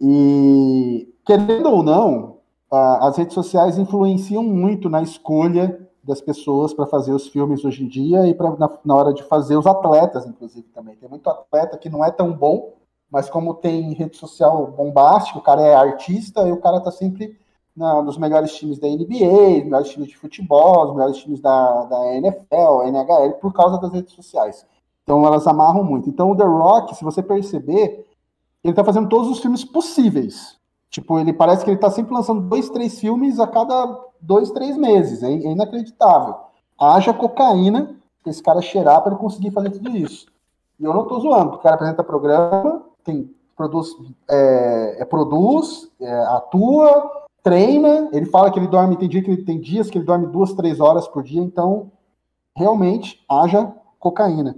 [0.00, 2.38] E querendo ou não,
[2.70, 7.82] a, as redes sociais influenciam muito na escolha das pessoas para fazer os filmes hoje
[7.84, 10.94] em dia e pra, na, na, hora de fazer os atletas, inclusive, também.
[10.96, 12.74] Tem muito atleta que não é tão bom,
[13.10, 17.38] mas como tem rede social bombástica, o cara é artista e o cara tá sempre
[17.76, 21.84] na, nos melhores times da NBA, nos melhores times de futebol, nos melhores times da,
[21.84, 24.66] da NFL, NHL, por causa das redes sociais.
[25.02, 26.08] Então elas amarram muito.
[26.08, 28.06] Então o The Rock, se você perceber,
[28.64, 30.56] ele tá fazendo todos os filmes possíveis.
[30.90, 34.76] Tipo, ele parece que ele tá sempre lançando dois, três filmes a cada dois, três
[34.76, 35.22] meses.
[35.22, 36.34] É, é inacreditável.
[36.78, 40.26] Haja cocaína pra esse cara cheirar para ele conseguir fazer tudo isso.
[40.78, 43.88] E eu não tô zoando, o cara apresenta programa, tem, produz,
[44.28, 49.44] é, é, produz é, atua, treina, ele fala que ele dorme, tem, dia que ele,
[49.44, 51.92] tem dias que ele dorme duas, três horas por dia, então
[52.54, 54.56] realmente haja cocaína.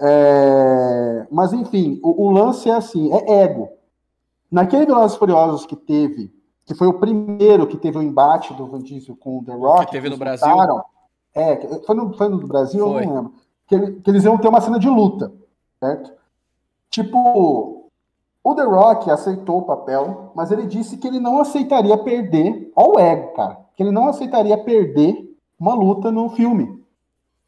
[0.00, 3.68] É, mas enfim, o, o, lance é assim, é ego.
[4.50, 6.32] Naquele Velozes Furiosos que teve,
[6.64, 9.86] que foi o primeiro que teve o embate do Van Diesel com o The Rock.
[9.86, 10.48] Que teve no Brasil.
[11.34, 13.02] é, foi no, foi no Brasil, foi.
[13.02, 13.32] eu não lembro.
[13.66, 15.32] Que, ele, que, eles iam ter uma cena de luta,
[15.78, 16.12] certo?
[16.90, 17.90] Tipo,
[18.42, 22.94] o The Rock aceitou o papel, mas ele disse que ele não aceitaria perder, ó
[22.94, 26.78] o ego, cara, que ele não aceitaria perder uma luta no filme.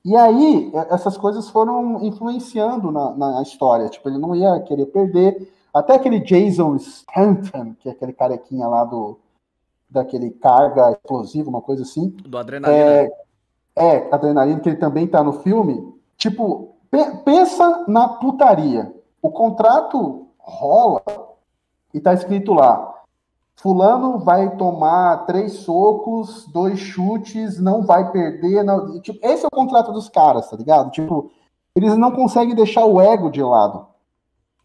[0.05, 3.89] E aí, é, essas coisas foram influenciando na, na história.
[3.89, 5.53] Tipo, ele não ia querer perder.
[5.73, 9.19] Até aquele Jason Stanton, que é aquele carequinha lá do
[9.89, 12.09] daquele carga explosivo, uma coisa assim.
[12.09, 12.81] Do adrenalina.
[12.81, 13.11] É,
[13.77, 15.93] é adrenalina, que ele também tá no filme.
[16.17, 18.95] Tipo, pe pensa na putaria.
[19.23, 21.03] O contrato rola
[21.93, 23.03] e tá escrito lá:
[23.57, 28.65] Fulano vai tomar três socos, dois chutes, não vai perder.
[28.65, 29.01] Não...
[29.01, 30.91] Tipo, esse é o contrato dos caras, tá ligado?
[30.91, 31.31] Tipo,
[31.75, 33.87] eles não conseguem deixar o ego de lado.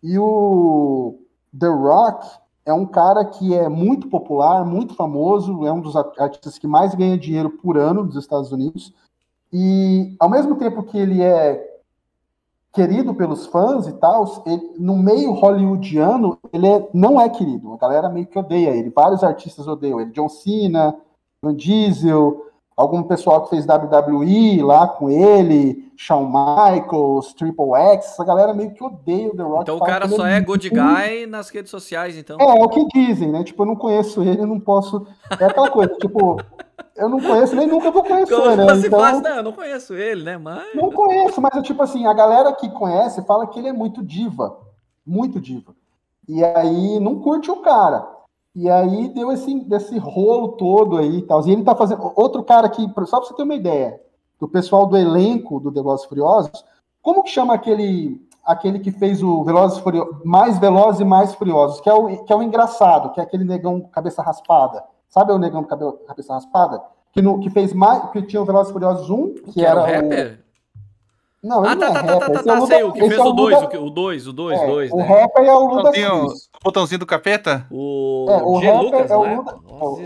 [0.02, 1.20] E o
[1.58, 2.26] The Rock
[2.66, 6.96] é um cara que é muito popular, muito famoso, é um dos artistas que mais
[6.96, 8.94] ganha dinheiro por ano nos Estados Unidos.
[9.52, 11.75] E ao mesmo tempo que ele é
[12.76, 17.74] querido pelos fãs e tal, ele, no meio hollywoodiano, ele é, não é querido.
[17.74, 18.92] A galera meio que odeia ele.
[18.94, 20.12] Vários artistas odeiam ele.
[20.12, 20.96] John Cena,
[21.42, 22.46] Van Diesel,
[22.76, 28.74] algum pessoal que fez WWE lá com ele, Shawn Michaels, Triple X, essa galera meio
[28.74, 29.62] que odeia o The Rock.
[29.62, 32.38] Então o cara só é, é good guy nas redes sociais, então.
[32.40, 33.44] É, é o que dizem, né?
[33.44, 35.08] Tipo, eu não conheço ele, eu não posso.
[35.40, 36.38] É aquela coisa, tipo,
[36.96, 38.66] eu não conheço nem nunca vou conhecer, Como né?
[38.78, 40.38] Então, faz, não, eu não conheço ele, né?
[40.38, 40.76] Mas...
[40.76, 44.04] Não conheço, mas é tipo assim, a galera que conhece fala que ele é muito
[44.04, 44.58] diva.
[45.06, 45.76] Muito diva.
[46.28, 48.08] E aí não curte o cara.
[48.56, 51.46] E aí deu esse, desse rolo todo aí e tal.
[51.46, 52.12] E ele tá fazendo.
[52.16, 54.00] Outro cara que, só pra você ter uma ideia,
[54.40, 56.64] do pessoal do elenco do Velozes Furiosos,
[57.02, 61.82] como que chama aquele aquele que fez o Velozes Furiosos, mais Velozes e mais Furiosos,
[61.82, 64.84] que é o, que é o engraçado, que é aquele negão cabeça raspada.
[65.16, 66.82] Sabe o negão do cabelo, cabeça raspada?
[67.14, 68.12] Que, no, que fez mais.
[68.12, 69.82] Que tinha o Velozes Furiosos 1, que, que era.
[69.82, 70.42] O rapper?
[70.42, 71.48] O...
[71.48, 73.14] Não, ele ah, tá, não é tá, tá, tá, tá, é sei, o que fez
[73.14, 75.04] é o 2, o 2, o 2, é, 2, O né?
[75.04, 77.66] rapper é o Luda O botãozinho do capeta?
[77.72, 78.68] O, é, o G.
[78.68, 79.36] rapper Lucas, é o né?
[79.36, 79.52] Luda...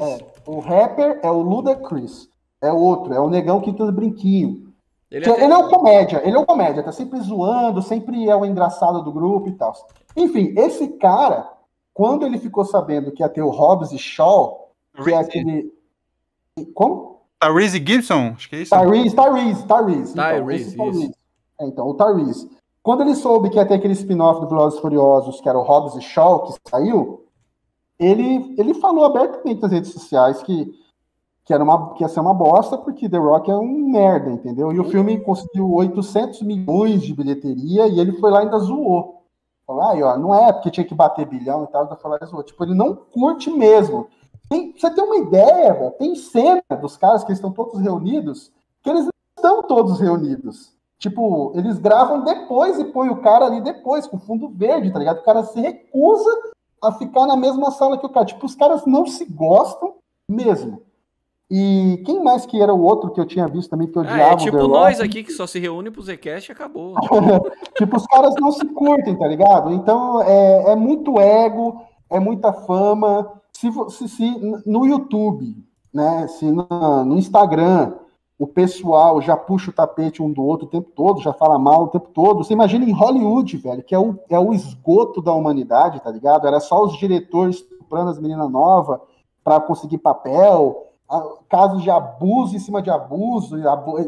[0.06, 2.30] É, o rapper é o Luda Chris.
[2.61, 4.72] É o outro, é o negão que tem brinquinho.
[5.10, 5.44] Ele, até...
[5.44, 9.02] ele é o comédia, ele é o comédia, tá sempre zoando, sempre é o engraçado
[9.02, 9.73] do grupo e tal.
[10.15, 11.49] Enfim, esse cara,
[11.95, 14.69] quando ele ficou sabendo que ia ter o Hobbs e Shaw,
[15.04, 15.74] que é aquele.
[16.74, 17.22] Como?
[17.40, 18.34] Tyrese Gibson?
[18.36, 18.76] Acho que é isso.
[18.76, 20.12] Tyrese, Tyrese, Tyrese.
[20.12, 21.16] Então, Tyrese, Tyrese.
[21.60, 22.50] É, então, o Tyrese.
[22.82, 25.96] Quando ele soube que ia ter aquele spin-off do Velozes Furiosos, que era o Hobbs
[25.96, 27.26] e Shaw, que saiu,
[28.00, 30.74] ele, ele falou abertamente nas redes sociais que,
[31.44, 34.72] que, era uma, que ia ser uma bosta, porque The Rock é um merda, entendeu?
[34.72, 39.24] E o filme conseguiu 800 milhões de bilheteria e ele foi lá e ainda zoou.
[39.68, 42.44] Falou, ah, ó, não é porque tinha que bater bilhão e tal, ainda falou, zoou.
[42.44, 44.08] Tipo, ele não curte mesmo.
[44.50, 48.52] Tem, você tem uma ideia, tem cena dos caras que estão todos reunidos,
[48.82, 50.74] que eles não estão todos reunidos.
[50.98, 55.20] Tipo, eles gravam depois e põem o cara ali depois, com fundo verde, tá ligado?
[55.20, 56.30] O cara se recusa
[56.84, 58.26] a ficar na mesma sala que o cara.
[58.26, 59.96] Tipo, os caras não se gostam
[60.28, 60.82] mesmo.
[61.50, 64.24] E quem mais que era o outro que eu tinha visto também que eu odiava?
[64.24, 66.94] Ah, é tipo nós aqui que só se reúne pro Zcast e acabou.
[67.76, 69.72] tipo, os caras não se curtem, tá ligado?
[69.74, 73.39] Então é, é muito ego, é muita fama.
[73.60, 75.53] Se, se, se no YouTube,
[75.94, 76.27] né?
[76.30, 76.65] Se no,
[77.03, 77.94] no Instagram
[78.38, 81.84] o pessoal já puxa o tapete um do outro o tempo todo, já fala mal
[81.84, 82.41] o tempo todo.
[82.41, 86.48] Você imagina em Hollywood, velho, que é o, é o esgoto da humanidade, tá ligado?
[86.48, 89.02] Era só os diretores estuprando as meninas novas
[89.44, 90.94] para conseguir papel,
[91.49, 93.57] casos de abuso em cima de abuso,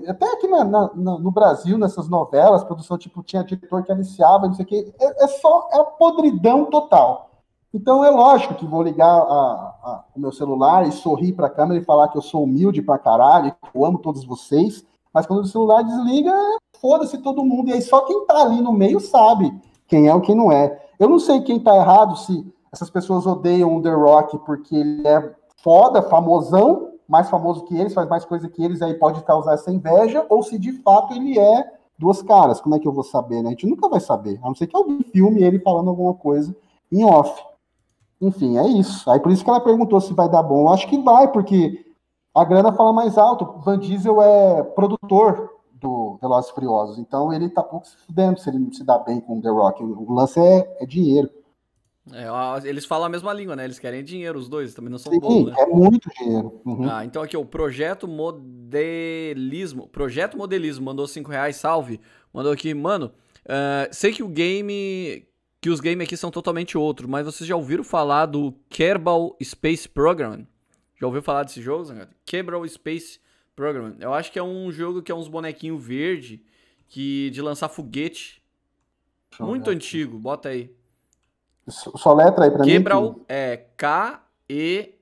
[0.08, 4.54] até aqui na, na, no Brasil, nessas novelas, produção tipo, tinha diretor que aliciava, não
[4.54, 7.31] sei o quê, é, é só é a podridão total.
[7.74, 11.50] Então é lógico que vou ligar a, a, o meu celular e sorrir para a
[11.50, 15.26] câmera e falar que eu sou humilde pra caralho, que eu amo todos vocês, mas
[15.26, 16.34] quando o celular desliga,
[16.82, 17.70] foda-se todo mundo.
[17.70, 19.54] E aí só quem tá ali no meio sabe
[19.88, 20.82] quem é ou quem não é.
[21.00, 25.08] Eu não sei quem tá errado, se essas pessoas odeiam o The Rock porque ele
[25.08, 29.54] é foda, famosão, mais famoso que eles, faz mais coisa que eles, aí pode causar
[29.54, 32.60] essa inveja, ou se de fato ele é duas caras.
[32.60, 33.48] Como é que eu vou saber, né?
[33.48, 36.56] A gente nunca vai saber, a não ser que alguém filme ele falando alguma coisa
[36.92, 37.51] em off.
[38.22, 39.10] Enfim, é isso.
[39.10, 40.62] Aí por isso que ela perguntou se vai dar bom.
[40.62, 41.84] Eu acho que vai, porque
[42.34, 43.60] a grana fala mais alto.
[43.64, 48.60] Van Diesel é produtor do Velozes Furiosos, então ele tá pouco se fudendo se ele
[48.60, 49.84] não se dá bem com o The Rock.
[49.84, 51.30] O lance é, é dinheiro.
[52.14, 52.28] É,
[52.68, 53.64] eles falam a mesma língua, né?
[53.64, 55.56] Eles querem dinheiro, os dois, também não são Sim, bons, né?
[55.58, 56.60] é muito dinheiro.
[56.66, 56.90] Uhum.
[56.90, 59.88] Ah, então aqui, o Projeto Modelismo.
[59.88, 62.02] Projeto Modelismo mandou 5 reais, salve.
[62.34, 63.12] Mandou aqui, mano,
[63.46, 65.28] uh, sei que o game
[65.62, 69.88] que os games aqui são totalmente outros, mas vocês já ouviram falar do Kerbal Space
[69.88, 70.48] Program?
[71.00, 72.10] Já ouviu falar desse jogo, Zangado?
[72.26, 73.20] Kerbal Space
[73.56, 73.96] Program.
[74.00, 76.44] Eu acho que é um jogo que é uns bonequinhos verde
[76.90, 78.42] que de lançar foguete.
[79.40, 80.76] Muito antigo, bota aí.
[81.68, 83.26] Só letra aí pra Kebral mim.
[83.30, 84.98] é K-E-R-B-A-L.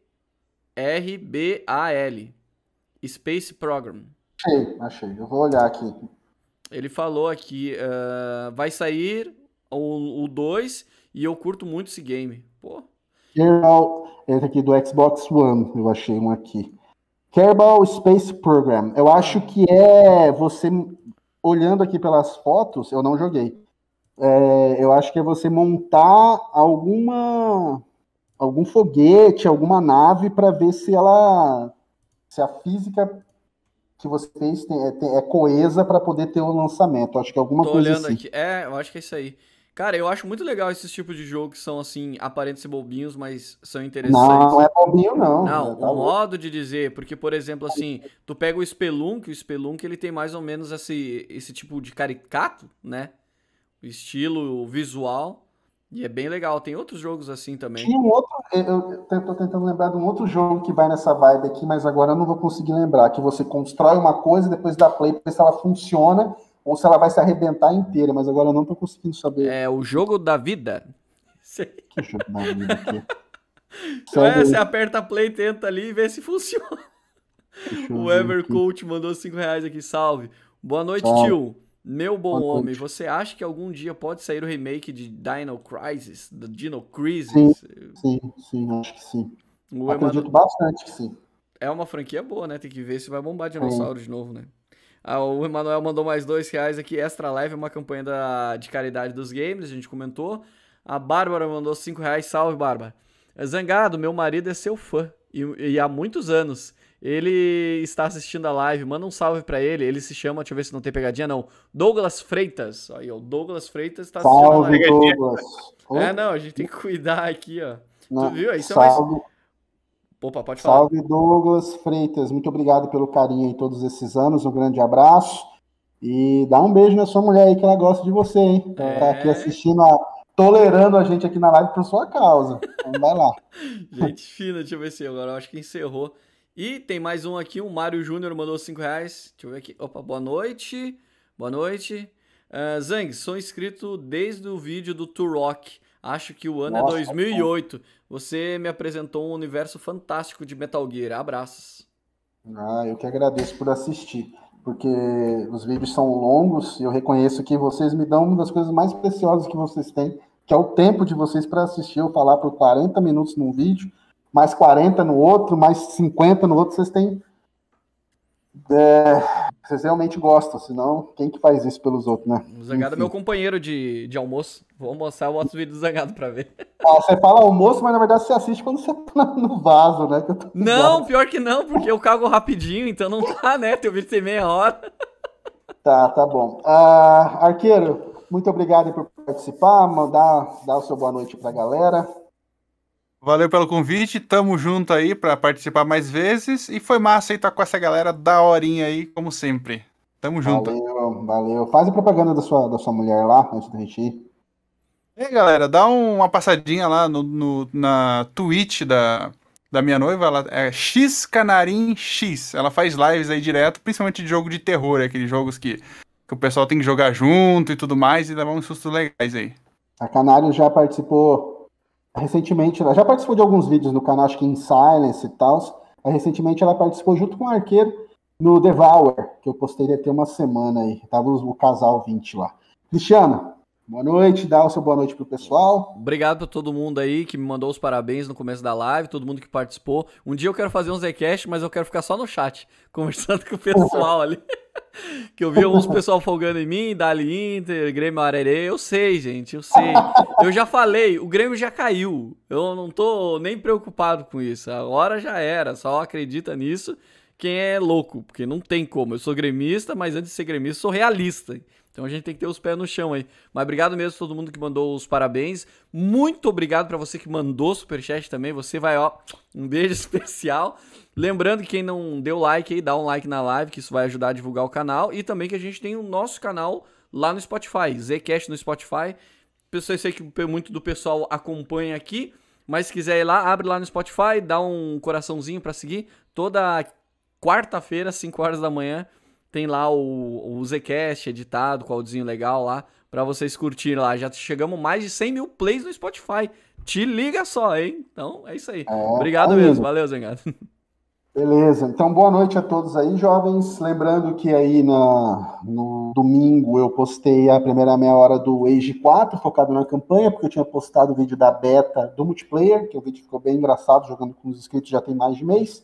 [3.07, 4.03] Space Program.
[4.45, 5.09] Achei, achei.
[5.17, 5.95] Eu vou olhar aqui.
[6.69, 9.33] Ele falou aqui, uh, vai sair
[9.77, 12.43] o 2 e eu curto muito esse game.
[12.61, 12.83] Pô.
[13.33, 16.73] Kerbal, esse aqui do Xbox One, eu achei um aqui.
[17.31, 18.91] Kerbal Space Program.
[18.95, 20.69] Eu acho que é você
[21.41, 23.57] olhando aqui pelas fotos, eu não joguei.
[24.17, 27.81] É, eu acho que é você montar alguma
[28.37, 31.73] algum foguete, alguma nave para ver se ela
[32.27, 33.25] se a física
[33.97, 37.15] que você fez tem, é, é coesa para poder ter o lançamento.
[37.15, 38.15] Eu acho que é alguma Tô coisa olhando assim.
[38.15, 38.29] aqui.
[38.31, 39.37] É, eu acho que é isso aí.
[39.79, 43.57] Cara, eu acho muito legal esses tipos de jogo que são, assim, aparentes bobinhos, mas
[43.63, 44.27] são interessantes.
[44.27, 45.45] Não, não é bobinho, não.
[45.45, 49.33] Não, tá o modo de dizer, porque, por exemplo, assim, tu pega o Spelunk, o
[49.33, 53.11] Spelunk, ele tem mais ou menos esse, esse tipo de caricato, né?
[53.81, 55.45] O estilo visual,
[55.89, 56.59] e é bem legal.
[56.59, 57.85] Tem outros jogos assim também.
[57.85, 61.47] Tinha um outro, eu tô tentando lembrar de um outro jogo que vai nessa vibe
[61.47, 64.75] aqui, mas agora eu não vou conseguir lembrar, que você constrói uma coisa e depois
[64.75, 68.27] dá play pra ver se ela funciona, ou se ela vai se arrebentar inteira, mas
[68.27, 69.47] agora eu não tô conseguindo saber.
[69.47, 70.85] É o jogo da vida.
[71.89, 73.03] Que jogo da vida aqui?
[74.15, 76.65] É, você aperta play, tenta ali e vê se funciona.
[77.89, 80.29] O Evercoach mandou 5 reais aqui, salve.
[80.61, 81.25] Boa noite, salve.
[81.25, 81.55] tio.
[81.83, 82.79] Meu bom Boa homem, noite.
[82.79, 86.29] você acha que algum dia pode sair o remake de Dino Crisis?
[86.31, 87.31] Do Dino Crisis?
[87.31, 87.53] Sim,
[87.95, 88.19] sim,
[88.49, 89.37] sim, acho que sim.
[89.71, 90.31] O Acredito Emmanuel...
[90.31, 91.17] bastante que sim.
[91.59, 92.57] É uma franquia boa, né?
[92.57, 94.05] Tem que ver se vai bombar dinossauro sim.
[94.05, 94.45] de novo, né?
[95.03, 99.13] Ah, o Emanuel mandou mais dois reais aqui, extra live, uma campanha da, de caridade
[99.13, 100.43] dos games, a gente comentou.
[100.85, 102.93] A Bárbara mandou cinco reais, salve Bárbara.
[103.45, 106.73] Zangado, meu marido é seu fã, e, e há muitos anos.
[107.01, 109.85] Ele está assistindo a live, manda um salve para ele.
[109.85, 111.47] Ele se chama, deixa eu ver se não tem pegadinha, não.
[111.73, 112.91] Douglas Freitas.
[112.91, 115.15] Aí, o Douglas Freitas está assistindo salve, a live.
[115.15, 115.41] Douglas.
[115.91, 117.77] É, não, a gente tem que cuidar aqui, ó.
[118.11, 118.53] Não, tu viu?
[118.53, 119.13] Isso salve.
[119.13, 119.23] é mais...
[120.21, 120.77] Opa, pode falar.
[120.79, 122.31] Salve, Douglas Freitas.
[122.31, 124.45] Muito obrigado pelo carinho em todos esses anos.
[124.45, 125.47] Um grande abraço.
[126.01, 128.75] E dá um beijo na sua mulher aí, que ela gosta de você, hein?
[128.77, 128.99] É...
[128.99, 129.97] Tá aqui assistindo, a...
[130.35, 132.59] tolerando a gente aqui na live por sua causa.
[132.63, 133.31] Então vai lá.
[133.91, 136.13] gente fina, deixa eu ver se agora eu acho que encerrou.
[136.55, 139.33] E tem mais um aqui, o Mário Júnior mandou 5 reais.
[139.33, 139.75] Deixa eu ver aqui.
[139.79, 140.97] Opa, boa noite.
[141.37, 142.09] Boa noite.
[142.49, 145.79] Uh, Zang, sou inscrito desde o vídeo do Turok.
[146.01, 147.81] Acho que o ano é Nossa, é 2008.
[148.09, 151.19] Você me apresentou um universo fantástico de Metal Gear.
[151.19, 151.87] Abraços.
[152.55, 154.87] Ah, eu que agradeço por assistir, porque
[155.51, 158.93] os vídeos são longos e eu reconheço que vocês me dão uma das coisas mais
[158.93, 161.99] preciosas que vocês têm, que é o tempo de vocês para assistir.
[161.99, 163.91] Eu falar por 40 minutos num vídeo,
[164.31, 167.21] mais 40 no outro, mais 50 no outro, vocês têm
[168.71, 169.23] É,
[169.63, 172.43] vocês realmente gostam, senão quem que faz isso pelos outros, né?
[172.59, 174.65] O Zangado é meu companheiro de, de almoço.
[174.77, 176.51] Vou almoçar, eu boto os vídeos do Zangado pra ver.
[176.83, 180.23] Ah, você fala almoço, mas na verdade você assiste quando você tá no vaso, né?
[180.53, 183.75] não, pior que não, porque eu cago rapidinho, então não tá, né?
[183.75, 184.79] Teu vídeo tem meia hora.
[185.83, 186.61] Tá, tá bom.
[186.63, 192.07] Uh, arqueiro, muito obrigado por participar, mandar dar o seu boa noite pra galera.
[193.21, 197.51] Valeu pelo convite, tamo junto aí para participar mais vezes e foi massa aí estar
[197.51, 199.83] com essa galera da horinha aí, como sempre.
[200.21, 200.71] Tamo junto.
[200.71, 201.67] Valeu, valeu.
[201.67, 204.29] Faz a propaganda da sua, da sua mulher lá, antes da gente ir.
[205.17, 209.31] E aí, galera, dá uma passadinha lá no, no, na Twitch da,
[209.69, 212.53] da minha noiva, ela é X Canarim X.
[212.53, 215.81] Ela faz lives aí direto, principalmente de jogo de terror, aqueles jogos que,
[216.25, 219.35] que o pessoal tem que jogar junto e tudo mais, e levar uns sustos legais
[219.35, 219.53] aí.
[219.99, 221.48] A Canário já participou
[222.19, 225.85] recentemente, ela já participou de alguns vídeos no canal, acho que em Silence e tal.
[226.05, 227.91] Recentemente ela participou junto com o arqueiro
[228.39, 231.01] no Devour, que eu postei deve ter uma semana aí.
[231.09, 232.53] Tava o casal 20 lá.
[232.89, 233.53] Cristiano,
[233.85, 235.93] boa noite, dá o seu boa noite pro pessoal.
[235.97, 239.25] Obrigado pra todo mundo aí que me mandou os parabéns no começo da live, todo
[239.25, 240.07] mundo que participou.
[240.25, 243.45] Um dia eu quero fazer um Zcast, mas eu quero ficar só no chat, conversando
[243.45, 244.41] com o pessoal ali.
[245.35, 248.69] que eu vi uns pessoal folgando em mim, Dali Inter, Grêmio Arerê.
[248.69, 249.93] Eu sei, gente, eu sei.
[250.41, 252.37] Eu já falei, o Grêmio já caiu.
[252.49, 254.71] Eu não tô nem preocupado com isso.
[254.71, 256.97] Agora já era, só acredita nisso
[257.39, 259.15] quem é louco, porque não tem como.
[259.15, 261.57] Eu sou gremista, mas antes de ser gremista, sou realista.
[261.91, 263.25] Então a gente tem que ter os pés no chão aí.
[263.53, 265.65] Mas obrigado mesmo a todo mundo que mandou os parabéns.
[265.91, 268.53] Muito obrigado para você que mandou superchat também.
[268.53, 269.13] Você vai, ó,
[269.55, 270.77] um beijo especial.
[271.19, 274.05] Lembrando que quem não deu like aí, dá um like na live, que isso vai
[274.05, 275.11] ajudar a divulgar o canal.
[275.11, 279.13] E também que a gente tem o nosso canal lá no Spotify, Zcast no Spotify.
[279.69, 282.33] Eu sei que muito do pessoal acompanha aqui,
[282.65, 286.07] mas se quiser ir lá, abre lá no Spotify, dá um coraçãozinho para seguir.
[286.33, 286.85] Toda
[287.41, 289.05] quarta-feira, 5 horas da manhã,
[289.51, 294.15] tem lá o, o Zcast editado, com áudiozinho legal lá, para vocês curtirem lá.
[294.15, 296.49] Já chegamos mais de 100 mil plays no Spotify.
[296.85, 298.05] Te liga só, hein?
[298.09, 298.85] Então é isso aí.
[298.87, 299.83] É, Obrigado mesmo.
[299.83, 300.39] Valeu, Zengado.
[301.39, 303.79] Beleza, então boa noite a todos aí, jovens.
[303.79, 309.39] Lembrando que aí na, no domingo eu postei a primeira meia hora do Age 4,
[309.39, 312.99] focado na campanha, porque eu tinha postado o vídeo da beta do multiplayer, que o
[312.99, 315.81] vídeo ficou bem engraçado, jogando com os inscritos já tem mais de mês.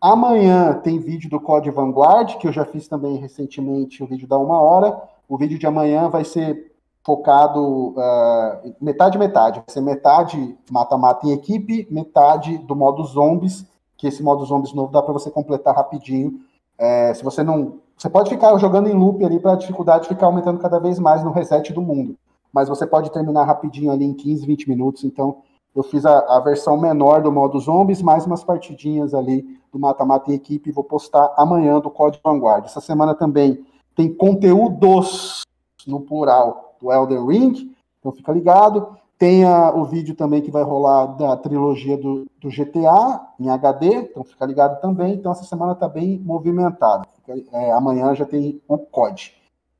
[0.00, 4.38] Amanhã tem vídeo do Code Vanguard, que eu já fiz também recentemente o vídeo da
[4.38, 4.98] uma hora.
[5.28, 6.72] O vídeo de amanhã vai ser
[7.04, 9.58] focado uh, metade metade.
[9.60, 13.66] Vai ser metade mata-mata em equipe, metade do modo zombies,
[13.96, 16.40] que esse modo zombies novo dá para você completar rapidinho.
[16.78, 17.78] É, se você não.
[17.96, 21.24] Você pode ficar jogando em loop ali para a dificuldade ficar aumentando cada vez mais
[21.24, 22.16] no reset do mundo.
[22.52, 25.04] Mas você pode terminar rapidinho ali em 15, 20 minutos.
[25.04, 25.38] Então,
[25.74, 30.30] eu fiz a, a, versão menor do modo zombies, mais umas partidinhas ali do mata-mata
[30.30, 32.64] em equipe, vou postar amanhã do Código Vanguard.
[32.64, 33.62] Essa semana também
[33.94, 35.42] tem conteúdos
[35.86, 38.96] no plural do Elden Ring, então fica ligado.
[39.18, 43.86] Tem a, o vídeo também que vai rolar da trilogia do, do, GTA em HD,
[43.94, 45.14] então fica ligado também.
[45.14, 47.08] Então essa semana está bem movimentada.
[47.52, 49.34] É, amanhã já tem o COD.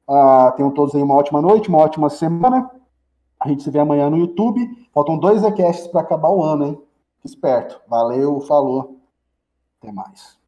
[0.08, 2.70] Uh, tenham todos aí uma ótima noite, uma ótima semana.
[3.38, 4.88] A gente se vê amanhã no YouTube.
[4.94, 6.82] Faltam dois recasts para acabar o ano, hein?
[7.24, 7.78] Esperto.
[7.88, 8.98] Valeu, falou.
[9.78, 10.38] Até mais.